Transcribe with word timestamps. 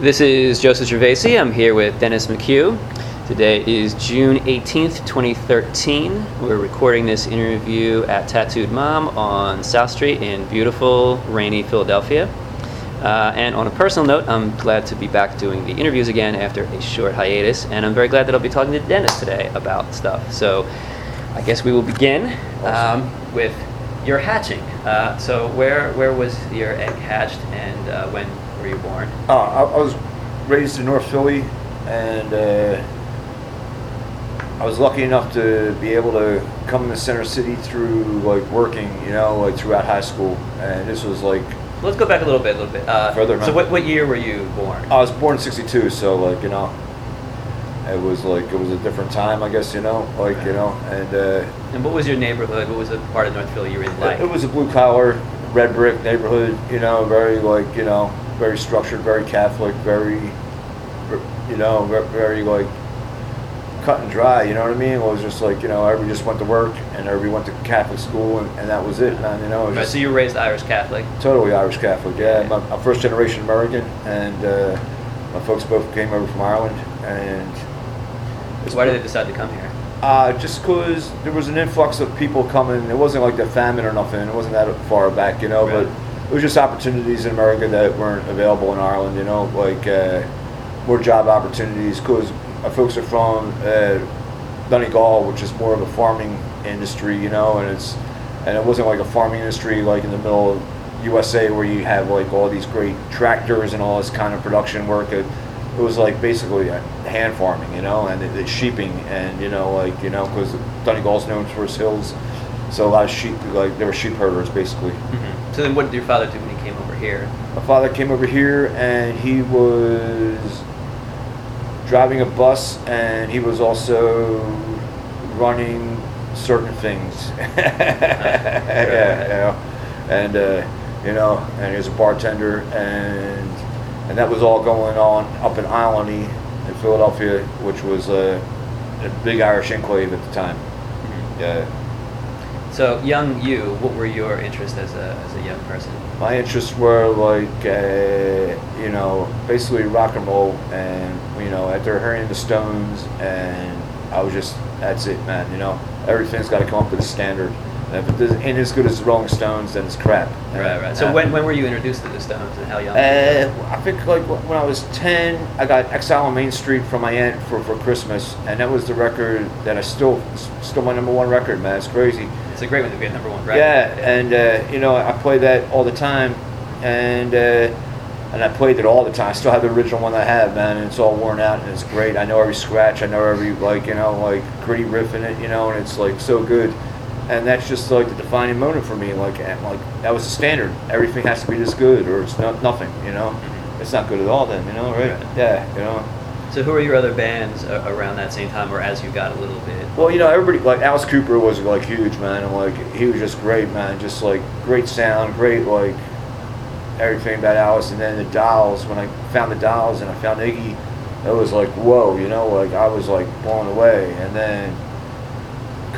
This 0.00 0.20
is 0.20 0.60
Joseph 0.60 0.88
Gervasi. 0.88 1.40
I'm 1.40 1.50
here 1.50 1.74
with 1.74 1.98
Dennis 1.98 2.28
McHugh. 2.28 2.78
Today 3.26 3.64
is 3.66 3.94
June 3.94 4.36
18th, 4.36 5.04
2013. 5.04 6.24
We're 6.40 6.56
recording 6.56 7.04
this 7.04 7.26
interview 7.26 8.04
at 8.04 8.28
Tattooed 8.28 8.70
Mom 8.70 9.08
on 9.18 9.64
South 9.64 9.90
Street 9.90 10.22
in 10.22 10.46
beautiful, 10.50 11.16
rainy 11.26 11.64
Philadelphia. 11.64 12.32
Uh, 13.02 13.32
and 13.34 13.56
on 13.56 13.66
a 13.66 13.70
personal 13.70 14.06
note, 14.06 14.28
I'm 14.28 14.56
glad 14.58 14.86
to 14.86 14.94
be 14.94 15.08
back 15.08 15.36
doing 15.36 15.64
the 15.66 15.72
interviews 15.72 16.06
again 16.06 16.36
after 16.36 16.62
a 16.62 16.80
short 16.80 17.14
hiatus, 17.14 17.66
and 17.66 17.84
I'm 17.84 17.92
very 17.92 18.06
glad 18.06 18.28
that 18.28 18.36
I'll 18.36 18.40
be 18.40 18.48
talking 18.48 18.74
to 18.74 18.80
Dennis 18.86 19.18
today 19.18 19.50
about 19.56 19.92
stuff. 19.92 20.32
So 20.32 20.64
I 21.34 21.42
guess 21.42 21.64
we 21.64 21.72
will 21.72 21.82
begin 21.82 22.38
um, 22.62 23.10
with 23.34 23.52
your 24.06 24.18
hatching. 24.18 24.60
Uh, 24.86 25.18
so 25.18 25.48
where 25.54 25.92
where 25.94 26.12
was 26.12 26.38
your 26.52 26.74
egg 26.74 26.94
hatched, 26.94 27.40
and 27.46 27.88
uh, 27.88 28.08
when 28.10 28.28
were 28.60 28.68
you 28.68 28.76
born? 28.76 29.08
Uh, 29.28 29.34
I, 29.34 29.62
I 29.62 29.78
was 29.78 29.94
raised 30.48 30.78
in 30.78 30.86
North 30.86 31.08
Philly, 31.10 31.42
and 31.86 32.32
uh, 32.32 32.82
I 34.60 34.64
was 34.66 34.78
lucky 34.78 35.02
enough 35.02 35.32
to 35.34 35.76
be 35.80 35.90
able 35.94 36.12
to 36.12 36.44
come 36.66 36.84
into 36.84 36.96
Center 36.96 37.24
City 37.24 37.54
through 37.56 38.04
like 38.20 38.42
working, 38.50 38.88
you 39.04 39.10
know, 39.10 39.38
like 39.38 39.56
throughout 39.56 39.84
high 39.84 40.00
school. 40.00 40.34
And 40.60 40.88
this 40.88 41.04
was 41.04 41.22
like 41.22 41.42
Let's 41.80 41.96
go 41.96 42.06
back 42.06 42.22
a 42.22 42.24
little 42.24 42.40
bit, 42.40 42.56
a 42.56 42.58
little 42.58 42.72
bit. 42.72 42.88
Uh, 42.88 43.14
Further 43.14 43.40
So 43.44 43.52
what, 43.52 43.70
what 43.70 43.84
year 43.84 44.04
were 44.04 44.16
you 44.16 44.44
born? 44.56 44.84
I 44.86 44.96
was 44.96 45.12
born 45.12 45.36
in 45.36 45.42
'62, 45.42 45.90
so 45.90 46.16
like 46.16 46.42
you 46.42 46.48
know, 46.48 46.74
it 47.86 48.00
was 48.00 48.24
like 48.24 48.44
it 48.46 48.58
was 48.58 48.70
a 48.72 48.78
different 48.78 49.12
time, 49.12 49.44
I 49.44 49.48
guess 49.48 49.72
you 49.74 49.80
know, 49.80 50.00
like 50.18 50.36
you 50.44 50.52
know, 50.52 50.70
and 50.90 51.14
uh, 51.14 51.52
And 51.72 51.84
what 51.84 51.94
was 51.94 52.08
your 52.08 52.16
neighborhood? 52.16 52.68
What 52.68 52.78
was 52.78 52.88
the 52.88 52.98
part 53.12 53.28
of 53.28 53.34
North 53.34 53.48
Philly 53.54 53.72
you 53.72 53.78
really 53.78 53.94
liked? 53.98 54.20
it, 54.20 54.24
it 54.24 54.30
was 54.30 54.42
a 54.42 54.48
blue 54.48 54.68
collar, 54.72 55.12
red 55.52 55.72
brick 55.72 56.02
neighborhood, 56.02 56.58
you 56.68 56.80
know, 56.80 57.04
very 57.04 57.38
like 57.38 57.76
you 57.76 57.84
know, 57.84 58.12
very 58.38 58.56
structured, 58.58 59.00
very 59.00 59.24
Catholic, 59.24 59.74
very, 59.76 60.20
you 61.50 61.56
know, 61.56 61.84
very 62.12 62.42
like 62.42 62.66
cut 63.84 64.00
and 64.00 64.10
dry. 64.10 64.42
You 64.44 64.54
know 64.54 64.62
what 64.62 64.72
I 64.72 64.76
mean? 64.78 64.92
It 64.92 65.00
was 65.02 65.20
just 65.20 65.40
like 65.40 65.62
you 65.62 65.68
know, 65.68 65.86
everybody 65.86 66.12
just 66.12 66.24
went 66.24 66.38
to 66.38 66.44
work 66.44 66.74
and 66.94 67.08
everybody 67.08 67.30
went 67.30 67.46
to 67.46 67.52
Catholic 67.68 67.98
school, 67.98 68.38
and, 68.38 68.58
and 68.58 68.68
that 68.68 68.84
was 68.84 69.00
it, 69.00 69.18
man. 69.20 69.42
You 69.42 69.48
know, 69.48 69.70
Right, 69.70 69.86
so 69.86 69.98
you 69.98 70.08
were 70.08 70.14
raised 70.14 70.36
Irish 70.36 70.62
Catholic. 70.62 71.04
totally 71.20 71.52
Irish 71.52 71.78
Catholic. 71.78 72.16
Yeah, 72.18 72.42
Yeah. 72.42 72.48
my, 72.48 72.56
I'm 72.70 72.80
first 72.82 73.00
generation 73.00 73.42
American, 73.42 73.82
and 74.04 74.44
uh, 74.44 74.80
my 75.32 75.40
folks 75.40 75.64
both 75.64 75.92
came 75.94 76.12
over 76.12 76.26
from 76.26 76.40
Ireland, 76.42 76.76
and 77.04 77.48
why 78.74 78.84
did 78.84 78.98
they 78.98 79.02
decide 79.02 79.26
to 79.26 79.32
come 79.32 79.48
here? 79.52 79.70
uh, 80.02 80.32
just 80.38 80.60
because 80.60 81.10
there 81.24 81.32
was 81.32 81.48
an 81.48 81.56
influx 81.58 81.98
of 82.00 82.14
people 82.18 82.44
coming. 82.44 82.88
It 82.90 82.94
wasn't 82.96 83.24
like 83.24 83.36
the 83.36 83.46
famine 83.46 83.84
or 83.84 83.92
nothing. 83.92 84.28
It 84.28 84.34
wasn't 84.34 84.52
that 84.54 84.72
far 84.88 85.10
back, 85.10 85.42
you 85.42 85.48
know. 85.48 85.66
But 85.66 85.88
it 86.28 86.34
was 86.34 86.42
just 86.42 86.58
opportunities 86.58 87.24
in 87.24 87.32
America 87.32 87.66
that 87.68 87.96
weren't 87.96 88.28
available 88.28 88.72
in 88.74 88.78
Ireland. 88.78 89.16
You 89.16 89.24
know, 89.24 89.44
like 89.46 89.86
uh, 89.86 90.26
more 90.86 91.00
job 91.00 91.26
opportunities. 91.26 92.00
Because 92.00 92.30
my 92.62 92.68
folks 92.68 92.96
are 92.98 93.02
from 93.02 93.52
uh, 93.62 93.98
Donegal, 94.68 95.24
which 95.24 95.42
is 95.42 95.52
more 95.54 95.72
of 95.72 95.80
a 95.80 95.92
farming 95.94 96.38
industry. 96.66 97.16
You 97.16 97.30
know, 97.30 97.58
and 97.58 97.70
it's 97.70 97.94
and 98.46 98.56
it 98.56 98.64
wasn't 98.64 98.88
like 98.88 99.00
a 99.00 99.04
farming 99.04 99.40
industry 99.40 99.80
like 99.82 100.04
in 100.04 100.10
the 100.10 100.18
middle 100.18 100.52
of 100.52 101.04
USA 101.04 101.50
where 101.50 101.64
you 101.64 101.84
have 101.84 102.10
like 102.10 102.30
all 102.32 102.50
these 102.50 102.66
great 102.66 102.96
tractors 103.10 103.72
and 103.72 103.82
all 103.82 103.98
this 103.98 104.10
kind 104.10 104.34
of 104.34 104.42
production 104.42 104.86
work. 104.86 105.12
It, 105.12 105.24
it 105.78 105.80
was 105.80 105.96
like 105.96 106.20
basically 106.20 106.66
hand 106.66 107.36
farming, 107.36 107.72
you 107.72 107.82
know, 107.82 108.08
and 108.08 108.22
it, 108.22 108.36
it's 108.36 108.50
sheeping, 108.50 108.90
and 109.08 109.40
you 109.40 109.48
know, 109.48 109.72
like 109.72 110.02
you 110.02 110.10
know, 110.10 110.26
because 110.26 110.52
Donegal's 110.84 111.26
known 111.26 111.46
for 111.46 111.64
its 111.64 111.76
hills, 111.76 112.12
so 112.70 112.86
a 112.86 112.90
lot 112.90 113.04
of 113.04 113.10
sheep, 113.10 113.36
like 113.52 113.76
they 113.78 113.84
were 113.84 113.92
sheep 113.92 114.14
herders, 114.14 114.48
basically. 114.50 114.90
Mm-hmm. 114.90 115.54
So 115.54 115.62
then, 115.62 115.74
what 115.74 115.86
did 115.86 115.94
your 115.94 116.04
father 116.04 116.26
do 116.26 116.38
when 116.38 116.56
he 116.56 116.62
came 116.62 116.76
over 116.76 116.94
here? 116.94 117.26
My 117.54 117.62
father 117.62 117.88
came 117.88 118.10
over 118.10 118.26
here, 118.26 118.68
and 118.76 119.18
he 119.18 119.42
was 119.42 120.62
driving 121.86 122.20
a 122.20 122.26
bus, 122.26 122.78
and 122.86 123.30
he 123.30 123.40
was 123.40 123.60
also 123.60 124.38
running 125.36 126.00
certain 126.34 126.72
things. 126.74 127.30
yeah, 127.38 129.22
you 129.22 129.28
know, 129.28 130.14
and 130.14 130.36
uh, 130.36 131.04
you 131.04 131.12
know, 131.12 131.38
and 131.58 131.72
he 131.72 131.76
was 131.76 131.86
a 131.86 131.92
bartender, 131.92 132.60
and 132.74 133.50
and 134.08 134.18
that 134.18 134.28
was 134.28 134.42
all 134.42 134.62
going 134.62 134.96
on 134.96 135.24
up 135.38 135.58
in 135.58 135.64
Olney 135.66 136.24
in 136.24 136.74
Philadelphia, 136.80 137.44
which 137.62 137.82
was 137.82 138.08
uh, 138.08 138.40
a 139.02 139.24
big 139.24 139.40
Irish 139.40 139.70
enclave 139.70 140.12
at 140.12 140.24
the 140.24 140.32
time. 140.32 140.56
Yeah. 141.38 141.66
So, 142.78 143.02
young 143.02 143.42
you, 143.42 143.74
what 143.80 143.92
were 143.94 144.06
your 144.06 144.38
interests 144.38 144.78
as 144.78 144.94
a, 144.94 145.12
as 145.12 145.34
a 145.34 145.42
young 145.42 145.58
person? 145.64 145.90
My 146.20 146.38
interests 146.38 146.76
were 146.76 147.08
like, 147.08 147.66
uh, 147.66 148.80
you 148.80 148.88
know, 148.88 149.26
basically 149.48 149.82
rock 149.82 150.14
and 150.14 150.24
roll, 150.24 150.52
and 150.70 151.42
you 151.42 151.50
know, 151.50 151.68
after 151.70 151.98
hearing 151.98 152.28
the 152.28 152.36
Stones, 152.36 153.02
and 153.18 153.82
I 154.12 154.22
was 154.22 154.32
just, 154.32 154.54
that's 154.78 155.08
it, 155.08 155.18
man. 155.26 155.50
You 155.50 155.58
know, 155.58 155.76
everything's 156.06 156.48
got 156.48 156.60
to 156.60 156.66
come 156.66 156.84
up 156.84 156.90
to 156.90 156.96
the 156.96 157.02
standard. 157.02 157.50
And 157.90 158.08
if 158.08 158.20
it 158.20 158.30
ain't 158.44 158.58
as 158.58 158.70
good 158.70 158.86
as 158.86 159.00
the 159.00 159.06
Rolling 159.06 159.26
Stones, 159.26 159.72
then 159.74 159.84
it's 159.84 159.96
crap. 159.96 160.28
Right, 160.54 160.80
right. 160.80 160.96
So, 160.96 161.08
Uh, 161.08 161.12
when, 161.12 161.32
when 161.32 161.44
were 161.44 161.50
you 161.50 161.66
introduced 161.66 162.02
to 162.02 162.08
the 162.10 162.20
Stones 162.20 162.56
and 162.58 162.66
how 162.68 162.78
young? 162.78 162.96
Uh, 162.96 163.70
I 163.72 163.80
think 163.80 164.06
like 164.06 164.22
when 164.22 164.56
I 164.56 164.62
was 164.62 164.84
ten, 164.92 165.34
I 165.58 165.66
got 165.66 165.86
Exile 165.86 166.26
on 166.26 166.34
Main 166.34 166.52
Street 166.52 166.84
from 166.84 167.02
my 167.02 167.10
aunt 167.10 167.42
for, 167.48 167.60
for 167.64 167.76
Christmas, 167.78 168.36
and 168.46 168.60
that 168.60 168.70
was 168.70 168.86
the 168.86 168.94
record 168.94 169.50
that 169.64 169.76
I 169.76 169.80
still 169.80 170.22
still 170.62 170.82
my 170.82 170.92
number 170.92 171.10
one 171.10 171.28
record, 171.28 171.60
man. 171.60 171.76
It's 171.76 171.88
crazy. 171.88 172.28
It's 172.58 172.64
a 172.64 172.66
great 172.66 172.82
one 172.82 172.90
to 172.90 172.98
be 172.98 173.06
a 173.06 173.12
number 173.12 173.30
one 173.30 173.44
record. 173.46 173.60
Yeah, 173.60 173.94
and 174.00 174.34
uh, 174.34 174.72
you 174.72 174.80
know 174.80 174.96
I 174.96 175.12
play 175.12 175.38
that 175.38 175.70
all 175.70 175.84
the 175.84 175.92
time, 175.92 176.34
and 176.82 177.32
uh, 177.32 177.72
and 178.32 178.42
I 178.42 178.48
played 178.48 178.80
it 178.80 178.84
all 178.84 179.04
the 179.04 179.12
time. 179.12 179.28
I 179.28 179.32
still 179.32 179.52
have 179.52 179.62
the 179.62 179.70
original 179.70 180.00
one 180.00 180.12
I 180.12 180.24
have, 180.24 180.56
man, 180.56 180.76
and 180.76 180.86
it's 180.86 180.98
all 180.98 181.14
worn 181.14 181.38
out 181.38 181.60
and 181.60 181.70
it's 181.70 181.84
great. 181.84 182.16
I 182.16 182.24
know 182.24 182.40
every 182.40 182.56
scratch. 182.56 183.02
I 183.02 183.06
know 183.06 183.24
every 183.24 183.52
like 183.52 183.86
you 183.86 183.94
know 183.94 184.20
like 184.20 184.42
gritty 184.64 184.84
riff 184.84 185.14
in 185.14 185.22
it, 185.22 185.40
you 185.40 185.46
know, 185.46 185.70
and 185.70 185.80
it's 185.80 185.98
like 185.98 186.18
so 186.18 186.42
good. 186.42 186.74
And 187.28 187.46
that's 187.46 187.68
just 187.68 187.90
like 187.90 188.08
the 188.08 188.14
defining 188.16 188.58
moment 188.58 188.86
for 188.86 188.96
me. 188.96 189.12
Like 189.12 189.38
and, 189.38 189.62
like 189.62 189.78
that 190.02 190.12
was 190.12 190.24
the 190.24 190.30
standard. 190.30 190.74
Everything 190.90 191.24
has 191.26 191.42
to 191.42 191.50
be 191.50 191.58
this 191.58 191.74
good, 191.74 192.08
or 192.08 192.24
it's 192.24 192.38
not 192.40 192.60
nothing. 192.60 192.92
You 193.04 193.12
know, 193.12 193.40
it's 193.80 193.92
not 193.92 194.08
good 194.08 194.20
at 194.20 194.26
all. 194.26 194.46
Then 194.46 194.66
you 194.66 194.72
know, 194.72 194.90
right? 194.90 195.12
Right. 195.12 195.36
Yeah, 195.36 195.74
you 195.74 195.80
know. 195.80 196.17
So, 196.52 196.62
who 196.62 196.72
are 196.72 196.80
your 196.80 196.96
other 196.96 197.14
bands 197.14 197.64
around 197.64 198.16
that 198.16 198.32
same 198.32 198.48
time, 198.48 198.72
or 198.72 198.80
as 198.80 199.02
you 199.02 199.10
got 199.10 199.36
a 199.36 199.40
little 199.40 199.60
bit? 199.60 199.86
Well, 199.96 200.10
you 200.10 200.18
know, 200.18 200.28
everybody 200.28 200.58
like 200.58 200.80
Alice 200.80 201.04
Cooper 201.04 201.38
was 201.38 201.60
like 201.60 201.84
huge, 201.84 202.16
man, 202.18 202.42
and 202.42 202.54
like 202.54 202.74
he 202.94 203.04
was 203.06 203.20
just 203.20 203.38
great, 203.40 203.68
man. 203.70 204.00
Just 204.00 204.22
like 204.22 204.40
great 204.64 204.88
sound, 204.88 205.34
great 205.34 205.66
like 205.66 205.94
everything 206.98 207.38
about 207.38 207.56
Alice. 207.56 207.90
And 207.90 208.00
then 208.00 208.16
the 208.16 208.30
Dolls, 208.32 208.86
when 208.86 208.98
I 208.98 209.06
found 209.32 209.52
the 209.52 209.56
Dolls 209.56 210.00
and 210.00 210.10
I 210.10 210.14
found 210.20 210.40
Iggy, 210.40 210.76
it 211.26 211.32
was 211.32 211.52
like 211.52 211.68
whoa, 211.70 212.16
you 212.16 212.28
know, 212.28 212.48
like 212.48 212.72
I 212.72 212.88
was 212.88 213.08
like 213.08 213.26
blown 213.42 213.66
away. 213.66 214.12
And 214.14 214.34
then 214.34 214.74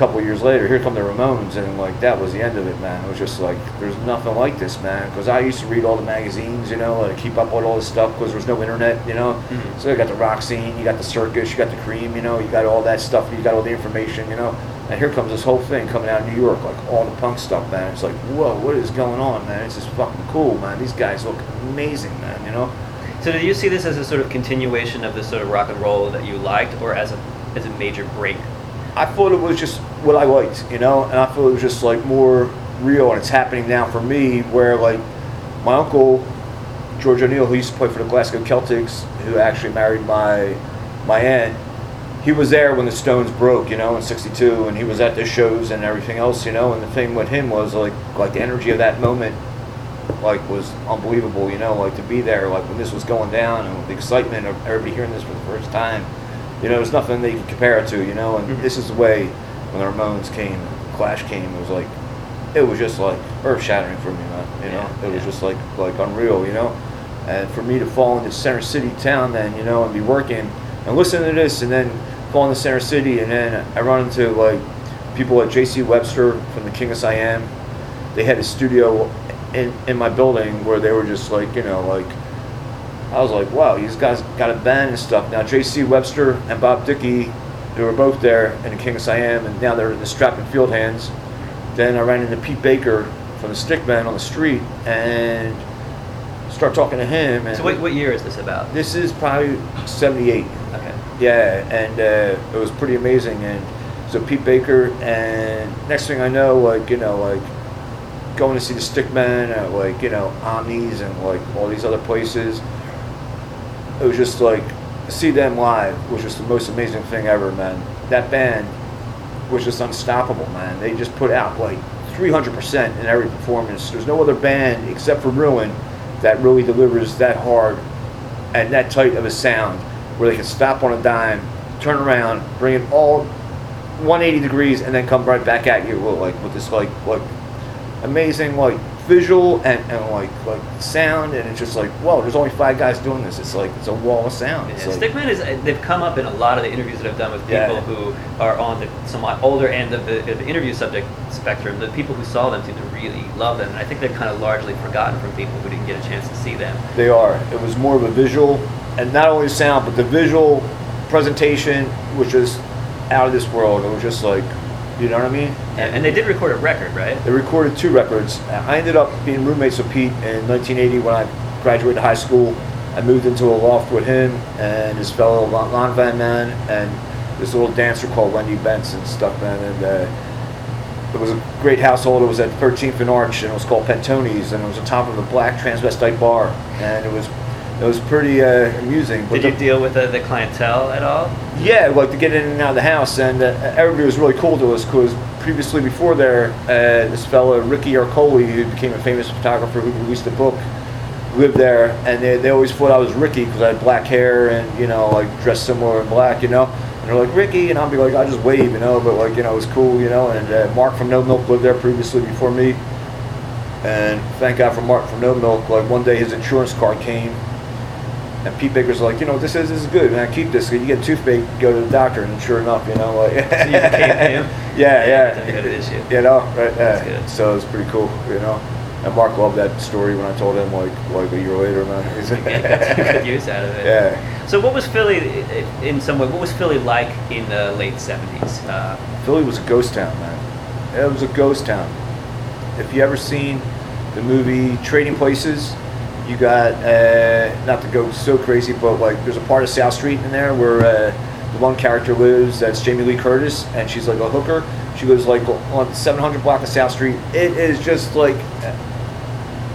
couple 0.01 0.19
years 0.23 0.41
later, 0.41 0.67
here 0.67 0.81
come 0.81 0.95
the 0.95 1.01
Ramones, 1.03 1.57
and 1.57 1.77
like 1.77 2.01
that 2.01 2.19
was 2.19 2.33
the 2.33 2.41
end 2.41 2.57
of 2.57 2.67
it, 2.67 2.81
man. 2.81 3.05
It 3.05 3.09
was 3.09 3.19
just 3.19 3.39
like 3.39 3.59
there's 3.81 3.95
nothing 3.99 4.35
like 4.35 4.59
this, 4.59 4.81
man. 4.81 5.11
Because 5.11 5.29
I 5.29 5.41
used 5.41 5.61
to 5.61 5.67
read 5.67 5.85
all 5.85 5.95
the 5.95 6.03
magazines, 6.03 6.71
you 6.71 6.79
know, 6.79 7.05
and 7.05 7.19
keep 7.19 7.37
up 7.37 7.53
with 7.53 7.65
all 7.65 7.77
this 7.77 7.87
stuff 7.87 8.11
because 8.15 8.29
there 8.29 8.37
was 8.39 8.47
no 8.47 8.63
internet, 8.63 9.07
you 9.07 9.13
know. 9.13 9.35
Mhm. 9.51 9.79
So 9.79 9.91
you 9.91 9.97
got 9.97 10.09
the 10.09 10.15
rock 10.15 10.41
scene, 10.41 10.79
you 10.79 10.85
got 10.85 10.97
the 10.97 11.05
circus, 11.05 11.51
you 11.51 11.59
got 11.59 11.69
the 11.69 11.77
Creem, 11.85 12.17
you 12.17 12.23
know, 12.23 12.39
you 12.39 12.49
got 12.49 12.65
all 12.65 12.81
that 12.85 12.99
stuff, 12.99 13.27
you 13.31 13.43
got 13.45 13.53
all 13.53 13.61
the 13.61 13.73
information, 13.73 14.31
you 14.31 14.37
know. 14.37 14.55
And 14.89 14.99
here 14.99 15.11
comes 15.11 15.31
this 15.33 15.43
whole 15.45 15.59
thing 15.59 15.87
coming 15.87 16.09
out 16.09 16.23
of 16.23 16.29
New 16.33 16.41
York, 16.41 16.65
like 16.65 16.77
all 16.91 17.05
the 17.05 17.15
punk 17.21 17.39
stuff, 17.39 17.71
man. 17.71 17.93
It's 17.93 18.03
like, 18.03 18.17
whoa, 18.35 18.55
what 18.55 18.77
is 18.77 18.91
going 18.91 19.21
on, 19.21 19.47
man? 19.47 19.67
It's 19.67 19.75
just 19.75 19.89
fucking 19.91 20.29
cool, 20.33 20.57
man. 20.63 20.79
These 20.79 20.95
guys 20.95 21.27
look 21.27 21.37
amazing, 21.69 22.19
man, 22.23 22.43
you 22.47 22.53
know. 22.53 22.71
So, 23.21 23.33
do 23.33 23.39
you 23.39 23.53
see 23.53 23.69
this 23.69 23.85
as 23.85 23.99
a 23.99 24.05
sort 24.05 24.23
of 24.23 24.31
continuation 24.31 25.05
of 25.05 25.15
the 25.15 25.23
sort 25.23 25.43
of 25.43 25.51
rock 25.51 25.69
and 25.69 25.79
roll 25.79 26.09
that 26.09 26.25
you 26.25 26.37
liked, 26.37 26.81
or 26.81 26.95
as 26.95 27.13
a 27.13 27.19
as 27.55 27.67
a 27.67 27.71
major 27.79 28.07
break? 28.17 28.39
I 28.97 29.05
thought 29.05 29.31
it 29.33 29.41
was 29.41 29.61
just 29.61 29.81
what 30.03 30.17
I 30.17 30.25
liked, 30.25 30.65
you 30.71 30.79
know, 30.79 31.05
and 31.05 31.19
I 31.19 31.27
feel 31.35 31.49
it 31.49 31.53
was 31.53 31.63
just 31.63 31.83
like 31.83 32.05
more 32.05 32.45
real, 32.83 33.11
and 33.11 33.19
it's 33.21 33.29
happening 33.29 33.69
now 33.69 33.91
for 33.91 34.01
me. 34.01 34.41
Where 34.41 34.77
like 34.77 35.01
my 35.65 35.75
uncle 35.75 36.25
George 37.01 37.23
O'Neill, 37.23 37.47
who 37.47 37.55
used 37.55 37.73
to 37.73 37.79
play 37.79 37.89
for 37.89 38.03
the 38.03 38.09
Glasgow 38.09 38.43
Celtics, 38.45 39.05
who 39.25 39.39
actually 39.39 39.73
married 39.73 40.03
my 40.03 40.55
my 41.07 41.19
aunt, 41.21 41.57
he 42.23 42.33
was 42.33 42.51
there 42.51 42.75
when 42.75 42.87
the 42.87 42.93
Stones 42.93 43.31
broke, 43.33 43.71
you 43.71 43.77
know, 43.77 43.97
in 43.97 44.03
'62, 44.03 44.69
and 44.69 44.77
he 44.77 44.85
was 44.85 45.01
at 45.01 45.15
the 45.15 45.25
shows 45.25 45.71
and 45.71 45.83
everything 45.85 46.19
else, 46.19 46.45
you 46.47 46.53
know. 46.53 46.73
And 46.73 46.83
the 46.83 46.89
thing 46.89 47.15
with 47.15 47.29
him 47.29 47.51
was 47.51 47.75
like 47.75 47.93
like 48.17 48.33
the 48.33 48.41
energy 48.41 48.71
of 48.71 48.79
that 48.79 49.01
moment, 49.01 49.35
like 50.23 50.47
was 50.49 50.71
unbelievable, 50.89 51.51
you 51.51 51.59
know, 51.59 51.75
like 51.75 51.97
to 51.97 52.03
be 52.03 52.21
there, 52.21 52.49
like 52.49 52.67
when 52.69 52.79
this 52.79 52.93
was 52.93 53.05
going 53.05 53.31
down, 53.31 53.67
and 53.67 53.89
the 53.89 53.93
excitement 53.95 54.47
of 54.47 54.57
everybody 54.67 54.95
hearing 54.95 55.11
this 55.11 55.23
for 55.23 55.33
the 55.33 55.41
first 55.41 55.71
time. 55.73 56.05
You 56.63 56.69
know, 56.69 56.77
there's 56.77 56.93
nothing 56.93 57.23
they 57.23 57.33
can 57.33 57.47
compare 57.47 57.79
it 57.79 57.89
to, 57.89 58.05
you 58.05 58.13
know. 58.13 58.37
And 58.37 58.47
Mhm. 58.47 58.61
this 58.61 58.77
is 58.77 58.89
the 58.89 58.95
way 58.95 59.31
when 59.73 59.81
the 59.81 59.87
Ramones 59.91 60.33
came, 60.35 60.61
Clash 60.97 61.23
came. 61.25 61.45
It 61.55 61.61
was 61.61 61.71
like, 61.71 61.87
it 62.55 62.63
was 62.63 62.79
just 62.79 62.99
like 62.99 63.19
earth 63.45 63.63
shattering 63.63 63.97
for 63.99 64.11
me, 64.11 64.19
man. 64.19 64.63
You 64.63 64.71
know, 64.71 64.77
Yeah, 64.79 65.05
it 65.07 65.13
was 65.13 65.21
yeah. 65.21 65.25
just 65.27 65.43
like 65.43 65.57
like 65.79 65.99
unreal, 65.99 66.47
you 66.47 66.53
know. 66.53 66.69
And 67.27 67.49
for 67.51 67.63
me 67.63 67.79
to 67.79 67.87
fall 67.87 68.19
into 68.19 68.33
Center 68.33 68.61
City 68.61 68.91
town, 68.99 69.33
then 69.33 69.57
you 69.57 69.63
know, 69.65 69.85
and 69.85 69.95
be 69.95 70.01
working 70.01 70.51
and 70.87 70.97
listen 70.97 71.23
to 71.23 71.33
this, 71.33 71.63
and 71.63 71.71
then 71.71 71.91
fall 72.33 72.49
into 72.49 72.59
Center 72.61 72.81
City, 72.81 73.21
and 73.21 73.31
then 73.31 73.65
I 73.77 73.81
run 73.83 74.07
into 74.07 74.31
like 74.31 74.59
people 75.17 75.37
like 75.37 75.51
J.C. 75.51 75.83
Webster 75.83 76.41
from 76.53 76.65
the 76.65 76.71
King 76.71 76.91
of 76.91 76.97
Siam. 76.97 77.43
They 78.15 78.25
had 78.25 78.39
a 78.39 78.45
studio 78.45 79.11
in 79.55 79.73
in 79.87 79.97
my 79.97 80.09
building 80.09 80.65
where 80.65 80.81
they 80.81 80.91
were 80.93 81.05
just 81.05 81.31
like 81.31 81.55
you 81.55 81.63
know 81.63 81.87
like 81.87 82.07
I 83.13 83.21
was 83.21 83.31
like, 83.33 83.51
wow, 83.53 83.77
these 83.77 83.97
guys 83.97 84.23
got 84.39 84.51
a 84.51 84.55
band 84.55 84.91
and 84.91 84.99
stuff. 84.99 85.31
Now 85.31 85.43
J.C. 85.43 85.85
Webster 85.85 86.33
and 86.49 86.61
Bob 86.61 86.87
Dickey, 86.87 87.31
who 87.77 87.85
were 87.85 87.93
both 87.93 88.21
there 88.21 88.53
in 88.65 88.77
the 88.77 88.83
King 88.83 88.97
of 88.97 89.03
Siam, 89.03 89.47
and 89.47 89.61
now 89.63 89.75
they're 89.75 89.93
in 89.93 90.01
the 90.01 90.07
Strapping 90.07 90.45
Field 90.47 90.71
Hands. 90.71 91.11
Then 91.77 91.97
I 91.97 92.01
ran 92.01 92.23
into 92.23 92.37
Pete 92.37 92.61
Baker 92.63 93.05
from 93.39 93.51
the 93.51 93.55
Stickman 93.57 94.07
on 94.07 94.13
the 94.13 94.21
street 94.21 94.61
and 94.87 95.57
start 96.53 96.75
talking 96.75 96.99
to 96.99 97.07
him. 97.07 97.47
And 97.47 97.57
So 97.57 97.65
what, 97.65 97.79
what 97.81 97.93
year 97.93 98.13
is 98.13 98.23
this 98.23 98.37
about? 98.39 98.73
this 98.75 98.95
is 98.95 99.13
probably 99.13 99.59
'78. 99.87 100.45
Okay. 100.75 100.95
Yeah, 101.21 101.67
and 101.71 101.99
uh, 102.01 102.57
it 102.57 102.59
was 102.59 102.71
pretty 102.73 102.97
amazing. 102.97 103.43
And 103.45 103.65
so 104.11 104.21
Pete 104.25 104.45
Baker, 104.45 104.91
and 105.03 105.71
next 105.89 106.07
thing 106.07 106.21
I 106.21 106.29
know, 106.29 106.59
like 106.59 106.91
you 106.91 106.97
know, 106.97 107.17
like 107.19 107.43
going 108.37 108.59
to 108.59 108.65
see 108.65 108.75
the 108.75 108.81
Stickman 108.81 109.57
at 109.57 109.71
like 109.71 110.03
you 110.03 110.11
know 110.11 110.29
Omnis 110.43 111.01
and 111.03 111.23
like 111.25 111.41
all 111.57 111.69
these 111.69 111.85
other 111.85 111.99
places. 111.99 112.61
It 114.01 114.05
was 114.07 114.17
just 114.17 114.41
like 114.41 114.65
see 115.11 115.31
them 115.31 115.57
live 115.57 116.11
was 116.11 116.23
just 116.23 116.39
the 116.39 116.45
most 116.45 116.69
amazing 116.69 117.03
thing 117.05 117.27
ever, 117.27 117.53
man. 117.53 117.81
That 118.11 118.31
band 118.31 118.69
was 119.51 119.65
just 119.65 119.81
unstoppable, 119.81 120.47
man. 120.51 120.79
They 120.81 120.95
just 120.95 121.15
put 121.17 121.31
out 121.31 121.59
like 121.59 121.79
300% 122.13 122.99
in 123.01 123.07
every 123.07 123.29
performance. 123.29 123.91
There's 123.91 124.07
no 124.07 124.21
other 124.23 124.35
band 124.35 124.89
except 124.89 125.23
for 125.23 125.31
Ruin 125.31 125.75
that 126.23 126.39
really 126.41 126.63
delivers 126.63 127.17
that 127.17 127.37
hard 127.39 127.79
and 128.55 128.73
that 128.73 128.91
tight 128.91 129.15
of 129.15 129.25
a 129.25 129.31
sound 129.31 129.81
where 130.19 130.29
they 130.29 130.37
can 130.37 130.45
stop 130.45 130.83
on 130.83 130.93
a 130.93 131.03
dime, 131.03 131.41
turn 131.81 131.97
around, 131.97 132.43
bring 132.59 132.75
it 132.75 132.93
all 132.93 133.25
180 134.03 134.41
degrees, 134.41 134.83
and 134.83 134.95
then 134.95 135.07
come 135.07 135.25
right 135.25 135.45
back 135.45 135.67
at 135.67 135.89
you 135.89 135.99
with 135.99 136.19
like 136.19 136.43
with 136.43 136.53
this 136.53 136.71
like 136.71 136.91
like 137.07 137.23
amazing 138.03 138.57
like 138.57 138.79
visual 139.11 139.57
and, 139.63 139.81
and 139.91 140.11
like 140.13 140.31
like 140.47 140.63
sound, 140.81 141.35
and 141.35 141.49
it's 141.51 141.59
just 141.59 141.75
like 141.75 141.91
whoa, 142.05 142.23
there's 142.23 142.37
only 142.37 142.51
five 142.51 142.79
guys 142.79 142.99
doing 143.01 143.25
this. 143.25 143.41
It's 143.41 143.57
like 143.57 143.71
it's 143.79 143.89
a 143.89 143.93
wall 143.93 144.27
of 144.27 144.33
sound. 144.33 144.71
It's 144.71 144.87
Yeah, 144.87 144.93
like, 144.93 145.01
Stickman 145.01 145.29
is 145.29 145.41
uh, 145.41 145.61
they've 145.65 145.83
come 145.83 146.03
up 146.03 146.17
in 146.17 146.27
a 146.27 146.35
lot 146.35 146.59
of 146.59 146.65
the 146.65 146.71
interviews 146.71 147.01
that 147.01 147.11
I've 147.11 147.19
done 147.19 147.33
with 147.33 147.43
people 147.43 147.75
Yeah. 147.75 147.81
who 147.81 148.15
are 148.41 148.57
on 148.57 148.79
the 148.79 148.89
somewhat 149.07 149.43
older 149.43 149.67
end 149.67 149.93
of 149.93 150.07
the, 150.07 150.21
of 150.31 150.39
the 150.39 150.47
interview 150.47 150.73
subject 150.73 151.09
spectrum. 151.33 151.81
The 151.81 151.89
people 151.89 152.15
who 152.15 152.25
saw 152.25 152.51
them 152.51 152.65
seem 152.65 152.77
to 152.77 152.83
really 152.95 153.25
love 153.37 153.59
them, 153.59 153.69
and 153.71 153.79
I 153.79 153.85
think 153.85 153.99
they're 154.01 154.17
kind 154.17 154.31
of 154.31 154.41
largely 154.41 154.75
forgotten 154.75 155.19
from 155.21 155.33
people 155.33 155.55
who 155.61 155.71
didn't 155.71 155.87
get 155.87 155.99
a 156.03 156.09
chance 156.09 156.29
to 156.29 156.37
see 156.37 156.55
them. 156.55 156.77
They 156.95 157.09
are. 157.09 157.35
It 157.53 157.61
was 157.61 157.77
more 157.77 157.97
of 157.97 158.05
a 158.05 158.11
visual, 158.13 158.57
and 158.97 159.13
not 159.13 159.29
only 159.29 159.49
sound, 159.49 159.87
but 159.87 159.97
the 159.97 160.05
visual 160.05 160.63
presentation 161.09 161.91
was 162.17 162.31
just 162.31 162.61
out 163.11 163.27
of 163.27 163.33
this 163.33 163.49
world. 163.49 163.85
It 163.85 163.89
was 163.89 164.03
just 164.03 164.23
like, 164.23 164.45
you 165.01 165.09
know 165.09 165.19
what 165.19 165.27
I 165.27 165.31
mean? 165.31 165.49
And, 165.79 165.97
and 165.97 166.05
they 166.05 166.13
did 166.13 166.27
record 166.27 166.53
a 166.53 166.57
record, 166.57 166.93
right? 166.95 167.23
They 167.25 167.31
recorded 167.31 167.77
two 167.77 167.91
records. 167.91 168.41
I 168.49 168.79
ended 168.79 168.97
up 168.97 169.11
being 169.25 169.45
roommates 169.45 169.79
with 169.79 169.91
Pete 169.91 170.13
in 170.13 170.47
1980 170.49 170.99
when 171.01 171.15
I 171.15 171.63
graduated 171.63 172.03
high 172.03 172.15
school. 172.15 172.55
I 172.95 173.03
moved 173.03 173.27
into 173.27 173.45
a 173.45 173.57
loft 173.57 173.93
with 173.93 174.05
him 174.05 174.33
and 174.59 174.99
his 174.99 175.11
fellow 175.11 175.47
Lon 175.47 175.95
Van 175.95 176.19
Man 176.19 176.51
and 176.69 177.41
this 177.41 177.55
little 177.55 177.75
dancer 177.75 178.07
called 178.09 178.33
Wendy 178.35 178.57
Benson 178.63 178.99
and 178.99 179.09
stuff, 179.09 179.41
man. 179.41 179.59
And 179.63 179.85
uh, 179.85 181.15
it 181.15 181.21
was 181.21 181.31
a 181.31 181.59
great 181.61 181.79
household. 181.79 182.23
It 182.23 182.27
was 182.27 182.41
at 182.41 182.51
13th 182.61 183.01
and 183.01 183.11
Arch, 183.11 183.43
and 183.43 183.51
it 183.51 183.55
was 183.55 183.65
called 183.65 183.87
Pentoni's, 183.87 184.53
and 184.53 184.63
it 184.63 184.67
was 184.67 184.79
on 184.79 184.85
top 184.85 185.09
of 185.09 185.19
a 185.19 185.23
black 185.31 185.59
transvestite 185.61 186.21
bar, 186.21 186.49
and 186.81 187.05
it 187.05 187.13
was 187.13 187.27
it 187.81 187.85
was 187.85 187.99
pretty 188.01 188.43
uh, 188.43 188.79
amusing. 188.81 189.25
But 189.27 189.37
Did 189.37 189.43
the- 189.43 189.49
you 189.51 189.57
deal 189.57 189.81
with 189.81 189.95
the, 189.95 190.07
the 190.07 190.21
clientele 190.21 190.91
at 190.91 191.03
all? 191.03 191.31
yeah, 191.61 191.89
like 191.89 192.11
to 192.11 192.17
get 192.17 192.33
in 192.33 192.43
and 192.49 192.61
out 192.61 192.71
of 192.71 192.75
the 192.77 192.83
house, 192.83 193.19
and 193.19 193.43
uh, 193.43 193.47
everybody 193.77 194.05
was 194.07 194.19
really 194.19 194.35
cool 194.35 194.57
to 194.59 194.73
us 194.75 194.85
because 194.85 195.15
previously 195.41 195.81
before 195.83 196.15
there, 196.15 196.53
uh, 196.65 197.09
this 197.11 197.25
fellow 197.27 197.59
Ricky 197.61 197.93
Arcoli, 197.93 198.47
who 198.51 198.65
became 198.71 198.93
a 198.93 198.99
famous 199.03 199.31
photographer 199.31 199.81
who 199.81 199.91
released 200.05 200.27
a 200.27 200.31
book, 200.33 200.55
lived 201.37 201.57
there, 201.57 201.91
and 202.07 202.23
they, 202.23 202.37
they 202.39 202.51
always 202.51 202.73
thought 202.73 202.91
I 202.91 202.97
was 202.99 203.13
Ricky 203.15 203.45
because 203.45 203.61
I 203.63 203.73
had 203.73 203.81
black 203.81 204.05
hair 204.07 204.51
and 204.51 204.79
you 204.81 204.87
know 204.87 205.09
like 205.11 205.29
dressed 205.43 205.65
similar 205.67 206.01
in 206.03 206.09
black, 206.09 206.43
you 206.43 206.49
know. 206.49 206.65
And 206.67 207.09
they're 207.09 207.15
like 207.27 207.35
Ricky, 207.35 207.71
and 207.71 207.79
I'll 207.79 207.89
be 207.91 207.97
like 207.99 208.15
I 208.15 208.25
just 208.25 208.41
wave, 208.41 208.73
you 208.73 208.79
know, 208.81 209.01
but 209.01 209.15
like 209.15 209.37
you 209.37 209.43
know 209.43 209.53
it 209.53 209.57
was 209.57 209.67
cool, 209.67 210.01
you 210.01 210.09
know. 210.09 210.31
And 210.31 210.47
uh, 210.53 210.75
Mark 210.75 210.97
from 210.97 211.09
No 211.09 211.23
Milk 211.23 211.49
lived 211.49 211.63
there 211.63 211.75
previously 211.75 212.21
before 212.23 212.51
me, 212.51 212.73
and 213.85 214.21
thank 214.39 214.59
God 214.59 214.75
for 214.75 214.83
Mark 214.83 215.09
from 215.09 215.21
No 215.21 215.35
Milk. 215.35 215.69
Like 215.69 215.89
one 215.89 216.03
day 216.05 216.17
his 216.17 216.33
insurance 216.33 216.73
card 216.75 216.99
came, 217.01 217.33
and 218.45 218.59
Pete 218.59 218.73
Baker's 218.73 219.01
like, 219.01 219.21
you 219.21 219.27
know, 219.27 219.39
this 219.39 219.55
is 219.55 219.69
this 219.69 219.83
is 219.83 219.87
good, 219.89 220.13
man. 220.13 220.33
Keep 220.33 220.51
this. 220.53 220.73
You 220.73 220.85
get 220.87 221.05
toothache, 221.05 221.45
go 221.61 221.73
to 221.73 221.81
the 221.85 221.91
doctor, 221.91 222.23
and 222.25 222.41
sure 222.43 222.61
enough, 222.61 222.87
you 222.89 222.95
know, 222.95 223.15
like. 223.17 223.33
So 223.33 223.37
you 223.37 223.73
became 223.73 224.17
him? 224.45 224.47
Yeah, 224.77 225.05
yeah. 225.07 225.35
That's 225.35 225.49
a 225.49 225.53
good 225.53 225.65
issue. 225.67 226.15
You 226.15 226.23
know, 226.23 226.39
right? 226.57 226.75
That's 226.75 227.07
Yeah. 227.07 227.21
good. 227.21 227.29
So 227.29 227.53
it 227.53 227.55
was 227.57 227.65
pretty 227.67 227.91
cool, 227.91 228.11
you 228.29 228.39
know. 228.41 228.59
And 229.05 229.15
Mark 229.15 229.37
loved 229.39 229.57
that 229.57 229.81
story 229.81 230.15
when 230.15 230.27
I 230.27 230.37
told 230.39 230.57
him 230.57 230.73
like 230.73 230.93
like 231.11 231.31
a 231.33 231.39
year 231.41 231.57
later, 231.57 231.85
man. 231.85 232.03
He's- 232.15 232.29
some 232.29 232.43
good 232.45 233.27
use 233.27 233.49
out 233.49 233.65
of 233.65 233.75
it. 233.77 233.87
Yeah. 233.87 234.47
So 234.47 234.59
what 234.61 234.75
was 234.75 234.87
Philly, 234.87 235.19
in 235.83 236.01
some 236.01 236.19
way, 236.19 236.27
what 236.27 236.41
was 236.41 236.53
Philly 236.53 236.79
like 236.79 237.09
in 237.31 237.49
the 237.49 237.73
late 237.79 237.95
70s? 237.95 238.67
Uh, 238.69 238.97
Philly 239.25 239.45
was 239.45 239.59
a 239.59 239.63
ghost 239.63 239.95
town, 239.95 240.13
man. 240.19 240.99
It 240.99 241.11
was 241.13 241.23
a 241.23 241.29
ghost 241.29 241.67
town. 241.67 241.89
If 242.79 242.93
you 242.93 243.03
ever 243.03 243.17
seen 243.17 243.61
the 244.15 244.23
movie 244.23 244.77
Trading 244.85 245.15
Places, 245.15 245.73
you 246.31 246.37
got 246.37 246.73
uh, 246.85 247.65
not 247.67 247.83
to 247.83 247.89
go 247.89 248.11
so 248.13 248.39
crazy, 248.39 248.73
but 248.73 248.95
like 249.01 249.23
there's 249.25 249.37
a 249.37 249.41
part 249.43 249.63
of 249.65 249.69
South 249.69 249.93
Street 249.95 250.21
in 250.21 250.31
there 250.31 250.55
where 250.55 250.81
uh, 250.81 251.53
the 251.53 251.59
one 251.59 251.77
character 251.77 252.15
lives. 252.15 252.61
That's 252.61 252.81
Jamie 252.81 253.03
Lee 253.05 253.17
Curtis, 253.17 253.67
and 253.75 253.91
she's 253.91 254.07
like 254.09 254.21
a 254.21 254.29
hooker. 254.31 254.63
She 254.97 255.07
lives 255.07 255.27
like 255.27 255.47
on 255.73 255.93
700 255.95 256.43
block 256.43 256.63
of 256.63 256.69
South 256.69 256.93
Street. 256.93 257.17
It 257.35 257.57
is 257.57 257.85
just 257.85 258.15
like 258.15 258.37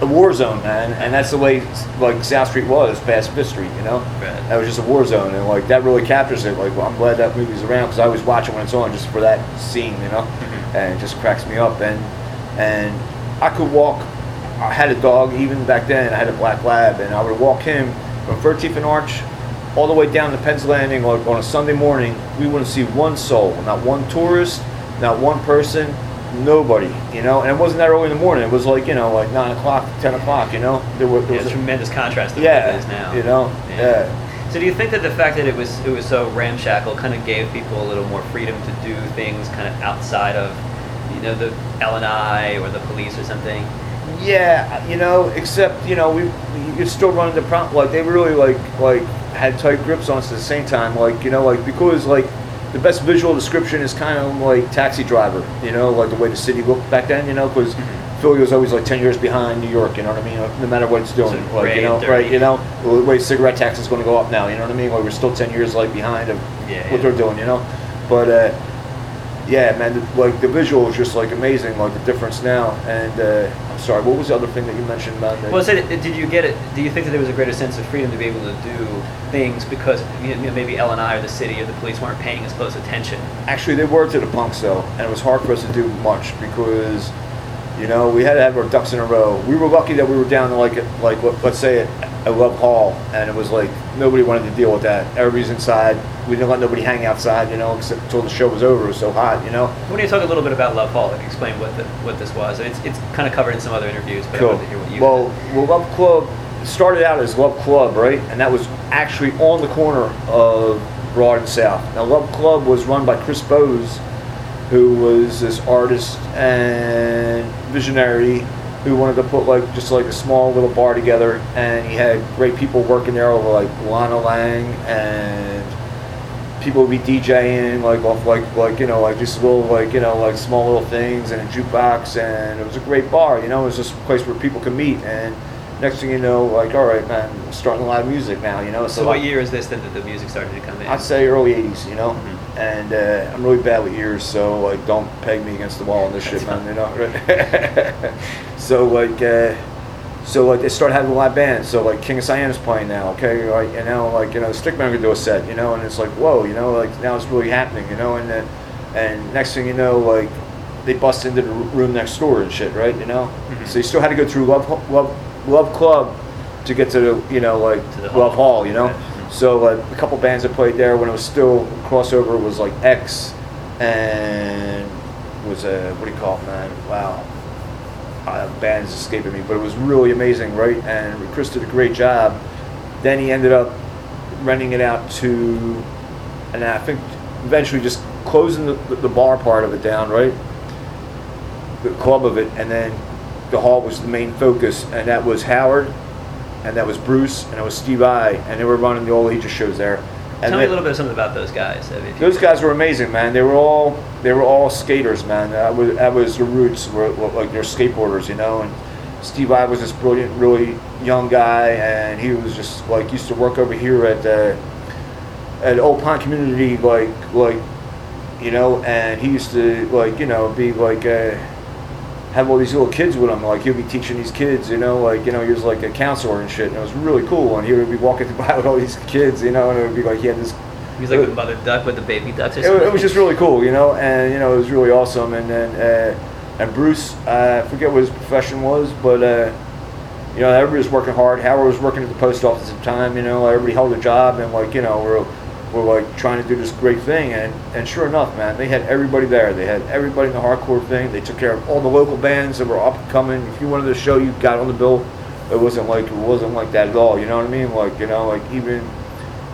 a 0.01 0.05
war 0.05 0.33
zone, 0.33 0.61
man, 0.61 0.91
and 0.93 1.13
that's 1.13 1.31
the 1.31 1.37
way 1.37 1.61
like 1.99 2.23
South 2.23 2.49
Street 2.49 2.67
was 2.67 2.99
past 3.01 3.31
Fifth 3.31 3.47
Street, 3.49 3.71
you 3.77 3.81
know. 3.83 3.99
Right. 3.99 4.21
That 4.49 4.57
was 4.57 4.67
just 4.67 4.79
a 4.79 4.83
war 4.83 5.05
zone, 5.05 5.33
and 5.35 5.47
like 5.47 5.67
that 5.67 5.83
really 5.83 6.05
captures 6.05 6.45
it. 6.45 6.57
Like, 6.57 6.75
well, 6.77 6.87
I'm 6.87 6.95
glad 6.97 7.15
that 7.17 7.35
movie's 7.35 7.63
around 7.63 7.85
because 7.87 7.99
I 7.99 8.05
always 8.05 8.21
watch 8.21 8.47
it 8.49 8.53
when 8.55 8.63
it's 8.63 8.73
on, 8.73 8.91
just 8.91 9.07
for 9.09 9.21
that 9.21 9.39
scene, 9.59 9.93
you 10.01 10.09
know, 10.09 10.21
Mhm. 10.41 10.75
and 10.75 10.93
it 10.97 10.99
just 10.99 11.17
cracks 11.17 11.45
me 11.47 11.57
up. 11.57 11.79
And 11.81 11.99
and 12.59 12.93
I 13.41 13.49
could 13.49 13.71
walk. 13.71 14.01
I 14.57 14.71
had 14.73 14.89
a 14.89 14.99
dog 15.01 15.33
even 15.33 15.65
back 15.65 15.87
then. 15.87 16.13
I 16.13 16.17
had 16.17 16.27
a 16.29 16.33
black 16.33 16.63
lab, 16.63 16.99
and 17.01 17.13
I 17.13 17.21
would 17.23 17.39
walk 17.39 17.61
him 17.61 17.91
from 18.25 18.39
13th 18.41 18.75
and 18.77 18.85
Arch 18.85 19.21
all 19.75 19.87
the 19.87 19.93
way 19.93 20.11
down 20.11 20.31
to 20.31 20.37
Penn's 20.37 20.65
Landing 20.65 21.03
like 21.03 21.25
on 21.27 21.37
a 21.37 21.43
Sunday 21.43 21.73
morning. 21.73 22.15
We 22.39 22.47
wouldn't 22.47 22.67
see 22.67 22.83
one 22.85 23.17
soul, 23.17 23.53
not 23.63 23.85
one 23.85 24.07
tourist, 24.07 24.61
not 25.01 25.19
one 25.19 25.39
person, 25.41 25.93
nobody, 26.45 26.87
you 27.13 27.21
know. 27.21 27.41
And 27.41 27.51
it 27.51 27.59
wasn't 27.59 27.79
that 27.79 27.89
early 27.89 28.09
in 28.09 28.15
the 28.17 28.23
morning. 28.23 28.45
It 28.45 28.51
was 28.51 28.65
like 28.65 28.87
you 28.87 28.95
know, 28.95 29.13
like 29.13 29.29
nine 29.31 29.51
o'clock, 29.57 29.87
ten 29.99 30.13
o'clock, 30.13 30.53
you 30.53 30.59
know. 30.59 30.81
There 30.97 31.07
were, 31.07 31.19
there 31.21 31.33
yeah, 31.33 31.43
was 31.43 31.47
a- 31.47 31.55
tremendous 31.55 31.89
contrast 31.89 32.35
to 32.35 32.41
yeah, 32.41 32.67
what 32.67 32.75
it 32.75 32.79
is 32.79 32.87
now. 32.87 33.13
you 33.13 33.23
know, 33.23 33.47
yeah. 33.69 34.21
So 34.51 34.59
do 34.61 34.65
you 34.65 34.73
think 34.73 34.91
that 34.91 35.03
the 35.03 35.11
fact 35.11 35.35
that 35.35 35.47
it 35.47 35.55
was 35.55 35.77
it 35.81 35.89
was 35.89 36.05
so 36.05 36.29
ramshackle 36.29 36.95
kind 36.95 37.13
of 37.13 37.25
gave 37.25 37.51
people 37.51 37.81
a 37.83 37.87
little 37.87 38.05
more 38.05 38.21
freedom 38.31 38.55
to 38.63 38.71
do 38.87 38.95
things 39.09 39.49
kind 39.49 39.67
of 39.67 39.73
outside 39.81 40.37
of, 40.37 40.55
you 41.13 41.21
know, 41.21 41.35
the 41.35 41.53
L 41.81 41.97
and 41.97 42.05
I 42.05 42.57
or 42.59 42.69
the 42.69 42.79
police 42.87 43.17
or 43.17 43.25
something? 43.25 43.65
Yeah, 44.21 44.87
you 44.87 44.97
know, 44.97 45.29
except 45.29 45.85
you 45.87 45.95
know, 45.95 46.09
we 46.11 46.23
you 46.23 46.75
could 46.77 46.87
still 46.87 47.11
run 47.11 47.29
into 47.29 47.41
problem. 47.43 47.75
Like 47.75 47.91
they 47.91 48.01
really 48.01 48.33
like 48.33 48.57
like 48.79 49.01
had 49.33 49.57
tight 49.59 49.83
grips 49.83 50.09
on 50.09 50.17
us 50.19 50.31
at 50.31 50.37
the 50.37 50.43
same 50.43 50.65
time. 50.65 50.95
Like 50.95 51.23
you 51.23 51.31
know, 51.31 51.43
like 51.45 51.63
because 51.65 52.05
like 52.05 52.25
the 52.73 52.79
best 52.79 53.01
visual 53.03 53.33
description 53.33 53.81
is 53.81 53.93
kind 53.93 54.17
of 54.17 54.37
like 54.37 54.71
Taxi 54.71 55.03
Driver. 55.03 55.45
You 55.63 55.71
know, 55.71 55.91
like 55.91 56.09
the 56.09 56.15
way 56.15 56.29
the 56.29 56.35
city 56.35 56.61
looked 56.61 56.89
back 56.89 57.07
then. 57.07 57.27
You 57.27 57.33
know, 57.33 57.47
because 57.49 57.73
Mhm. 57.75 58.21
Philly 58.21 58.39
was 58.39 58.53
always 58.53 58.71
like 58.71 58.85
ten 58.85 58.99
years 59.01 59.17
behind 59.17 59.61
New 59.61 59.69
York. 59.69 59.97
You 59.97 60.03
know 60.03 60.13
what 60.13 60.23
I 60.23 60.25
mean? 60.25 60.37
No 60.61 60.67
matter 60.67 60.87
what 60.87 61.01
it's 61.01 61.11
doing, 61.11 61.37
So 61.49 61.55
like 61.57 61.75
you 61.75 61.81
know, 61.81 61.99
right? 62.07 62.31
You 62.31 62.39
know, 62.39 62.59
the 62.83 62.89
way 63.03 63.19
cigarette 63.19 63.57
tax 63.57 63.77
is 63.77 63.87
going 63.87 64.01
to 64.01 64.05
go 64.05 64.17
up 64.17 64.31
now. 64.31 64.47
You 64.47 64.55
know 64.55 64.61
what 64.61 64.71
I 64.71 64.75
mean? 64.75 64.89
Like 64.89 65.03
we're 65.03 65.11
still 65.11 65.35
ten 65.35 65.51
years 65.51 65.75
like 65.75 65.93
behind 65.93 66.29
of 66.29 66.37
Yeah, 66.69 66.81
what 66.89 66.91
yeah. 66.91 66.97
they're 66.97 67.17
doing. 67.17 67.37
You 67.37 67.45
know, 67.45 67.65
but. 68.09 68.29
uh 68.29 68.53
yeah, 69.47 69.77
man, 69.77 69.93
the, 69.93 70.19
like 70.19 70.39
the 70.41 70.47
visual 70.47 70.87
is 70.89 70.95
just 70.95 71.15
like 71.15 71.31
amazing, 71.31 71.77
like 71.77 71.93
the 71.93 72.03
difference 72.05 72.41
now. 72.41 72.71
And 72.87 73.19
uh, 73.19 73.53
I'm 73.71 73.79
sorry, 73.79 74.03
what 74.03 74.17
was 74.17 74.29
the 74.29 74.35
other 74.35 74.47
thing 74.47 74.65
that 74.65 74.75
you 74.75 74.81
mentioned 74.85 75.17
about 75.17 75.41
the? 75.41 75.49
Well, 75.51 75.63
so 75.63 75.73
did 75.75 75.87
did 76.01 76.15
you 76.15 76.25
get 76.27 76.45
it? 76.45 76.55
Do 76.75 76.81
you 76.81 76.89
think 76.89 77.05
that 77.05 77.11
there 77.11 77.19
was 77.19 77.29
a 77.29 77.33
greater 77.33 77.53
sense 77.53 77.77
of 77.77 77.85
freedom 77.87 78.11
to 78.11 78.17
be 78.17 78.25
able 78.25 78.41
to 78.41 78.53
do 78.63 79.03
things 79.31 79.63
because 79.65 80.01
you 80.23 80.35
know, 80.35 80.51
maybe 80.51 80.77
L 80.77 80.91
and 80.91 80.99
I 81.01 81.15
or 81.17 81.21
the 81.21 81.27
city 81.29 81.59
or 81.61 81.65
the 81.65 81.73
police 81.73 81.99
weren't 82.01 82.19
paying 82.19 82.43
as 82.43 82.53
close 82.53 82.75
attention? 82.75 83.19
Actually, 83.47 83.75
they 83.75 83.85
were 83.85 84.09
to 84.09 84.19
the 84.19 84.27
punk 84.27 84.55
though, 84.57 84.81
and 84.81 85.01
it 85.01 85.09
was 85.09 85.21
hard 85.21 85.41
for 85.41 85.53
us 85.53 85.63
to 85.65 85.73
do 85.73 85.87
much 86.01 86.37
because, 86.39 87.11
you 87.79 87.87
know, 87.87 88.09
we 88.09 88.23
had 88.23 88.33
to 88.35 88.41
have 88.41 88.57
our 88.57 88.67
ducks 88.69 88.93
in 88.93 88.99
a 88.99 89.05
row. 89.05 89.37
We 89.47 89.55
were 89.55 89.67
lucky 89.67 89.93
that 89.93 90.07
we 90.07 90.17
were 90.17 90.27
down 90.29 90.49
to 90.49 90.55
like 90.55 90.75
like 91.01 91.21
let- 91.21 91.43
let's 91.43 91.59
say 91.59 91.81
at, 91.81 92.14
at 92.25 92.35
Love 92.37 92.57
Hall, 92.57 92.93
and 93.13 93.29
it 93.29 93.35
was 93.35 93.51
like 93.51 93.69
nobody 93.97 94.23
wanted 94.23 94.49
to 94.49 94.55
deal 94.55 94.71
with 94.73 94.81
that. 94.81 95.05
Everybody's 95.17 95.49
inside. 95.51 95.95
We 96.27 96.35
didn't 96.35 96.49
let 96.49 96.59
nobody 96.59 96.81
hang 96.81 97.05
outside, 97.05 97.51
you 97.51 97.57
know, 97.57 97.77
except 97.77 98.01
until 98.01 98.23
the 98.23 98.29
show 98.29 98.47
was 98.47 98.63
over. 98.63 98.85
It 98.85 98.87
was 98.87 98.97
so 98.99 99.11
hot, 99.11 99.45
you 99.45 99.51
know. 99.51 99.67
Don't 99.89 99.99
you 99.99 100.07
talk 100.07 100.23
a 100.23 100.25
little 100.25 100.41
bit 100.43 100.51
about 100.53 100.75
Love 100.75 100.89
Hall? 100.91 101.09
Like 101.11 101.23
explain 101.25 101.59
what 101.59 101.75
the, 101.77 101.83
what 102.03 102.17
this 102.17 102.33
was. 102.33 102.59
It's 102.59 102.79
it's 102.83 102.97
kind 103.13 103.27
of 103.27 103.33
covered 103.33 103.53
in 103.53 103.61
some 103.61 103.73
other 103.73 103.87
interviews, 103.87 104.25
but 104.27 104.35
I 104.35 104.39
Cool. 104.39 104.47
wanted 104.49 104.61
to 104.63 104.69
hear 104.69 104.79
what 104.79 104.91
you. 104.91 105.01
Well, 105.01 105.27
well, 105.53 105.65
Love 105.79 105.95
Club 105.95 106.27
started 106.65 107.03
out 107.03 107.19
as 107.19 107.37
Love 107.37 107.55
Club, 107.59 107.95
right? 107.95 108.19
And 108.31 108.39
that 108.39 108.51
was 108.51 108.65
actually 108.89 109.31
on 109.33 109.61
the 109.61 109.67
corner 109.75 110.05
of 110.27 110.81
Broad 111.13 111.37
and 111.39 111.47
South. 111.47 111.81
Now, 111.93 112.03
Love 112.05 112.29
Club 112.31 112.65
was 112.65 112.85
run 112.85 113.05
by 113.05 113.15
Chris 113.23 113.41
Bose, 113.43 113.99
who 114.71 114.95
was 114.95 115.41
this 115.41 115.59
artist 115.67 116.17
and 116.35 117.45
visionary 117.71 118.39
who 118.91 118.95
wanted 118.95 119.15
to 119.15 119.23
put 119.23 119.45
like 119.45 119.63
just 119.73 119.91
like 119.91 120.05
a 120.05 120.11
small 120.11 120.53
little 120.53 120.73
bar 120.73 120.93
together, 120.93 121.35
and 121.55 121.87
he 121.87 121.95
had 121.95 122.23
great 122.35 122.55
people 122.55 122.81
working 122.83 123.13
there, 123.15 123.31
over 123.31 123.49
like 123.49 123.69
Lana 123.89 124.17
Lang 124.19 124.65
and 124.85 125.63
people 126.63 126.81
would 126.81 126.89
be 126.89 126.97
DJing 126.97 127.83
like 127.83 128.03
off 128.03 128.25
like 128.25 128.55
like 128.55 128.79
you 128.79 128.87
know 128.87 128.99
like 129.01 129.19
just 129.19 129.43
little 129.43 129.61
like 129.61 129.93
you 129.93 129.99
know 129.99 130.17
like 130.17 130.35
small 130.35 130.71
little 130.71 130.87
things 130.89 131.31
and 131.31 131.41
a 131.41 131.51
jukebox, 131.51 132.19
and 132.21 132.59
it 132.59 132.65
was 132.65 132.75
a 132.75 132.81
great 132.81 133.09
bar. 133.11 133.39
You 133.41 133.49
know, 133.49 133.63
it 133.63 133.65
was 133.65 133.75
just 133.77 133.93
a 133.93 133.97
place 134.05 134.25
where 134.25 134.37
people 134.39 134.59
could 134.61 134.73
meet 134.73 134.97
and. 134.99 135.35
Next 135.81 135.99
thing 135.99 136.09
you 136.09 136.19
know, 136.19 136.45
like, 136.45 136.73
all 136.73 136.85
right, 136.85 137.05
man, 137.05 137.29
starting 137.51 137.83
a 137.83 137.85
lot 137.85 137.99
of 137.99 138.07
music 138.07 138.41
now, 138.41 138.61
you 138.61 138.71
know. 138.71 138.87
So, 138.87 139.05
what 139.05 139.21
year 139.21 139.41
is 139.41 139.51
this 139.51 139.67
that 139.67 139.93
the 139.93 140.01
music 140.05 140.29
started 140.29 140.53
to 140.53 140.61
come 140.61 140.79
in? 140.79 140.87
I'd 140.87 141.01
say 141.01 141.27
early 141.27 141.53
'80s, 141.53 141.85
you 141.85 141.95
know. 141.95 142.11
Mhm. 142.11 142.34
And 142.57 142.93
uh, 142.93 143.31
I'm 143.33 143.43
really 143.43 143.61
bad 143.61 143.83
with 143.83 143.93
years, 143.93 144.23
so 144.23 144.61
like, 144.61 144.85
don't 144.87 145.09
peg 145.21 145.45
me 145.45 145.55
against 145.55 145.77
the 145.77 145.83
wall 145.83 146.05
on 146.05 146.13
this 146.13 146.23
shit, 146.23 146.45
man. 146.47 146.65
You 146.65 146.73
know. 146.73 148.13
so 148.57 148.87
like, 148.87 149.21
uh, 149.21 149.55
so 150.25 150.47
like, 150.47 150.61
they 150.61 150.69
start 150.69 150.91
having 150.91 151.11
a 151.11 151.13
lot 151.13 151.29
of 151.29 151.35
bands. 151.35 151.67
So 151.67 151.83
like, 151.83 152.01
King 152.01 152.17
of 152.19 152.29
is 152.29 152.57
playing 152.57 152.87
now, 152.87 153.09
okay? 153.11 153.49
Like, 153.49 153.73
you 153.73 153.83
know, 153.83 154.09
like, 154.09 154.33
you 154.33 154.39
know, 154.39 154.51
Stickman 154.51 154.91
could 154.91 155.01
do 155.01 155.11
a 155.11 155.15
set, 155.15 155.47
you 155.49 155.55
know, 155.55 155.73
and 155.73 155.83
it's 155.83 155.99
like, 155.99 156.09
whoa, 156.11 156.45
you 156.45 156.53
know, 156.53 156.71
like 156.71 156.89
now 157.01 157.15
it's 157.15 157.25
really 157.25 157.49
happening, 157.49 157.89
you 157.89 157.97
know, 157.97 158.15
and 158.15 158.31
uh, 158.31 158.45
and 158.97 159.33
next 159.33 159.53
thing 159.53 159.67
you 159.67 159.73
know, 159.73 159.99
like, 159.99 160.29
they 160.85 160.93
bust 160.93 161.25
into 161.25 161.41
the 161.41 161.49
room 161.51 161.93
next 161.93 162.17
door 162.19 162.41
and 162.41 162.51
shit, 162.51 162.73
right? 162.73 162.95
You 162.97 163.05
know. 163.05 163.29
Mhm. 163.49 163.67
So 163.67 163.79
you 163.79 163.83
still 163.83 163.99
had 164.01 164.09
to 164.09 164.15
go 164.15 164.25
through 164.27 164.45
Love 164.45 164.69
Love 164.91 165.13
Love 165.47 165.73
Club 165.73 166.15
to 166.65 166.73
get 166.73 166.89
to 166.91 166.99
the 166.99 167.33
you 167.33 167.39
know 167.41 167.57
like 167.57 167.81
Love 168.13 168.35
hall. 168.35 168.65
You 168.65 168.73
know. 168.73 168.85
Right. 168.87 169.14
So 169.31 169.67
a 169.67 169.95
couple 169.95 170.17
bands 170.17 170.43
that 170.43 170.53
played 170.53 170.75
there 170.75 170.97
when 170.97 171.09
it 171.09 171.11
was 171.11 171.25
still 171.25 171.65
crossover 171.83 172.41
was 172.41 172.59
like 172.59 172.73
X 172.83 173.33
and 173.79 174.89
was 175.47 175.65
a 175.65 175.93
what 175.95 176.05
do 176.05 176.11
you 176.11 176.17
call 176.17 176.39
it, 176.39 176.45
man? 176.45 176.87
Wow, 176.87 177.23
uh, 178.25 178.59
bands 178.59 178.93
escaping 178.93 179.33
me, 179.33 179.41
but 179.41 179.55
it 179.55 179.61
was 179.61 179.75
really 179.75 180.11
amazing, 180.11 180.55
right? 180.55 180.77
And 180.85 181.31
Chris 181.33 181.49
did 181.49 181.63
a 181.63 181.67
great 181.67 181.93
job. 181.93 182.39
Then 183.01 183.19
he 183.19 183.31
ended 183.31 183.51
up 183.51 183.73
renting 184.41 184.71
it 184.71 184.81
out 184.81 185.09
to, 185.11 185.83
and 186.53 186.63
I 186.63 186.77
think 186.79 186.99
eventually 187.43 187.81
just 187.81 188.01
closing 188.25 188.65
the, 188.65 188.73
the 188.95 189.09
bar 189.09 189.37
part 189.37 189.63
of 189.63 189.73
it 189.73 189.83
down, 189.83 190.09
right? 190.09 190.33
The 191.83 191.91
club 191.95 192.25
of 192.25 192.37
it, 192.37 192.47
and 192.57 192.71
then 192.71 192.91
the 193.51 193.61
hall 193.61 193.81
was 193.81 194.01
the 194.01 194.07
main 194.07 194.33
focus, 194.33 194.85
and 194.85 195.07
that 195.07 195.23
was 195.23 195.43
Howard, 195.43 195.93
and 196.65 196.75
that 196.75 196.87
was 196.87 196.97
Bruce, 196.97 197.45
and 197.45 197.59
it 197.59 197.63
was 197.63 197.77
Steve 197.77 198.01
I, 198.01 198.31
and 198.31 198.59
they 198.59 198.65
were 198.65 198.75
running 198.75 199.05
the 199.05 199.11
old 199.11 199.31
Aegis 199.31 199.51
shows 199.51 199.77
there. 199.77 199.97
And 200.41 200.51
Tell 200.51 200.59
me 200.59 200.65
a 200.65 200.69
little 200.69 200.83
bit 200.83 200.91
of 200.91 200.97
something 200.97 201.13
about 201.13 201.33
those 201.33 201.51
guys. 201.51 201.91
I 201.91 202.01
mean, 202.01 202.17
those 202.19 202.37
guys 202.37 202.61
were 202.61 202.71
amazing, 202.71 203.11
man. 203.11 203.33
They 203.33 203.41
were 203.41 203.53
all 203.53 204.03
they 204.21 204.33
were 204.33 204.41
all 204.43 204.69
skaters, 204.69 205.23
man. 205.23 205.51
That 205.51 205.75
was 205.75 205.95
that 205.95 206.13
was 206.13 206.37
the 206.37 206.43
roots. 206.43 206.89
Were 206.89 207.09
like 207.09 207.51
they're 207.51 207.61
skateboarders, 207.61 208.27
you 208.27 208.35
know. 208.35 208.63
And 208.63 209.25
Steve 209.25 209.51
I 209.51 209.65
was 209.65 209.79
this 209.79 209.91
brilliant, 209.93 210.37
really 210.39 210.77
young 211.03 211.29
guy, 211.29 211.69
and 211.69 212.19
he 212.19 212.31
was 212.31 212.55
just 212.55 212.87
like 212.89 213.11
used 213.13 213.27
to 213.29 213.35
work 213.35 213.57
over 213.57 213.73
here 213.73 214.05
at 214.05 214.23
the 214.23 214.57
at 215.61 215.79
Old 215.79 216.01
Pine 216.03 216.19
Community, 216.19 216.77
like 216.77 217.09
like 217.33 217.61
you 218.41 218.51
know. 218.51 218.83
And 218.83 219.21
he 219.21 219.29
used 219.29 219.51
to 219.51 219.87
like 219.89 220.19
you 220.19 220.25
know 220.25 220.51
be 220.53 220.73
like. 220.73 221.05
Uh, 221.05 221.37
have 222.35 222.49
all 222.49 222.57
these 222.57 222.73
little 222.73 222.91
kids 222.91 223.15
with 223.15 223.29
him. 223.29 223.41
Like 223.41 223.61
he'll 223.61 223.73
be 223.73 223.83
teaching 223.83 224.17
these 224.17 224.31
kids, 224.31 224.69
you 224.69 224.75
know, 224.75 225.01
like 225.01 225.25
you 225.25 225.31
know, 225.31 225.41
he 225.41 225.51
was 225.51 225.63
like 225.63 225.81
a 225.83 225.89
counselor 225.89 226.41
and 226.41 226.51
shit. 226.51 226.67
And 226.67 226.75
it 226.75 226.81
was 226.81 226.91
really 226.91 227.25
cool. 227.27 227.57
And 227.57 227.65
he 227.65 227.71
would 227.71 227.89
be 227.89 227.95
walking 227.95 228.27
by 228.37 228.57
with 228.57 228.65
all 228.65 228.77
these 228.77 228.97
kids, 229.07 229.41
you 229.41 229.51
know, 229.51 229.71
and 229.71 229.79
it 229.79 229.87
would 229.87 229.95
be 229.95 230.03
like 230.03 230.19
he 230.19 230.27
had 230.27 230.35
this 230.37 230.53
He's 230.99 231.11
like 231.11 231.21
the 231.21 231.27
mother 231.27 231.55
duck 231.65 231.85
with 231.85 231.95
the 231.95 232.01
baby 232.01 232.31
ducks 232.31 232.55
or 232.55 232.59
it, 232.59 232.63
something. 232.63 232.81
wa- 232.81 232.87
it 232.87 232.93
was 232.93 233.01
just 233.01 233.15
really 233.15 233.35
cool, 233.35 233.63
you 233.63 233.71
know, 233.71 233.95
and 233.95 234.31
you 234.31 234.39
know 234.39 234.53
it 234.53 234.57
was 234.57 234.69
really 234.69 234.91
awesome. 234.91 235.33
And 235.33 235.49
then 235.49 235.75
uh, 235.75 236.59
and 236.59 236.73
Bruce, 236.73 237.15
uh, 237.27 237.63
I 237.65 237.69
forget 237.69 237.91
what 237.91 237.99
his 237.99 238.09
profession 238.09 238.61
was, 238.61 238.91
but 239.03 239.21
uh, 239.23 239.53
you 240.35 240.41
know 240.41 240.51
everybody 240.51 240.77
was 240.77 240.89
working 240.89 241.13
hard. 241.13 241.41
Howard 241.41 241.67
was 241.67 241.79
working 241.79 242.03
at 242.03 242.09
the 242.09 242.15
post 242.15 242.43
office 242.43 242.69
at 242.69 242.77
the 242.77 242.85
time. 242.85 243.17
You 243.17 243.23
know, 243.23 243.47
everybody 243.47 243.73
held 243.73 243.91
a 243.93 243.99
job, 243.99 244.39
and 244.39 244.53
like 244.53 244.73
you 244.73 244.81
know 244.81 245.01
we're 245.03 245.25
we're 245.75 245.83
like 245.83 246.17
trying 246.17 246.41
to 246.41 246.47
do 246.47 246.55
this 246.55 246.71
great 246.71 246.99
thing. 247.01 247.33
And 247.33 247.53
and 247.75 247.87
sure 247.87 248.07
enough, 248.07 248.35
man, 248.37 248.57
they 248.57 248.67
had 248.67 248.81
everybody 248.83 249.25
there. 249.25 249.53
They 249.53 249.65
had 249.65 249.81
everybody 249.83 250.29
in 250.29 250.33
the 250.33 250.39
hardcore 250.41 250.83
thing. 250.87 251.11
They 251.11 251.21
took 251.21 251.37
care 251.37 251.53
of 251.53 251.69
all 251.69 251.81
the 251.81 251.89
local 251.89 252.17
bands 252.17 252.57
that 252.59 252.67
were 252.67 252.79
up 252.79 252.95
and 252.97 253.09
coming. 253.11 253.41
If 253.47 253.61
you 253.61 253.67
wanted 253.67 253.85
to 253.93 253.95
show, 253.95 254.17
you 254.17 254.31
got 254.39 254.57
on 254.59 254.67
the 254.67 254.73
bill. 254.73 255.05
It 255.51 255.59
wasn't 255.59 255.89
like 255.89 256.05
it 256.05 256.13
wasn't 256.13 256.53
like 256.53 256.71
that 256.71 256.87
at 256.87 256.95
all. 256.95 257.19
You 257.19 257.25
know 257.25 257.37
what 257.37 257.45
I 257.45 257.49
mean? 257.49 257.71
Like 257.73 257.99
you 257.99 258.07
know, 258.07 258.27
like 258.27 258.41
even 258.51 258.87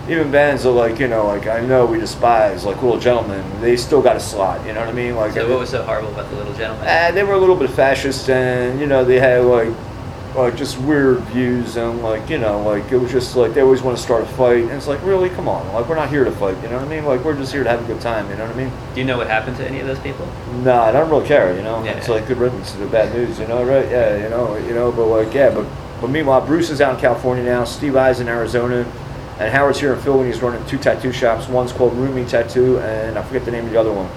even 0.10 0.32
bands 0.32 0.66
are 0.66 0.72
like 0.72 1.00
you 1.00 1.08
know 1.08 1.25
like 1.25 1.48
I 1.48 1.62
know 1.66 1.86
we 1.86 2.00
despise 2.00 2.66
like 2.66 2.82
Little 2.82 3.00
Gentlemen. 3.00 3.44
They 3.60 3.75
still 3.75 4.01
got 4.01 4.16
a 4.16 4.20
slot. 4.20 4.66
You 4.66 4.74
know 4.74 4.80
what 4.82 4.90
I 4.90 4.94
mean? 4.94 5.16
Like 5.16 5.34
So 5.34 5.50
what 5.50 5.60
was 5.60 5.70
so 5.70 5.84
horrible 5.84 6.10
about 6.12 6.30
the 6.30 6.36
little 6.38 6.54
Gentlemen? 6.54 6.88
uh, 6.88 7.12
they 7.12 7.24
were 7.24 7.34
a 7.34 7.38
little 7.40 7.56
bit 7.56 7.72
fascist, 7.72 8.30
and 8.30 8.80
you 8.80 8.86
know 8.86 9.04
they 9.04 9.20
had 9.20 9.44
like 9.44 9.74
like 10.36 10.56
just 10.56 10.78
weird 10.80 11.20
views, 11.26 11.76
and 11.76 12.02
like 12.02 12.30
you 12.30 12.38
know 12.38 12.62
like 12.64 12.92
it 12.92 12.98
was 12.98 13.12
just 13.12 13.36
like 13.36 13.54
they 13.54 13.62
always 13.62 13.82
want 13.82 13.98
to 13.98 14.04
start 14.04 14.24
a 14.24 14.28
fight, 14.28 14.64
and 14.64 14.72
it's 14.72 14.88
like 14.88 15.04
really 15.04 15.30
come 15.30 15.48
on, 15.50 15.68
like 15.74 15.88
we're 15.90 15.96
not 15.96 16.10
here 16.10 16.24
to 16.24 16.32
fight. 16.32 16.56
You 16.64 16.70
know 16.70 16.78
what 16.78 16.86
I 16.86 16.90
mean? 16.90 17.06
Like 17.06 17.24
we're 17.24 17.36
just 17.36 17.52
here 17.52 17.64
to 17.64 17.70
have 17.70 17.84
a 17.84 17.88
good 17.88 18.02
time. 18.02 18.30
You 18.30 18.38
know 18.38 18.46
what 18.46 18.56
I 18.56 18.58
mean? 18.58 18.72
Do 18.94 19.00
you 19.02 19.06
know 19.06 19.18
what 19.18 19.28
happened 19.28 19.58
to 19.58 19.68
any 19.68 19.80
of 19.80 19.88
those 19.88 20.00
people? 20.00 20.26
Nah, 20.64 20.84
I 20.84 20.92
don't 20.92 21.10
really 21.10 21.28
care. 21.28 21.56
You 21.56 21.62
know, 21.64 21.84
Yeah. 21.84 21.92
it's 21.92 22.08
like 22.08 22.28
good 22.28 22.38
riddance 22.38 22.72
to 22.72 22.78
the 22.78 22.88
bad 22.88 23.14
news. 23.14 23.40
You 23.40 23.48
know, 23.48 23.64
right? 23.64 23.90
Yeah, 23.90 24.24
you 24.24 24.30
know, 24.30 24.56
you 24.58 24.74
know, 24.74 24.92
but 24.92 25.06
like 25.08 25.34
yeah, 25.34 25.50
but 25.54 25.66
but 26.00 26.10
meanwhile, 26.10 26.42
Bruce 26.46 26.70
is 26.70 26.82
out 26.82 26.96
in 26.96 27.00
California 27.02 27.44
now. 27.44 27.64
Steve 27.66 27.96
I's 27.96 28.20
in 28.20 28.28
Arizona. 28.28 28.86
And 29.40 29.52
Howard's 29.52 29.80
here 29.80 29.92
in 29.94 30.00
Philly, 30.02 30.20
and 30.20 30.28
he's 30.32 30.42
running 30.44 30.64
two 30.68 30.78
tattoo 30.78 31.12
shops. 31.12 31.48
One's 31.48 31.72
called 31.72 31.94
Roomy 31.94 32.26
Tattoo, 32.26 32.78
and 32.78 33.18
I 33.18 33.24
forget 33.24 33.44
the 33.44 33.50
name 33.50 33.66
of 33.66 33.72
the 33.72 33.80
other 33.80 33.92
one. 33.92 34.08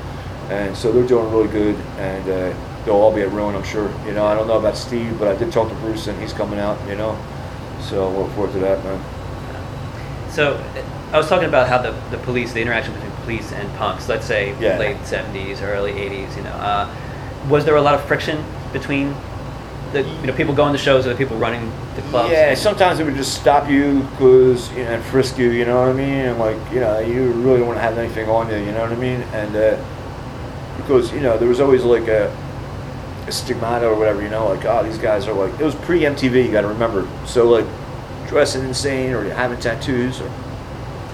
And 0.50 0.76
so 0.76 0.92
they're 0.92 1.06
doing 1.06 1.30
really 1.32 1.48
good, 1.48 1.76
and 1.96 2.28
uh, 2.28 2.54
they'll 2.84 2.94
all 2.94 3.14
be 3.14 3.22
at 3.22 3.30
Ruin, 3.30 3.54
I'm 3.54 3.64
sure. 3.64 3.90
You 4.06 4.12
know, 4.12 4.26
I 4.26 4.34
don't 4.34 4.46
know 4.46 4.58
about 4.58 4.76
Steve, 4.76 5.18
but 5.18 5.28
I 5.28 5.36
did 5.36 5.52
talk 5.52 5.68
to 5.68 5.74
Bruce, 5.76 6.06
and 6.06 6.20
he's 6.20 6.32
coming 6.32 6.58
out. 6.58 6.78
You 6.88 6.96
know, 6.96 7.18
so 7.80 8.10
look 8.10 8.30
forward 8.32 8.52
to 8.52 8.58
that, 8.60 8.82
man. 8.84 9.02
So 10.30 10.62
I 11.12 11.18
was 11.18 11.28
talking 11.28 11.48
about 11.48 11.68
how 11.68 11.78
the, 11.78 11.92
the 12.10 12.18
police, 12.24 12.52
the 12.52 12.60
interaction 12.60 12.92
between 12.94 13.12
police 13.22 13.52
and 13.52 13.72
punks, 13.76 14.08
let's 14.08 14.26
say 14.26 14.50
Yeah. 14.60 14.78
late 14.78 14.96
70s, 14.98 15.62
early 15.62 15.92
80s, 15.92 16.36
you 16.36 16.42
know, 16.42 16.50
uh, 16.50 16.92
was 17.48 17.64
there 17.64 17.76
a 17.76 17.82
lot 17.82 17.94
of 17.94 18.04
friction 18.04 18.44
between 18.72 19.14
the, 19.92 20.02
you 20.02 20.26
know, 20.26 20.32
people 20.32 20.54
going 20.54 20.72
to 20.72 20.78
shows 20.78 21.06
and 21.06 21.14
the 21.14 21.18
people 21.18 21.36
running 21.36 21.70
the 21.94 22.02
clubs? 22.02 22.32
Yeah, 22.32 22.54
sometimes 22.54 22.98
it 22.98 23.04
would 23.04 23.14
just 23.14 23.40
stop 23.40 23.70
you 23.70 24.00
because 24.10 24.72
you 24.72 24.82
know 24.82 24.90
and 24.90 25.04
frisk 25.04 25.38
you. 25.38 25.50
You 25.50 25.64
know 25.66 25.78
what 25.78 25.90
I 25.90 25.92
mean? 25.92 26.08
And 26.08 26.38
like 26.38 26.56
you 26.72 26.80
know, 26.80 26.98
you 26.98 27.30
really 27.32 27.58
don't 27.58 27.68
want 27.68 27.76
to 27.78 27.82
have 27.82 27.96
anything 27.96 28.28
on 28.28 28.50
you. 28.50 28.56
You 28.56 28.72
know 28.72 28.80
what 28.80 28.90
I 28.90 28.96
mean? 28.96 29.20
And 29.32 29.54
uh, 29.54 29.84
because 30.78 31.12
you 31.12 31.20
know 31.20 31.38
there 31.38 31.48
was 31.48 31.60
always 31.60 31.84
like 31.84 32.08
a 32.08 32.34
stigmata 33.32 33.86
or 33.86 33.94
whatever. 33.96 34.22
You 34.22 34.28
know, 34.30 34.48
like 34.48 34.64
oh 34.64 34.82
these 34.82 34.98
guys 34.98 35.26
are 35.26 35.32
like 35.34 35.58
it 35.60 35.64
was 35.64 35.74
pre 35.74 36.00
MTV. 36.00 36.44
You 36.46 36.52
got 36.52 36.62
to 36.62 36.68
remember. 36.68 37.06
So 37.26 37.48
like 37.48 37.66
dressing 38.28 38.64
insane 38.64 39.12
or 39.12 39.24
having 39.30 39.58
tattoos 39.60 40.20
or 40.20 40.30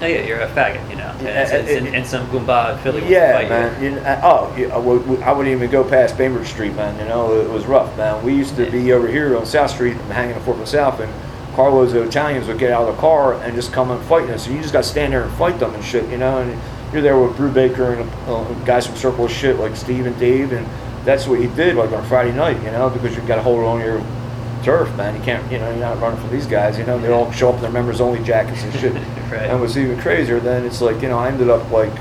Oh, 0.03 0.07
yeah, 0.07 0.21
you're 0.23 0.39
a 0.39 0.47
faggot, 0.47 0.89
you 0.89 0.95
know, 0.95 1.03
and, 1.19 1.21
Yeah, 1.21 1.29
it's- 1.43 1.51
it's- 1.51 1.69
it- 1.69 1.77
and, 1.83 1.95
and 1.95 2.07
some 2.07 2.25
goomba 2.29 2.73
in 2.73 2.79
Philly 2.79 3.07
Yeah, 3.07 3.33
fight 3.33 3.43
you. 3.43 3.49
man. 3.49 3.83
You 3.83 3.99
uh, 3.99 4.19
oh, 4.23 4.55
yeah, 4.57 4.67
I 4.75 5.29
I 5.29 5.31
wouldn't 5.31 5.55
even 5.55 5.69
go 5.69 5.83
past 5.83 6.17
Bainbridge 6.17 6.47
Street, 6.47 6.75
man. 6.75 6.97
You 6.97 7.05
know, 7.05 7.39
it 7.39 7.47
was 7.47 7.67
rough, 7.67 7.95
man. 7.97 8.23
We 8.25 8.33
used 8.33 8.55
to 8.55 8.65
be 8.71 8.91
over 8.93 9.07
here 9.07 9.37
on 9.37 9.45
South 9.45 9.69
Street 9.69 9.95
and 9.95 10.11
hanging 10.11 10.39
Fourth 10.39 10.57
and 10.57 10.67
South, 10.67 10.99
and 11.01 11.13
Carlos 11.55 11.91
the 11.91 12.01
Italians 12.01 12.47
would 12.47 12.57
get 12.57 12.71
out 12.71 12.87
of 12.89 12.95
the 12.95 12.99
car 12.99 13.35
and 13.43 13.53
just 13.53 13.71
come 13.73 13.91
and 13.91 14.01
fight 14.05 14.27
us. 14.31 14.45
So 14.45 14.51
you 14.51 14.59
just 14.61 14.73
got 14.73 14.81
to 14.85 14.89
stand 14.89 15.13
there 15.13 15.21
and 15.21 15.31
fight 15.33 15.59
them 15.59 15.75
and 15.75 15.83
shit, 15.85 16.09
you 16.09 16.17
know. 16.17 16.39
And 16.39 16.59
you're 16.91 17.03
there 17.03 17.19
with 17.19 17.37
Brubaker 17.37 18.01
and 18.01 18.09
uh, 18.27 18.43
guys 18.65 18.87
from 18.87 18.95
Circle 18.95 19.25
of 19.25 19.31
Shit 19.31 19.59
like 19.59 19.75
Steve 19.75 20.07
and 20.07 20.17
Dave, 20.19 20.51
and 20.51 20.65
that's 21.05 21.27
what 21.27 21.39
you 21.39 21.49
did 21.55 21.75
like 21.75 21.91
on 21.91 22.03
Friday 22.05 22.31
night, 22.35 22.57
you 22.63 22.71
know, 22.71 22.89
because 22.89 23.15
you've 23.15 23.27
got 23.27 23.35
to 23.37 23.41
hold 23.41 23.63
on 23.63 23.79
your 23.79 24.01
turf, 24.63 24.95
man. 24.95 25.15
You 25.15 25.21
can't, 25.23 25.51
you 25.51 25.57
know, 25.57 25.69
you're 25.69 25.79
not 25.79 25.99
running 25.99 26.19
from 26.19 26.29
these 26.31 26.45
guys. 26.45 26.77
You 26.77 26.85
know, 26.85 26.99
they 26.99 27.11
all 27.11 27.31
show 27.31 27.49
up 27.49 27.55
in 27.55 27.61
their 27.61 27.71
members 27.71 27.99
only 28.01 28.23
jackets 28.23 28.63
and 28.63 28.73
shit. 28.75 28.93
Right. 29.31 29.49
And 29.49 29.61
what's 29.61 29.77
even 29.77 29.97
crazier, 30.01 30.41
then 30.41 30.65
it's 30.65 30.81
like, 30.81 31.01
you 31.01 31.07
know, 31.07 31.17
I 31.17 31.29
ended 31.29 31.49
up 31.49 31.71
like 31.71 31.93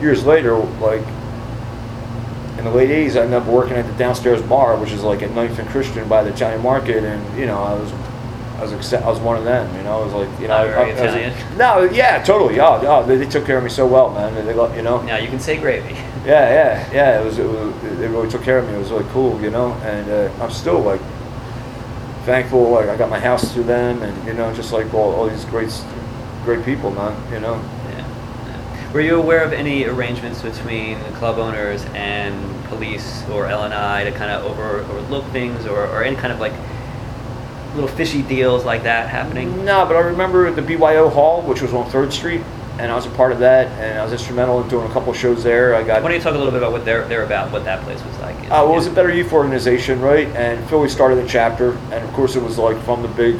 years 0.00 0.26
later, 0.26 0.56
like 0.56 1.00
in 2.58 2.64
the 2.64 2.72
late 2.72 2.90
80s, 2.90 3.14
I 3.16 3.22
ended 3.22 3.34
up 3.34 3.46
working 3.46 3.74
at 3.74 3.86
the 3.86 3.92
downstairs 3.92 4.42
bar, 4.42 4.76
which 4.76 4.90
is 4.90 5.04
like 5.04 5.22
at 5.22 5.30
Ninth 5.30 5.60
and 5.60 5.68
Christian 5.68 6.08
by 6.08 6.24
the 6.24 6.30
Italian 6.30 6.60
market, 6.60 7.04
and 7.04 7.38
you 7.38 7.46
know, 7.46 7.62
I 7.62 7.74
was. 7.74 7.92
I 8.58 8.64
was, 8.64 8.72
accept, 8.74 9.04
I 9.04 9.08
was 9.10 9.18
one 9.18 9.36
of 9.36 9.42
them, 9.44 9.74
you 9.76 9.82
know. 9.82 10.00
I 10.00 10.04
was 10.04 10.12
like, 10.12 10.40
you 10.40 10.46
know, 10.46 10.54
I, 10.54 10.66
I, 10.66 10.82
I 10.82 10.90
was- 10.92 11.00
Italian? 11.00 11.58
no, 11.58 11.82
yeah, 11.82 12.22
totally. 12.22 12.54
Yeah, 12.54 12.80
yeah, 12.80 13.02
they, 13.02 13.16
they 13.16 13.26
took 13.26 13.44
care 13.44 13.58
of 13.58 13.64
me 13.64 13.70
so 13.70 13.86
well, 13.88 14.10
man. 14.12 14.46
They, 14.46 14.54
got, 14.54 14.76
you 14.76 14.82
know. 14.82 15.02
Now 15.02 15.16
you 15.16 15.26
can 15.26 15.40
say 15.40 15.56
gravy. 15.56 15.96
Yeah, 16.24 16.48
yeah, 16.50 16.92
yeah. 16.92 17.20
It 17.20 17.24
was, 17.24 17.38
it 17.38 17.46
was. 17.46 17.74
They 17.82 18.06
really 18.06 18.30
took 18.30 18.42
care 18.42 18.58
of 18.58 18.68
me. 18.68 18.74
It 18.74 18.78
was 18.78 18.90
really 18.90 19.08
cool, 19.10 19.40
you 19.40 19.50
know. 19.50 19.72
And 19.82 20.08
uh, 20.08 20.32
I'm 20.42 20.50
still 20.50 20.80
like 20.80 21.00
thankful. 22.24 22.70
Like 22.70 22.88
I 22.88 22.96
got 22.96 23.10
my 23.10 23.18
house 23.18 23.52
through 23.52 23.64
them, 23.64 24.02
and 24.02 24.26
you 24.26 24.34
know, 24.34 24.54
just 24.54 24.72
like 24.72 24.92
all, 24.94 25.12
all 25.14 25.28
these 25.28 25.44
great, 25.46 25.72
great 26.44 26.64
people, 26.64 26.90
man. 26.92 27.32
You 27.32 27.40
know. 27.40 27.54
Yeah. 27.90 27.98
yeah. 28.46 28.92
Were 28.92 29.00
you 29.00 29.16
aware 29.16 29.42
of 29.42 29.52
any 29.52 29.84
arrangements 29.86 30.42
between 30.42 30.98
the 31.00 31.10
club 31.18 31.38
owners 31.38 31.84
and 31.94 32.64
police 32.66 33.22
or 33.28 33.46
LNI 33.46 34.04
to 34.04 34.12
kind 34.12 34.30
of 34.30 34.44
over, 34.44 34.80
overlook 34.80 35.24
things 35.26 35.66
or, 35.66 35.86
or 35.86 36.02
any 36.02 36.16
kind 36.16 36.32
of 36.32 36.40
like 36.40 36.52
little 37.74 37.88
fishy 37.88 38.22
deals 38.22 38.64
like 38.64 38.84
that 38.84 39.08
happening? 39.08 39.64
No, 39.64 39.84
but 39.86 39.96
I 39.96 40.00
remember 40.00 40.50
the 40.52 40.62
BYO 40.62 41.08
Hall, 41.08 41.42
which 41.42 41.62
was 41.62 41.74
on 41.74 41.90
Third 41.90 42.12
Street, 42.12 42.42
and 42.82 42.90
I 42.90 42.96
was 42.96 43.06
a 43.06 43.10
part 43.10 43.30
of 43.30 43.38
that, 43.38 43.68
and 43.78 43.96
I 43.96 44.02
was 44.02 44.12
instrumental 44.12 44.60
in 44.60 44.68
doing 44.68 44.90
a 44.90 44.92
couple 44.92 45.12
of 45.12 45.16
shows 45.16 45.44
there. 45.44 45.76
I 45.76 45.84
got 45.84 46.02
Why 46.02 46.08
don't 46.08 46.18
you 46.18 46.22
talk 46.22 46.34
a 46.34 46.36
little 46.36 46.50
bit 46.50 46.58
about 46.58 46.72
what 46.72 46.84
they're, 46.84 47.06
they're 47.06 47.22
about, 47.22 47.52
what 47.52 47.64
that 47.64 47.80
place 47.84 48.02
was 48.04 48.18
like? 48.18 48.34
uh, 48.46 48.48
well, 48.48 48.72
it 48.72 48.74
was 48.74 48.88
a 48.88 48.90
Better 48.90 49.14
Youth 49.14 49.32
organization, 49.32 50.00
right? 50.00 50.26
And 50.34 50.68
Philly 50.68 50.88
started 50.88 51.22
the 51.22 51.28
chapter, 51.28 51.74
and 51.92 52.04
of 52.04 52.12
course 52.12 52.34
it 52.34 52.42
was 52.42 52.58
like 52.58 52.76
from 52.82 53.00
the 53.02 53.08
big, 53.08 53.38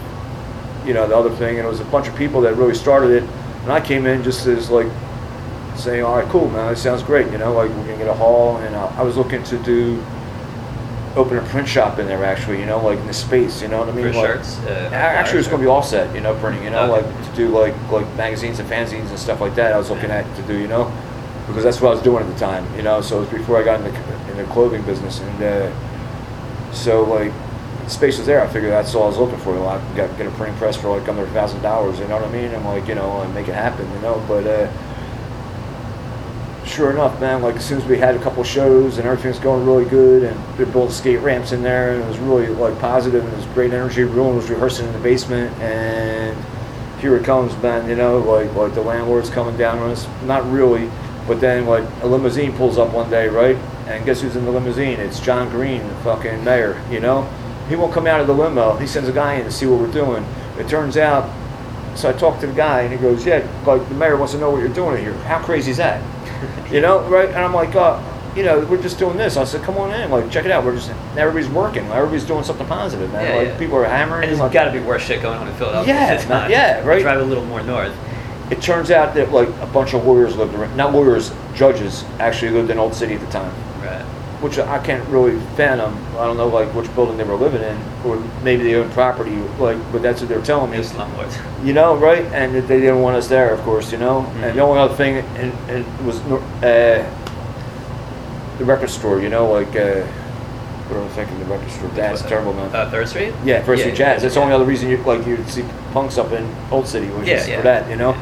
you 0.87 0.95
know, 0.95 1.09
the 1.09 1.17
other 1.17 1.31
thing, 1.31 1.59
and 1.59 1.67
it 1.67 1.69
was 1.69 1.81
a 1.81 1.85
bunch 1.87 2.07
of 2.07 2.15
people 2.15 2.41
that 2.43 2.55
really 2.55 2.77
started 2.77 3.11
it. 3.11 3.25
And 3.65 3.73
I 3.73 3.81
came 3.81 4.07
in 4.07 4.23
just 4.23 4.47
as 4.47 4.71
like 4.71 4.87
saying, 5.75 6.05
all 6.05 6.15
right, 6.15 6.29
cool, 6.29 6.49
man, 6.49 6.69
that 6.69 6.79
sounds 6.79 7.03
great, 7.03 7.27
you 7.33 7.39
know, 7.39 7.53
like 7.53 7.69
we're 7.71 7.87
gonna 7.87 7.99
get 7.99 8.07
a 8.07 8.15
hall, 8.15 8.59
and 8.59 8.77
I, 8.77 8.99
I 8.99 9.03
was 9.03 9.17
looking 9.17 9.43
to 9.43 9.59
do 9.65 10.01
open 11.17 11.37
a 11.37 11.43
print 11.43 11.69
shop 11.69 11.99
in 11.99 12.07
there 12.07 12.25
actually, 12.25 12.59
you 12.59 12.67
know, 12.67 12.79
like 12.83 12.99
in 12.99 13.07
the 13.07 13.13
space, 13.13 13.61
you 13.61 13.69
know 13.69 13.81
what 13.81 13.89
I 13.89 13.93
mean? 13.93 14.13
For 14.13 14.19
Like- 14.19 14.27
shirts? 14.27 14.59
Uh, 14.67 14.89
Actually, 14.93 15.41
it's 15.41 15.49
gonna 15.49 15.63
be 15.63 15.69
all 15.69 15.83
set, 15.83 16.15
you 16.15 16.21
know, 16.21 16.35
printing, 16.35 16.65
you 16.65 16.71
know, 16.71 16.83
Okay. 16.91 16.93
like 17.07 17.25
to 17.31 17.37
do 17.37 17.49
like 17.49 17.75
like 17.91 18.07
magazines 18.17 18.59
and 18.61 18.69
fanzines 18.71 19.11
and 19.11 19.19
stuff 19.19 19.41
like 19.41 19.55
that. 19.57 19.73
I 19.73 19.79
was 19.79 19.91
looking 19.91 20.11
at 20.11 20.25
to 20.37 20.43
do, 20.43 20.55
you 20.55 20.69
know, 20.69 20.91
because 21.47 21.65
that's 21.65 21.81
what 21.81 21.91
I 21.91 21.93
was 21.95 22.03
doing 22.03 22.25
at 22.25 22.33
the 22.33 22.39
time, 22.39 22.65
you 22.77 22.83
know. 22.83 23.01
So 23.03 23.17
it 23.19 23.21
was 23.21 23.29
before 23.29 23.59
I 23.59 23.63
got 23.63 23.81
in 23.81 23.85
the 23.85 23.93
in 24.31 24.37
the 24.39 24.45
clothing 24.53 24.83
business, 24.83 25.21
and 25.21 25.43
uh, 25.43 25.67
so 26.73 27.03
like 27.03 27.33
space 27.89 28.17
was 28.17 28.27
there. 28.27 28.41
I 28.43 28.47
figured 28.47 28.73
that's 28.73 28.95
all 28.95 29.05
I 29.05 29.07
was 29.09 29.19
looking 29.19 29.39
for. 29.39 29.53
You 29.53 29.61
know, 29.61 29.69
I 29.69 29.77
got 29.97 30.09
get, 30.09 30.17
get 30.19 30.27
a 30.29 30.31
printing 30.31 30.57
press 30.57 30.77
for 30.77 30.97
like 30.99 31.07
under 31.09 31.25
a 31.25 31.29
thousand 31.29 31.61
dollars, 31.63 31.99
you 31.99 32.07
know 32.07 32.17
what 32.17 32.25
I 32.27 32.31
mean? 32.33 32.55
I'm 32.55 32.65
like 32.65 32.89
you 32.89 32.95
know, 32.95 33.21
and 33.21 33.35
make 33.35 33.49
it 33.49 33.55
happen, 33.55 33.87
you 33.95 34.01
know. 34.01 34.23
But 34.27 34.47
uh, 34.47 34.69
sure 36.73 36.91
enough, 36.91 37.21
man, 37.21 37.43
like 37.43 37.57
as 37.57 37.65
soon 37.65 37.79
as 37.79 37.85
we 37.87 37.99
had 37.99 38.17
a 38.17 38.19
couple 38.19 38.43
shows 38.43 38.97
and 38.97 39.07
everything's 39.07 39.39
going 39.39 39.67
really 39.67 39.85
good, 39.85 40.23
and 40.23 40.59
they 40.59 40.65
built 40.65 40.91
skate 40.91 41.21
ramps 41.21 41.53
in 41.53 41.63
there, 41.63 41.93
and 41.93 42.03
it 42.03 42.09
was 42.09 42.19
really 42.19 42.47
like 42.49 42.79
positive, 42.79 43.23
and 43.23 43.33
it 43.33 43.37
was 43.37 43.47
great 43.47 43.73
energy. 43.73 44.03
Everyone 44.03 44.37
was 44.37 44.49
rehearsing 44.49 44.87
in 44.87 44.93
the 44.93 44.99
basement, 44.99 45.55
and 45.59 46.37
here 47.01 47.15
it 47.17 47.25
comes, 47.25 47.57
man. 47.63 47.89
You 47.89 47.97
know, 47.97 48.19
like 48.19 48.55
like 48.55 48.75
the 48.75 48.81
landlord's 48.81 49.29
coming 49.29 49.57
down 49.57 49.79
on 49.79 49.91
us. 49.91 50.09
Not 50.25 50.51
really, 50.51 50.91
but 51.29 51.41
then 51.41 51.67
like 51.67 51.85
a 52.03 52.07
limousine 52.07 52.57
pulls 52.57 52.79
up 52.79 52.93
one 52.93 53.11
day, 53.11 53.29
right? 53.29 53.57
And 53.87 54.05
guess 54.07 54.23
who's 54.23 54.37
in 54.37 54.47
the 54.47 54.51
limousine? 54.51 54.99
It's 54.99 55.21
John 55.21 55.51
Green, 55.51 55.87
the 55.87 55.95
fucking 55.97 56.43
mayor. 56.43 56.83
You 56.91 57.01
know, 57.01 57.25
he 57.69 57.77
won't 57.77 57.93
come 57.93 58.07
out 58.07 58.21
of 58.21 58.27
the 58.27 58.35
limo. 58.35 58.77
He 58.79 58.87
sends 58.87 59.09
a 59.09 59.13
guy 59.13 59.35
in 59.35 59.45
to 59.45 59.53
see 59.53 59.67
what 59.67 59.79
we're 59.79 59.93
doing. 59.93 60.25
It 60.59 60.69
turns 60.69 60.97
out. 60.97 61.31
So 61.95 62.09
I 62.09 62.15
talked 62.15 62.41
to 62.41 62.47
the 62.47 62.55
guy, 62.55 62.81
and 62.81 62.93
he 62.93 62.99
goes, 62.99 63.27
"Yeah, 63.27 63.47
like 63.67 63.87
the 63.91 63.95
mayor 63.95 64.17
wants 64.17 64.33
to 64.33 64.41
know 64.41 64.51
what 64.51 64.61
you're 64.61 64.69
doing 64.71 64.97
here. 64.97 65.13
How 65.25 65.39
crazy 65.39 65.73
is 65.73 65.77
that?" 65.77 66.03
You 66.73 66.81
know, 66.81 67.01
right? 67.09 67.29
And 67.29 67.39
I'm 67.39 67.53
like, 67.53 67.75
uh, 67.75 68.01
you 68.35 68.43
know, 68.43 68.61
we're 68.61 68.81
just 68.81 68.99
doing 68.99 69.17
this. 69.17 69.37
I 69.37 69.45
said, 69.45 69.63
come 69.63 69.77
on 69.77 69.93
in, 69.93 70.11
like, 70.11 70.31
check 70.31 70.45
it 70.47 70.51
out. 70.51 70.65
We're 70.65 70.75
just 70.75 70.91
everybody's 71.17 71.51
working, 71.51 71.85
everybody's 71.87 72.25
doing 72.25 72.45
something 72.45 72.67
positive, 72.67 73.13
man. 73.13 73.25
Yeah, 73.25 73.37
like 73.37 73.49
yeah. 73.49 73.59
people 73.59 73.77
are 73.77 73.85
hammering. 73.85 74.23
And 74.23 74.31
there's 74.31 74.41
like, 74.41 74.53
got 74.53 74.65
to 74.65 74.73
be 74.73 74.81
worse 74.81 75.03
shit 75.03 75.21
going 75.21 75.39
on 75.39 75.49
in 75.49 75.55
Philadelphia 75.55 75.95
Yeah, 75.95 76.13
it's 76.15 76.29
not. 76.29 76.51
yeah, 76.51 76.83
right. 76.85 77.03
Drive 77.03 77.21
a 77.21 77.25
little 77.25 77.45
more 77.45 77.63
north. 77.63 77.95
It 78.51 78.61
turns 78.61 78.91
out 78.91 79.15
that 79.15 79.33
like 79.33 79.49
a 79.61 79.67
bunch 79.67 79.95
of 79.95 80.05
lawyers 80.05 80.37
lived 80.37 80.55
around, 80.55 80.77
not 80.77 80.93
lawyers, 80.93 81.33
judges 81.55 82.05
actually 82.19 82.53
lived 82.53 82.71
in 82.71 82.79
Old 82.79 82.95
City 82.95 83.15
at 83.15 83.21
the 83.21 83.31
time. 83.31 83.55
Which 84.43 84.59
I 84.59 84.79
can't 84.85 85.07
really 85.09 85.39
fathom. 85.57 85.97
I 86.19 86.27
don't 86.27 86.37
know 86.37 86.49
like 86.49 86.75
which 86.75 86.93
building 86.97 87.17
they 87.17 87.23
were 87.25 87.37
living 87.37 87.63
in, 87.63 87.79
or 88.05 88.17
maybe 88.43 88.65
they 88.65 88.75
owned 88.75 88.91
property, 88.91 89.37
like, 89.61 89.79
but 89.93 90.03
that's 90.03 90.21
what 90.21 90.29
they're 90.29 90.43
telling 90.43 90.71
me. 90.73 90.79
Slumlords. 90.79 91.39
You 91.65 91.73
know, 91.73 91.97
right? 91.97 92.25
And 92.33 92.53
they 92.57 92.81
didn't 92.81 93.01
want 93.03 93.17
us 93.17 93.29
there, 93.29 93.55
of 93.55 93.61
course, 93.61 93.93
you 93.93 93.99
know. 93.99 94.23
Mhm. 94.23 94.43
And 94.43 94.59
the 94.59 94.63
only 94.63 94.81
other 94.81 94.95
thing, 94.95 95.19
and, 95.37 95.53
and 95.71 96.07
was 96.07 96.19
uh, 96.63 97.09
the 98.59 98.65
record 98.65 98.91
store, 98.91 99.21
you 99.21 99.29
know, 99.29 99.51
like 99.51 99.75
uh, 99.77 100.03
what 100.89 100.99
am 100.99 101.05
I 101.07 101.09
thinking? 101.11 101.39
The 101.39 101.45
record 101.45 101.71
store. 101.71 101.89
That's 101.91 102.23
terrible, 102.23 102.53
man. 102.53 102.75
Uh, 102.75 102.91
Third 102.91 103.09
Street? 103.09 103.33
yeah, 103.45 103.63
Third 103.63 103.79
Street 103.79 103.95
Jazz. 103.95 104.23
That's 104.23 104.35
the 104.35 104.41
yeah. 104.41 104.45
only 104.45 104.55
other 104.57 104.65
reason 104.65 104.91
you 104.91 104.97
like 104.99 105.25
you'd 105.25 105.49
see 105.49 105.65
punks 105.93 106.19
up 106.19 106.33
in 106.33 106.53
Old 106.73 106.89
City 106.89 107.09
was 107.11 107.29
Yeah, 107.29 107.47
yeah. 107.47 107.57
for 107.59 107.63
that, 107.63 107.89
you 107.89 107.97
know. 107.97 108.13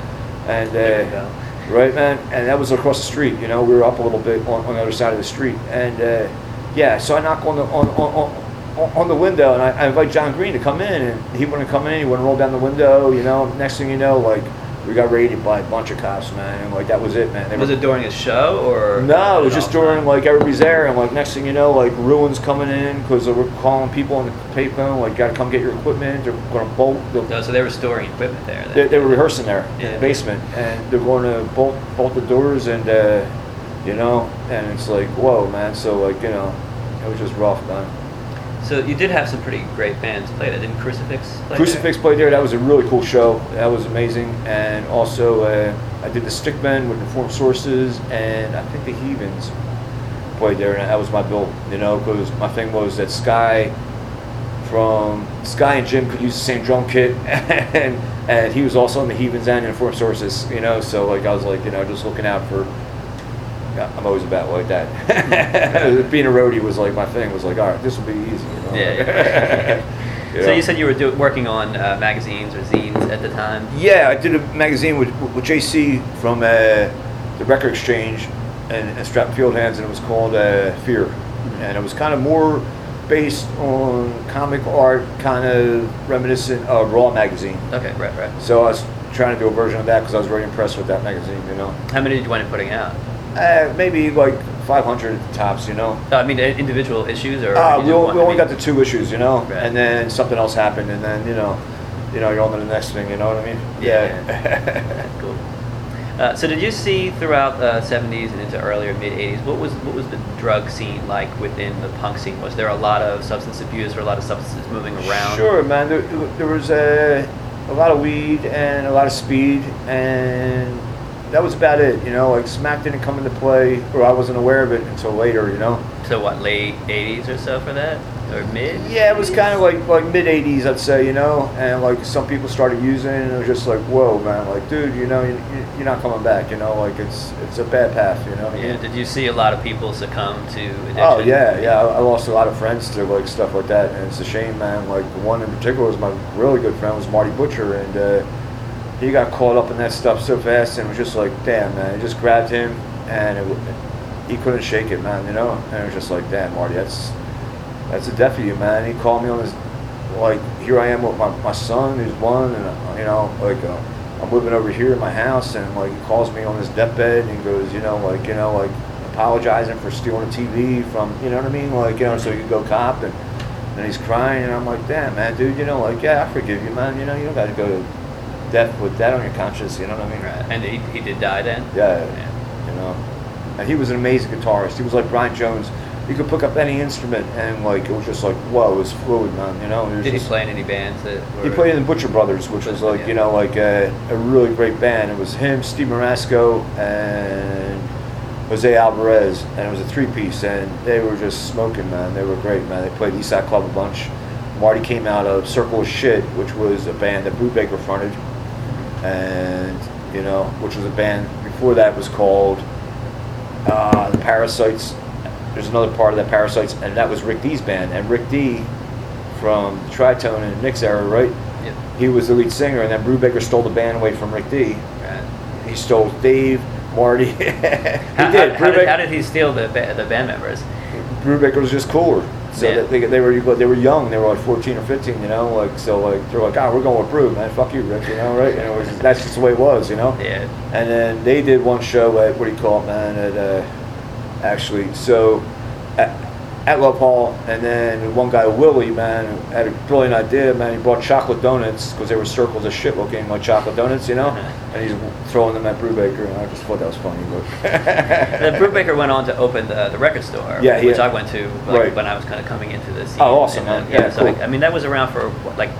And 0.47 0.69
uh. 1.15 1.31
Right, 1.71 1.95
man. 1.95 2.19
And 2.33 2.47
that 2.47 2.59
was 2.59 2.71
across 2.73 2.99
the 2.99 3.07
street. 3.07 3.39
You 3.41 3.49
know, 3.49 3.62
we 3.62 3.75
were 3.75 3.85
up 3.85 3.99
a 3.99 4.03
little 4.03 4.19
bit 4.21 4.47
on, 4.47 4.65
on 4.67 4.75
the 4.75 4.81
other 4.83 4.93
side 4.93 5.12
of 5.12 5.19
the 5.19 5.25
street. 5.25 5.57
And 5.71 6.00
uh, 6.00 6.29
yeah, 6.75 6.99
so 6.99 7.17
I 7.17 7.21
knock 7.21 7.45
on 7.45 7.57
the 7.57 7.65
on 7.65 7.89
on. 7.89 8.15
on 8.15 8.47
on 8.81 9.09
the 9.09 9.15
window, 9.15 9.53
and 9.53 9.61
I, 9.61 9.71
I 9.73 9.89
invite 9.89 10.11
John 10.11 10.33
Green 10.33 10.55
to 10.55 10.59
come 10.59 10.81
in, 10.81 11.03
and 11.03 11.37
he 11.37 11.45
wouldn't 11.45 11.69
come 11.69 11.87
in. 11.87 11.99
He 11.99 12.05
wouldn't 12.07 12.25
roll 12.25 12.37
down 12.39 12.50
the 12.53 12.59
window. 12.59 13.11
You 13.11 13.23
know, 13.23 13.53
next 13.55 13.77
thing 13.77 13.91
you 13.91 13.99
know, 13.99 14.19
like 14.19 14.43
we 14.87 14.95
got 14.95 15.11
raided 15.11 15.45
by 15.45 15.61
a 15.61 15.71
bunch 15.71 15.91
of 15.91 15.99
cops, 15.99 16.33
man, 16.33 16.65
and 16.65 16.73
like 16.75 16.87
that 16.89 17.00
was 17.00 17.15
it, 17.15 17.31
man. 17.33 17.49
They 17.50 17.57
Was 17.57 17.69
were- 17.69 17.75
it 17.76 17.81
during 17.81 18.04
a 18.04 18.11
show 18.11 18.65
or? 18.67 19.02
no, 19.02 19.41
it 19.41 19.45
was 19.45 19.54
just 19.54 19.71
during 19.73 20.04
like 20.07 20.25
everybody's 20.26 20.59
there, 20.59 20.87
and 20.87 20.97
like 20.97 21.13
next 21.13 21.35
thing 21.35 21.45
you 21.47 21.52
know, 21.52 21.71
like 21.73 21.93
ruins 21.99 22.39
coming 22.39 22.69
in 22.69 23.00
because 23.02 23.26
they 23.26 23.33
were 23.33 23.47
calling 23.61 23.91
people 23.93 24.17
on 24.17 24.26
the 24.26 24.33
payphone, 24.54 25.00
like, 25.00 25.17
gotta 25.17 25.35
come 25.35 25.50
get 25.50 25.61
your 25.61 25.75
equipment. 25.78 26.25
They're 26.25 26.33
gonna 26.52 26.73
bolt. 26.76 26.99
The, 27.13 27.23
No, 27.23 27.43
so 27.43 27.52
they 27.52 27.63
were 27.63 27.71
storing 27.71 28.11
equipment 28.13 28.47
there. 28.47 28.65
then. 28.65 28.75
they, 28.75 28.89
they 28.89 28.99
were 28.99 29.09
rehearsing 29.09 29.47
there 29.47 29.65
in 29.81 29.93
the 29.93 29.99
basement, 30.00 30.43
and 30.57 30.91
they're 30.91 30.99
going 31.00 31.25
to 31.25 31.45
bolt 31.54 31.76
bolt 31.97 32.15
the 32.15 32.23
doors, 32.23 32.67
and 32.67 32.89
uh, 32.89 33.25
you 33.85 33.95
know, 33.95 34.28
and 34.50 34.67
it's 34.73 34.89
like, 34.89 35.09
whoa, 35.11 35.47
man. 35.50 35.75
So 35.75 35.99
like, 36.00 36.21
you 36.23 36.31
know, 36.31 36.54
it 37.04 37.09
was 37.09 37.19
just 37.19 37.35
rough, 37.37 37.65
man. 37.69 37.87
So 38.65 38.79
you 38.85 38.95
did 38.95 39.11
have 39.11 39.29
some 39.29 39.43
pretty 39.43 39.65
great 39.75 40.01
bands 40.01 40.31
play 40.33 40.51
that. 40.51 40.61
Didn't 40.61 40.79
Crucifix 40.79 41.41
play 41.47 41.57
Crucifix 41.57 41.97
played 41.97 42.19
there. 42.19 42.31
That 42.31 42.43
was 42.43 42.53
a 42.53 42.59
really 42.59 42.89
cool 42.89 43.03
show. 43.03 43.39
That 43.53 43.67
was 43.67 43.87
amazing. 43.87 44.29
And 44.47 44.87
also, 44.87 45.43
uh, 45.43 45.77
I 46.03 46.09
did 46.09 46.25
the 46.25 46.31
Stickmen 46.31 46.89
with 46.89 47.01
Informed 47.01 47.33
Sources, 47.33 47.99
and 48.11 48.55
I 48.55 48.65
think 48.69 48.85
the 48.85 48.93
Heathens 48.93 49.51
played 50.39 50.59
there. 50.59 50.77
And 50.77 50.89
that 50.89 50.99
was 50.99 51.11
my 51.11 51.23
bill, 51.23 51.53
you 51.71 51.79
know, 51.79 51.99
because 51.99 52.31
my 52.39 52.49
thing 52.49 52.73
was 52.73 52.97
that 52.99 53.11
Sky 53.11 53.75
from 54.69 55.27
Sky 55.45 55.75
and 55.77 55.87
Jim 55.87 56.09
could 56.09 56.21
use 56.21 56.35
the 56.35 56.41
same 56.41 56.65
drum 56.65 56.89
kit, 56.89 57.17
and 57.27 57.97
and 58.31 58.55
he 58.55 58.63
was 58.63 58.77
also 58.77 59.03
in 59.03 59.09
the 59.09 59.15
Heathens 59.15 59.49
and 59.49 59.67
Informed 59.67 59.97
Sources, 59.97 60.49
you 60.51 60.61
know. 60.61 60.81
So 60.81 61.07
like 61.07 61.27
I 61.27 61.35
was 61.35 61.45
like, 61.45 61.65
you 61.65 61.71
know, 61.73 61.85
just 61.85 62.05
looking 62.05 62.27
out 62.27 62.49
for. 62.49 62.65
Yeah, 63.76 63.91
I'm 63.97 64.06
always 64.06 64.23
about 64.25 64.50
like 64.50 64.69
that. 64.69 66.11
Being 66.11 66.26
a 66.26 66.30
roadie 66.30 66.61
was 66.63 66.76
like 66.78 66.95
my 66.95 67.06
thing. 67.06 67.33
Was 67.33 67.45
like, 67.45 67.59
all 67.59 67.69
right, 67.71 67.83
this 67.83 67.97
will 67.99 68.06
be 68.06 68.13
easy. 68.13 68.45
You 68.47 68.63
know? 68.63 68.75
Yeah, 68.75 68.93
yeah. 68.95 69.97
You 70.35 70.43
So 70.43 70.47
know? 70.47 70.52
you 70.54 70.63
said 70.63 70.78
you 70.78 70.85
were 70.85 70.95
do- 70.95 71.11
working 71.17 71.49
on 71.49 71.75
uh, 71.75 71.97
magazines 71.99 72.54
or 72.54 72.61
zines 72.63 73.11
at 73.11 73.21
the 73.21 73.30
time. 73.30 73.67
Yeah, 73.76 74.09
I 74.09 74.15
did 74.15 74.37
a 74.37 74.39
magazine 74.54 74.97
with, 74.97 75.09
with 75.35 75.45
JC 75.45 76.00
from 76.19 76.39
uh, 76.39 76.45
the 77.39 77.45
Record 77.47 77.71
Exchange 77.71 78.28
and, 78.71 78.97
and 78.97 79.04
Strapping 79.04 79.35
Field 79.35 79.54
Hands, 79.56 79.76
and 79.76 79.85
it 79.85 79.91
was 79.91 79.99
called 79.99 80.37
uh, 80.37 80.71
Fear. 80.83 81.06
And 81.59 81.76
it 81.76 81.83
was 81.83 81.93
kind 81.95 82.15
of 82.15 82.21
more 82.21 82.65
based 83.09 83.49
on 83.59 84.13
comic 84.28 84.65
art, 84.69 85.02
kind 85.19 85.45
of 85.45 86.09
reminiscent 86.09 86.65
of 86.69 86.93
Raw 86.93 87.11
magazine. 87.11 87.59
Okay, 87.73 87.93
right, 87.95 88.17
right. 88.17 88.41
So 88.41 88.61
I 88.61 88.69
was 88.69 88.85
trying 89.13 89.35
to 89.35 89.41
do 89.41 89.49
a 89.49 89.50
version 89.50 89.80
of 89.80 89.87
that 89.87 89.99
because 89.99 90.15
I 90.15 90.19
was 90.19 90.28
really 90.28 90.45
impressed 90.45 90.76
with 90.78 90.87
that 90.87 91.02
magazine, 91.02 91.43
you 91.49 91.56
know. 91.56 91.73
How 91.91 92.00
many 92.00 92.15
did 92.15 92.23
you 92.25 92.30
wind 92.30 92.45
up 92.45 92.50
putting 92.50 92.71
out? 92.71 92.95
Uh, 93.36 93.73
maybe 93.76 94.10
like 94.10 94.34
500 94.66 95.19
tops, 95.32 95.69
you 95.69 95.75
know. 95.75 95.93
Uh, 96.10 96.16
I 96.16 96.25
mean, 96.26 96.38
uh, 96.40 96.43
individual 96.43 97.06
issues 97.06 97.43
or? 97.45 97.56
Uh, 97.56 97.78
we, 97.78 97.84
did 97.86 97.93
o- 97.93 98.04
one- 98.06 98.14
we 98.16 98.21
I 98.21 98.25
only 98.25 98.36
got 98.36 98.49
the 98.49 98.56
two 98.56 98.80
issues, 98.82 99.10
you 99.12 99.19
know, 99.19 99.40
Right. 99.43 99.62
and 99.64 99.76
then 99.76 100.10
something 100.10 100.36
else 100.38 100.54
happened, 100.54 100.90
and 100.90 101.02
then 101.02 101.26
you 101.26 101.34
know, 101.34 101.56
you 102.12 102.21
know, 102.21 102.30
you're 102.32 102.40
on 102.43 102.50
to 102.52 102.58
the 102.58 102.64
next 102.64 102.90
thing. 102.90 103.08
You 103.10 103.16
know 103.16 103.28
what 103.28 103.36
I 103.36 103.47
mean? 103.47 103.60
Yeah. 103.80 104.82
Cool. 105.21 105.36
Uh, 106.19 106.34
so 106.34 106.47
did 106.47 106.60
you 106.60 106.71
see 106.71 107.10
throughout 107.12 107.58
the 107.60 107.80
70s 107.80 108.30
and 108.32 108.40
into 108.43 108.60
earlier 108.60 108.93
mid 108.95 109.12
80s 109.14 109.43
what 109.47 109.58
was 109.58 109.73
what 109.84 109.95
was 109.95 110.06
the 110.08 110.19
drug 110.38 110.69
scene 110.69 111.06
like 111.08 111.30
within 111.40 111.80
the 111.80 111.88
punk 112.00 112.19
scene? 112.19 112.38
Was 112.43 112.54
there 112.56 112.69
a 112.69 112.75
lot 112.76 113.00
of 113.00 113.25
substance 113.25 113.60
abuse 113.62 113.97
or 113.97 114.00
a 114.00 114.04
lot 114.04 114.19
of 114.19 114.25
substances 114.25 114.71
moving 114.71 114.95
around? 115.08 115.36
Sure, 115.36 115.62
man. 115.62 115.88
There, 115.88 116.02
there 116.36 116.47
was 116.47 116.69
a, 116.71 117.26
a 117.69 117.73
lot 117.73 117.90
of 117.90 118.00
weed 118.00 118.45
and 118.45 118.86
a 118.86 118.93
lot 118.93 119.06
of 119.06 119.12
speed, 119.14 119.62
and 119.86 120.78
that 121.32 121.43
was 121.43 121.54
about 121.54 121.80
it. 121.80 122.02
You 122.04 122.10
know, 122.12 122.30
like 122.32 122.47
smack 122.47 122.82
didn't 122.84 123.00
come 123.00 123.19
into 123.19 123.30
play, 123.38 123.82
or 123.95 124.04
I 124.04 124.12
wasn't 124.12 124.38
aware 124.38 124.62
of 124.62 124.73
it 124.73 124.82
until 124.82 125.12
later. 125.12 125.50
You 125.50 125.58
know. 125.58 125.82
So 126.06 126.19
what 126.21 126.40
late 126.43 126.75
80s 126.88 127.28
or 127.28 127.38
so 127.38 127.60
for 127.60 127.73
that 127.73 127.99
or 128.34 128.45
mid? 128.52 128.80
Yeah, 128.90 129.12
it 129.14 129.16
was 129.19 129.30
kind 129.30 129.54
of 129.54 129.60
like 129.60 129.86
like 129.86 130.04
mid 130.12 130.26
'80s, 130.26 130.66
I'd 130.66 130.80
say. 130.80 131.06
You 131.06 131.12
know, 131.12 131.47
and 131.56 131.82
like 131.82 132.04
some 132.04 132.26
people 132.26 132.49
started 132.49 132.82
using 132.82 133.10
it, 133.12 133.23
and 133.23 133.32
it 133.32 133.38
was 133.38 133.47
just 133.47 133.66
like, 133.69 133.78
whoa, 133.82 134.19
man. 134.19 134.49
Like, 134.49 134.69
dude, 134.69 134.95
you 134.97 135.06
know, 135.06 135.23
you, 135.23 135.34
you- 135.34 135.66
you're 135.80 135.84
not 135.86 136.02
coming 136.02 136.23
back. 136.23 136.50
You 136.50 136.58
know, 136.58 136.78
like 136.78 136.99
it's 136.99 137.32
it's 137.45 137.58
a 137.58 137.64
bad 137.64 137.93
path. 137.95 138.19
You 138.28 138.36
know 138.36 138.52
Yeah. 138.54 138.76
Did 138.76 138.95
you 138.95 139.04
see 139.06 139.28
a 139.28 139.32
lot 139.32 139.54
of 139.54 139.62
people 139.62 139.93
succumb 139.95 140.36
to 140.49 140.60
addiction? 140.60 140.97
Oh 140.99 141.21
yeah, 141.21 141.58
yeah. 141.60 141.78
I 141.80 142.00
lost 142.00 142.28
a 142.28 142.32
lot 142.32 142.49
of 142.49 142.56
friends 142.58 142.90
to 142.90 143.04
like 143.04 143.26
stuff 143.28 143.54
like 143.54 143.69
that, 143.69 143.90
and 143.95 144.06
it's 144.08 144.21
a 144.21 144.25
shame, 144.25 144.58
man. 144.58 144.88
Like 144.88 145.04
the 145.14 145.21
one 145.21 145.40
in 145.43 145.49
particular 145.56 145.86
was 145.86 145.97
my 145.97 146.10
really 146.36 146.60
good 146.60 146.75
friend 146.76 146.97
was 146.97 147.08
Marty 147.08 147.30
Butcher, 147.30 147.75
and 147.76 147.97
uh, 147.97 148.26
he 149.00 149.10
got 149.10 149.32
caught 149.32 149.56
up 149.56 149.71
in 149.71 149.78
that 149.78 149.93
stuff 149.93 150.23
so 150.23 150.39
fast, 150.39 150.78
and 150.78 150.89
was 150.89 150.97
just 150.97 151.17
like, 151.17 151.32
damn, 151.45 151.75
man. 151.75 151.99
It 151.99 152.02
just 152.02 152.19
grabbed 152.19 152.50
him, 152.50 152.73
and 153.08 153.39
it, 153.39 154.30
he 154.30 154.36
couldn't 154.43 154.63
shake 154.63 154.91
it, 154.91 155.00
man. 155.00 155.26
You 155.26 155.32
know, 155.32 155.52
and 155.73 155.82
it 155.82 155.86
was 155.86 155.95
just 155.95 156.10
like, 156.10 156.28
damn, 156.30 156.54
Marty, 156.54 156.75
that's 156.75 157.10
that's 157.91 158.08
a 158.08 158.17
death 158.17 158.39
of 158.39 158.45
you, 158.45 158.54
man. 158.56 158.93
He 158.93 159.00
called 159.00 159.23
me 159.23 159.30
on 159.30 159.41
his 159.41 159.54
like, 160.17 160.41
here 160.60 160.78
I 160.78 160.89
am 160.89 161.02
with 161.02 161.17
my, 161.17 161.34
my 161.43 161.52
son 161.52 161.99
who's 161.99 162.13
one, 162.15 162.54
and 162.54 162.65
uh, 162.65 162.95
you 162.99 163.04
know, 163.04 163.34
like. 163.41 163.63
Uh, 163.65 163.82
I'm 164.21 164.30
living 164.30 164.52
over 164.52 164.71
here 164.71 164.93
in 164.93 164.99
my 164.99 165.10
house, 165.10 165.54
and 165.54 165.75
like 165.75 165.93
he 165.93 165.99
calls 166.00 166.30
me 166.34 166.45
on 166.45 166.58
his 166.58 166.69
deathbed, 166.71 167.25
and 167.26 167.39
he 167.39 167.43
goes, 167.43 167.73
you 167.73 167.80
know, 167.80 167.97
like 168.06 168.26
you 168.26 168.34
know, 168.34 168.54
like 168.54 168.71
apologizing 169.13 169.78
for 169.78 169.91
stealing 169.91 170.28
a 170.28 170.32
TV 170.32 170.84
from, 170.93 171.10
you 171.25 171.30
know 171.30 171.36
what 171.36 171.47
I 171.47 171.49
mean, 171.49 171.73
like 171.73 171.99
you 171.99 172.04
know, 172.04 172.19
so 172.19 172.30
you 172.30 172.47
go 172.49 172.63
cop, 172.65 173.02
and 173.02 173.15
and 173.76 173.86
he's 173.86 173.97
crying, 173.97 174.45
and 174.45 174.52
I'm 174.52 174.67
like, 174.67 174.86
damn, 174.86 175.15
man, 175.15 175.36
dude, 175.36 175.56
you 175.56 175.65
know, 175.65 175.80
like 175.80 176.02
yeah, 176.02 176.25
I 176.28 176.32
forgive 176.32 176.63
you, 176.63 176.71
man, 176.71 176.99
you 176.99 177.06
know, 177.06 177.17
you 177.17 177.25
don't 177.25 177.34
got 177.34 177.47
to 177.47 177.52
go 177.52 177.82
death 178.50 178.78
with 178.80 178.97
that 178.99 179.15
on 179.15 179.23
your 179.25 179.34
conscience. 179.34 179.78
You 179.78 179.86
know 179.86 179.97
what 179.97 180.06
I 180.06 180.10
mean? 180.15 180.23
Right. 180.23 180.45
And 180.50 180.63
he, 180.63 180.78
he 180.99 181.00
did 181.04 181.21
die 181.21 181.43
then. 181.43 181.63
Yeah, 181.75 182.04
Yeah. 182.04 182.67
you 182.71 182.75
know. 182.76 182.93
And 183.58 183.69
he 183.69 183.75
was 183.75 183.91
an 183.91 183.97
amazing 183.97 184.30
guitarist. 184.32 184.76
He 184.76 184.82
was 184.82 184.95
like 184.95 185.08
Brian 185.08 185.34
Jones. 185.34 185.71
He 186.08 186.15
could 186.17 186.28
pick 186.28 186.43
up 186.43 186.56
any 186.56 186.80
instrument 186.80 187.25
and 187.36 187.65
like 187.65 187.84
it 187.84 187.93
was 187.93 188.04
just 188.06 188.25
like 188.25 188.34
whoa, 188.52 188.73
it 188.73 188.76
was 188.76 188.93
fluid, 188.93 189.32
man. 189.34 189.60
You 189.63 189.69
know. 189.69 189.89
Did 190.02 190.06
he 190.06 190.19
just- 190.19 190.26
play 190.26 190.43
in 190.43 190.49
any 190.49 190.65
bands 190.65 191.02
that? 191.04 191.23
He 191.45 191.50
played 191.50 191.75
in 191.75 191.80
the 191.82 191.86
Butcher 191.86 192.08
Brothers, 192.08 192.49
which 192.49 192.67
was 192.67 192.82
like 192.82 193.00
yeah. 193.00 193.06
you 193.08 193.15
know 193.15 193.32
like 193.32 193.56
a, 193.56 193.95
a 194.10 194.17
really 194.17 194.52
great 194.54 194.80
band. 194.80 195.10
It 195.10 195.19
was 195.19 195.34
him, 195.34 195.63
Steve 195.63 195.86
Marasco, 195.89 196.65
and 196.78 197.80
Jose 198.49 198.75
Alvarez, 198.75 199.45
and 199.56 199.60
it 199.60 199.71
was 199.71 199.78
a 199.80 199.84
three 199.84 200.06
piece, 200.06 200.43
and 200.43 200.69
they 200.84 200.99
were 200.99 201.17
just 201.17 201.49
smoking, 201.52 201.89
man. 201.91 202.13
They 202.15 202.25
were 202.25 202.34
great, 202.36 202.65
man. 202.65 202.82
They 202.89 202.97
played 202.97 203.13
Eastside 203.13 203.47
Club 203.47 203.65
a 203.65 203.73
bunch. 203.73 204.08
Marty 204.58 204.80
came 204.80 205.06
out 205.06 205.26
of 205.26 205.49
Circle 205.49 205.82
of 205.82 205.89
Shit, 205.89 206.25
which 206.36 206.52
was 206.54 206.86
a 206.89 206.93
band 206.95 207.25
that 207.26 207.32
Brubaker 207.34 207.78
fronted, 207.84 208.13
and 209.02 209.78
you 210.15 210.23
know, 210.23 210.45
which 210.60 210.76
was 210.76 210.84
a 210.84 210.91
band 210.91 211.28
before 211.45 211.75
that 211.75 211.97
was 211.97 212.08
called 212.08 212.58
uh, 213.67 214.10
the 214.10 214.19
Parasites. 214.19 214.95
There's 215.54 215.69
another 215.69 215.95
part 215.97 216.13
of 216.13 216.17
that 216.17 216.28
Parasites, 216.28 216.75
and 216.75 216.97
that 216.97 217.08
was 217.08 217.23
Rick 217.23 217.43
D's 217.43 217.60
band. 217.60 217.93
And 217.93 218.08
Rick 218.08 218.28
D, 218.30 218.63
from 219.41 219.80
Tritone 219.91 220.43
and 220.43 220.63
Nick's 220.63 220.82
era, 220.82 221.02
right? 221.04 221.30
Yep. 221.65 221.99
He 221.99 222.08
was 222.08 222.28
the 222.28 222.34
lead 222.34 222.52
singer, 222.52 222.82
and 222.82 222.91
then 222.91 223.02
Brubaker 223.02 223.43
stole 223.43 223.63
the 223.63 223.71
band 223.71 223.99
away 223.99 224.15
from 224.15 224.32
Rick 224.32 224.49
D. 224.50 224.75
Right. 224.75 225.65
He 225.67 225.75
stole 225.75 226.10
Dave, 226.21 226.60
Marty. 226.95 227.25
he 227.32 227.45
How, 227.45 228.30
did. 228.30 228.52
How, 228.52 228.67
how, 228.67 228.71
did, 228.71 228.89
how 228.89 228.97
did 228.97 229.08
he 229.08 229.23
steal 229.23 229.52
the 229.52 229.69
ba- 229.69 229.95
the 229.97 230.04
band 230.04 230.28
members? 230.28 230.63
Brubaker 231.23 231.56
was 231.56 231.71
just 231.71 231.89
cooler. 231.89 232.23
So 232.52 232.69
Yeah. 232.69 232.82
they, 232.82 233.00
they 233.06 233.21
were 233.21 233.39
they 233.56 233.65
were 233.67 233.75
young. 233.75 234.10
They 234.10 234.19
were 234.19 234.28
like 234.34 234.45
14 234.45 234.76
or 234.76 234.82
15, 234.82 235.23
you 235.23 235.28
know. 235.28 235.54
Like 235.54 235.78
so, 235.78 235.99
like 236.00 236.21
they're 236.30 236.41
like, 236.43 236.56
ah, 236.56 236.73
we're 236.75 236.82
going 236.82 236.99
with 237.00 237.10
Brew, 237.10 237.30
man. 237.30 237.49
Fuck 237.50 237.73
you, 237.73 237.82
Rick. 237.82 238.08
You 238.08 238.17
know, 238.17 238.36
right? 238.36 238.54
You 238.54 238.60
know, 238.63 238.82
just- 238.84 238.99
that's 239.00 239.23
just 239.23 239.34
the 239.36 239.41
way 239.41 239.52
it 239.52 239.58
was, 239.58 239.89
you 239.91 239.97
know. 239.97 240.17
Yeah. 240.21 240.49
And 240.73 240.91
then 240.91 241.25
they 241.25 241.43
did 241.43 241.63
one 241.63 241.80
show 241.80 242.19
at 242.19 242.36
what 242.39 242.47
do 242.47 242.52
you 242.52 242.58
call 242.58 242.82
it, 242.82 242.86
man? 242.86 243.17
At 243.17 243.36
uh, 243.36 243.65
actually, 244.43 244.93
so 244.95 245.43
at 246.71 246.80
Love 246.80 246.99
Hall, 247.00 247.37
and 247.49 247.61
then 247.63 248.15
one 248.15 248.30
guy 248.30 248.47
Willie, 248.47 248.91
man, 248.91 249.37
had 249.49 249.67
a 249.67 249.71
brilliant 249.89 250.15
idea, 250.15 250.54
man. 250.54 250.76
He 250.76 250.83
brought 250.83 251.02
chocolate 251.02 251.43
donuts 251.43 251.93
because 251.93 252.09
they 252.09 252.15
were 252.15 252.25
circles 252.25 252.65
of 252.65 252.73
shit 252.73 252.97
looking 252.97 253.28
like 253.28 253.43
chocolate 253.43 253.75
donuts, 253.76 254.09
you 254.09 254.15
know. 254.15 254.30
And 254.73 254.89
he's 254.89 255.33
throwing 255.33 255.54
them 255.54 255.67
at 255.67 255.76
Brubaker, 255.80 256.26
and 256.28 256.37
I 256.37 256.47
just 256.47 256.63
thought 256.63 256.78
that 256.78 256.87
was 256.87 256.97
funny. 256.99 257.21
Then 257.63 258.52
But 258.52 258.71
Brubaker 258.71 258.97
went 258.97 259.11
on 259.11 259.25
to 259.26 259.37
open 259.37 259.67
the, 259.67 259.89
the 259.89 259.99
record 259.99 260.23
store, 260.23 260.61
Yeah, 260.63 260.80
which 260.85 261.00
I 261.00 261.13
went 261.13 261.26
to 261.30 261.49
like, 261.67 261.67
Right. 261.80 261.95
when 261.97 262.06
I 262.06 262.15
was 262.15 262.25
kind 262.25 262.39
of 262.39 262.47
coming 262.47 262.71
into 262.71 262.93
this. 262.93 263.17
Oh, 263.19 263.41
awesome, 263.41 263.67
And, 263.67 263.87
man. 263.87 263.93
yeah, 263.93 264.06
Yeah, 264.06 264.11
so 264.13 264.19
cool. 264.21 264.26
like, 264.33 264.41
I 264.43 264.47
mean, 264.47 264.61
that 264.61 264.73
was 264.73 264.85
around 264.85 265.11
for 265.13 265.28
what, 265.28 265.59
like 265.59 265.71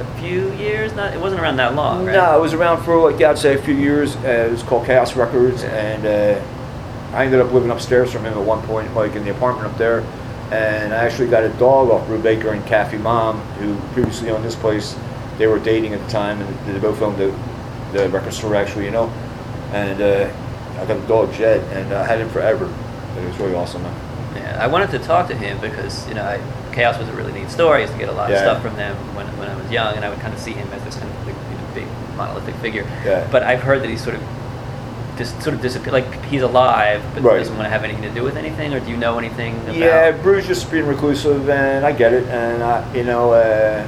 a 0.00 0.04
few 0.18 0.50
years. 0.52 0.94
Not, 0.94 1.12
it 1.12 1.20
wasn't 1.20 1.42
around 1.42 1.56
that 1.56 1.74
long, 1.74 2.06
right? 2.06 2.14
No, 2.14 2.38
it 2.38 2.40
was 2.40 2.54
around 2.54 2.82
for 2.84 3.10
like 3.10 3.20
yeah, 3.20 3.32
I'd 3.32 3.38
say 3.38 3.54
a 3.54 3.58
few 3.62 3.74
years. 3.74 4.16
Uh, 4.16 4.46
it 4.48 4.50
was 4.52 4.62
called 4.62 4.86
Chaos 4.86 5.14
Records, 5.14 5.62
and 5.64 6.06
uh, 6.06 6.40
I 7.14 7.26
ended 7.26 7.40
up 7.40 7.52
living 7.52 7.70
upstairs 7.70 8.10
from 8.10 8.24
him 8.24 8.32
at 8.32 8.42
one 8.42 8.62
point, 8.62 8.94
like 8.94 9.14
in 9.14 9.24
the 9.26 9.30
apartment 9.30 9.70
up 9.70 9.76
there. 9.76 10.00
And 10.50 10.94
I 10.94 11.04
actually 11.04 11.28
got 11.28 11.44
a 11.44 11.50
dog 11.50 11.90
off 11.90 12.06
Brubaker 12.08 12.52
and 12.52 12.64
Kathy 12.66 12.96
Mom, 12.96 13.38
who 13.58 13.76
previously 13.92 14.30
owned 14.30 14.44
this 14.44 14.56
place. 14.56 14.96
They 15.36 15.46
were 15.46 15.58
dating 15.58 15.92
at 15.92 16.00
the 16.00 16.10
time, 16.10 16.40
and 16.40 16.74
they 16.74 16.80
both 16.80 17.02
owned 17.02 17.18
the, 17.18 17.34
the 17.92 18.08
record 18.08 18.32
store 18.32 18.54
actually, 18.54 18.86
you 18.86 18.90
know. 18.90 19.08
And 19.72 20.00
uh, 20.00 20.30
I 20.80 20.86
got 20.86 20.96
a 20.96 21.06
dog 21.06 21.32
Jet, 21.34 21.60
and 21.76 21.92
I 21.92 22.04
had 22.06 22.20
him 22.20 22.30
forever. 22.30 22.64
And 22.64 23.24
it 23.24 23.28
was 23.28 23.38
really 23.38 23.54
awesome. 23.54 23.82
Man. 23.82 24.34
Yeah, 24.36 24.58
I 24.62 24.66
wanted 24.66 24.90
to 24.90 24.98
talk 24.98 25.28
to 25.28 25.34
him 25.34 25.60
because 25.60 26.08
you 26.08 26.14
know 26.14 26.24
I, 26.24 26.40
Chaos 26.72 26.98
was 26.98 27.08
a 27.08 27.12
really 27.12 27.32
neat 27.32 27.50
store. 27.50 27.76
I 27.76 27.80
used 27.80 27.92
to 27.92 27.98
get 27.98 28.08
a 28.08 28.12
lot 28.12 28.30
of 28.30 28.38
stuff 28.38 28.62
from 28.62 28.76
them 28.76 28.96
when, 29.14 29.26
when 29.38 29.48
I 29.48 29.56
was 29.56 29.70
young, 29.70 29.96
and 29.96 30.04
I 30.04 30.08
would 30.08 30.20
kind 30.20 30.32
of 30.32 30.40
see 30.40 30.52
him 30.52 30.68
as 30.72 30.82
this 30.84 30.96
kind 30.96 31.10
of 31.10 31.26
big, 31.26 31.34
you 31.34 31.58
know, 31.58 31.74
big 31.74 32.16
monolithic 32.16 32.54
figure. 32.56 32.84
Yeah. 33.04 33.28
But 33.30 33.42
I've 33.42 33.62
heard 33.62 33.82
that 33.82 33.90
he's 33.90 34.02
sort 34.02 34.16
of 34.16 34.22
just 35.18 35.40
sort 35.42 35.54
of 35.54 35.60
disappear? 35.60 35.92
Like 35.92 36.24
he's 36.26 36.42
alive, 36.42 37.02
but 37.14 37.22
Right. 37.22 37.38
doesn't 37.38 37.54
want 37.56 37.66
to 37.66 37.70
have 37.70 37.84
anything 37.84 38.02
to 38.02 38.10
do 38.10 38.22
with 38.22 38.36
anything. 38.36 38.72
Or 38.72 38.80
do 38.80 38.90
you 38.90 38.96
know 38.96 39.18
anything 39.18 39.56
about? 39.64 39.76
Yeah, 39.76 40.12
Brew's 40.12 40.46
just 40.46 40.70
being 40.70 40.86
reclusive, 40.86 41.50
and 41.50 41.84
I 41.84 41.92
get 41.92 42.12
it. 42.14 42.26
And 42.28 42.62
I, 42.62 42.84
you 42.94 43.04
know, 43.04 43.32
uh, 43.32 43.84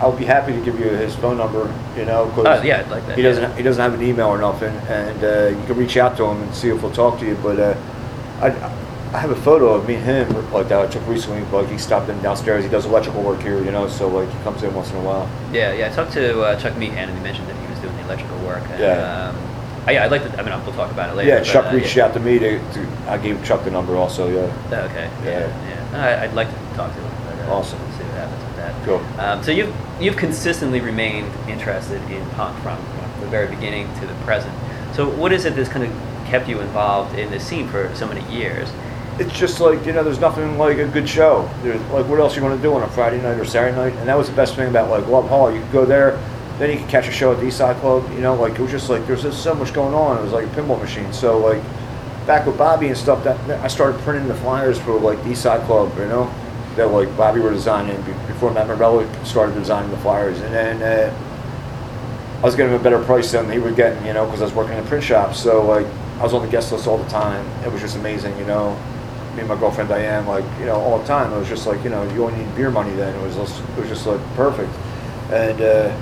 I'll 0.00 0.12
be 0.12 0.24
happy 0.24 0.52
to 0.52 0.60
give 0.60 0.78
you 0.80 0.86
his 0.90 1.14
phone 1.14 1.36
number. 1.38 1.72
You 1.96 2.04
know, 2.06 2.30
'cause 2.34 2.46
Oh 2.46 2.62
yeah, 2.62 2.80
I'd 2.80 2.90
like 2.90 3.06
that. 3.06 3.16
he 3.16 3.22
doesn't 3.22 3.56
he 3.56 3.62
doesn't 3.62 3.82
have 3.82 3.94
an 3.94 4.02
email 4.06 4.28
or 4.28 4.38
nothing, 4.38 4.74
and 4.88 5.22
uh, 5.22 5.58
you 5.58 5.66
can 5.66 5.76
reach 5.76 5.96
out 5.96 6.16
to 6.16 6.24
him 6.24 6.42
and 6.42 6.54
see 6.54 6.68
if 6.70 6.80
he'll 6.80 6.90
talk 6.90 7.18
to 7.20 7.26
you. 7.26 7.36
But 7.42 7.58
uh, 7.60 7.74
I, 8.40 8.48
I 9.14 9.18
have 9.18 9.30
a 9.30 9.36
photo 9.36 9.74
of 9.74 9.86
me 9.86 9.96
and 9.96 10.04
him 10.04 10.52
like 10.52 10.68
that 10.68 10.80
I 10.80 10.86
took 10.86 11.06
recently. 11.06 11.42
Like 11.56 11.68
he 11.70 11.76
stopped 11.78 12.08
in 12.08 12.20
downstairs. 12.22 12.64
He 12.64 12.70
does 12.70 12.86
electrical 12.86 13.22
work 13.22 13.40
here, 13.42 13.62
you 13.62 13.70
know, 13.70 13.86
so 13.88 14.08
like 14.08 14.28
he 14.30 14.38
comes 14.42 14.62
in 14.62 14.72
once 14.74 14.90
in 14.90 14.96
a 14.96 15.02
while. 15.02 15.28
Yeah, 15.52 15.72
yeah. 15.74 15.86
I 15.86 15.90
talked 15.90 16.12
to 16.14 16.40
uh, 16.42 16.56
Chuck 16.58 16.76
Meehan, 16.78 17.08
and 17.10 17.16
he 17.18 17.22
mentioned 17.22 17.46
that 17.48 17.56
he 17.56 17.66
was 17.70 17.78
doing 17.80 17.94
the 17.96 18.04
electrical 18.04 18.38
work. 18.46 18.62
And, 18.72 18.80
Yeah. 18.80 19.28
Um, 19.28 19.36
I, 19.86 19.92
yeah, 19.92 20.04
I'd 20.04 20.10
like 20.10 20.22
to. 20.22 20.38
I 20.38 20.42
mean, 20.42 20.64
we'll 20.64 20.74
talk 20.74 20.90
about 20.90 21.10
it 21.10 21.16
later. 21.16 21.30
yeah, 21.30 21.38
but, 21.38 21.46
Chuck 21.46 21.66
uh, 21.66 21.76
reached 21.76 21.96
yeah. 21.96 22.06
out 22.06 22.14
to 22.14 22.20
me 22.20 22.38
to, 22.38 22.58
to 22.58 22.88
I 23.08 23.18
gave 23.18 23.42
Chuck 23.44 23.64
the 23.64 23.70
number 23.70 23.96
also. 23.96 24.28
Yeah, 24.28 24.52
Oh, 24.70 24.84
Okay. 24.84 25.10
Yeah. 25.24 25.40
Yeah. 25.40 25.92
Yeah. 25.92 26.04
I, 26.04 26.24
I'd 26.24 26.34
like 26.34 26.48
to 26.48 26.76
talk 26.76 26.94
to 26.94 27.00
him. 27.00 27.10
But, 27.24 27.48
uh, 27.48 27.52
Awesome. 27.52 27.80
we'll 27.80 27.98
see 27.98 28.04
what 28.04 28.14
happens 28.14 28.44
with 28.44 28.56
that. 28.56 28.84
Cool. 28.84 29.20
Um, 29.20 29.42
so 29.42 29.50
you've 29.50 29.74
you've 30.00 30.16
consistently 30.16 30.80
remained 30.80 31.32
interested 31.48 32.00
in 32.10 32.28
punk 32.30 32.56
from 32.62 32.78
the 33.20 33.26
very 33.26 33.48
beginning 33.48 33.92
to 34.00 34.06
the 34.06 34.14
present. 34.24 34.54
So 34.94 35.08
what 35.08 35.32
is 35.32 35.44
it 35.44 35.56
that's 35.56 35.68
kind 35.68 35.84
of 35.84 36.26
kept 36.26 36.48
you 36.48 36.60
involved 36.60 37.18
in 37.18 37.30
this 37.30 37.44
scene 37.44 37.68
for 37.68 37.92
so 37.94 38.06
many 38.06 38.22
years? 38.32 38.68
it's 39.18 39.38
just 39.38 39.60
like 39.60 39.84
you 39.84 39.92
know, 39.92 40.02
there's 40.02 40.18
nothing 40.18 40.56
like 40.58 40.78
a 40.78 40.86
good 40.88 41.08
show. 41.08 41.48
There's 41.62 41.80
like 41.90 42.06
what 42.06 42.18
else 42.18 42.36
you 42.36 42.42
want 42.42 42.56
to 42.56 42.62
do 42.62 42.72
on 42.74 42.82
a 42.82 42.88
Friday 42.88 43.20
night 43.20 43.38
or 43.38 43.44
Saturday 43.44 43.76
night, 43.76 43.92
and 43.94 44.08
that 44.08 44.16
was 44.16 44.28
the 44.28 44.34
best 44.36 44.54
thing 44.54 44.68
about 44.68 44.90
like 44.90 45.06
Love 45.06 45.28
Hall. 45.28 45.52
You 45.52 45.60
could 45.60 45.72
go 45.72 45.84
there, 45.84 46.18
then 46.58 46.70
you 46.70 46.78
could 46.78 46.88
catch 46.88 47.08
a 47.08 47.12
show 47.12 47.32
at 47.32 47.40
the 47.40 47.46
Eastside 47.46 47.80
Club. 47.80 48.10
You 48.12 48.20
know, 48.20 48.34
like 48.34 48.54
it 48.54 48.60
was 48.60 48.70
just 48.70 48.90
like 48.90 49.06
there's 49.06 49.22
just 49.22 49.42
so 49.42 49.54
much 49.54 49.72
going 49.72 49.94
on. 49.94 50.18
It 50.18 50.22
was 50.22 50.32
like 50.32 50.46
a 50.46 50.50
pinball 50.50 50.80
machine. 50.80 51.12
So 51.12 51.38
like 51.38 51.62
back 52.26 52.46
with 52.46 52.56
Bobby 52.58 52.88
and 52.88 52.96
stuff, 52.96 53.24
that, 53.24 53.38
I 53.64 53.68
started 53.68 54.00
printing 54.02 54.28
the 54.28 54.34
flyers 54.36 54.78
for 54.78 54.98
like 54.98 55.22
the 55.24 55.30
Eastside 55.30 55.64
Club. 55.66 55.96
You 55.98 56.06
know, 56.06 56.34
that 56.76 56.86
like 56.86 57.14
Bobby 57.16 57.40
were 57.40 57.50
designing 57.50 58.00
before 58.26 58.52
Matt 58.52 58.68
Morello 58.68 59.06
started 59.24 59.54
designing 59.54 59.90
the 59.90 59.98
flyers, 59.98 60.40
and 60.40 60.54
then. 60.54 60.82
Uh, 60.82 61.28
I 62.42 62.46
was 62.46 62.56
getting 62.56 62.74
a 62.74 62.78
better 62.80 62.98
price 63.04 63.30
than 63.30 63.48
he 63.52 63.60
was 63.60 63.72
getting, 63.76 64.04
you 64.04 64.12
know, 64.12 64.24
because 64.24 64.40
I 64.40 64.44
was 64.46 64.52
working 64.52 64.76
in 64.76 64.82
the 64.82 64.88
print 64.88 65.04
shop. 65.04 65.32
So 65.32 65.64
like, 65.64 65.86
I 66.18 66.24
was 66.24 66.34
on 66.34 66.42
the 66.44 66.50
guest 66.50 66.72
list 66.72 66.88
all 66.88 66.98
the 66.98 67.08
time. 67.08 67.46
It 67.64 67.70
was 67.70 67.80
just 67.80 67.94
amazing, 67.94 68.36
you 68.36 68.44
know. 68.46 68.74
Me 69.34 69.40
and 69.40 69.48
my 69.48 69.54
girlfriend 69.54 69.88
Diane, 69.88 70.26
like, 70.26 70.44
you 70.58 70.66
know, 70.66 70.74
all 70.74 70.98
the 70.98 71.06
time. 71.06 71.32
It 71.32 71.38
was 71.38 71.48
just 71.48 71.68
like, 71.68 71.84
you 71.84 71.90
know, 71.90 72.02
you 72.12 72.24
only 72.24 72.44
need 72.44 72.52
beer 72.56 72.68
money 72.68 72.92
then. 72.96 73.14
It 73.14 73.22
was 73.22 73.36
just, 73.36 73.62
it 73.62 73.78
was 73.78 73.88
just 73.88 74.08
like 74.08 74.20
perfect. 74.34 74.74
And 75.30 75.60
uh, 75.60 75.96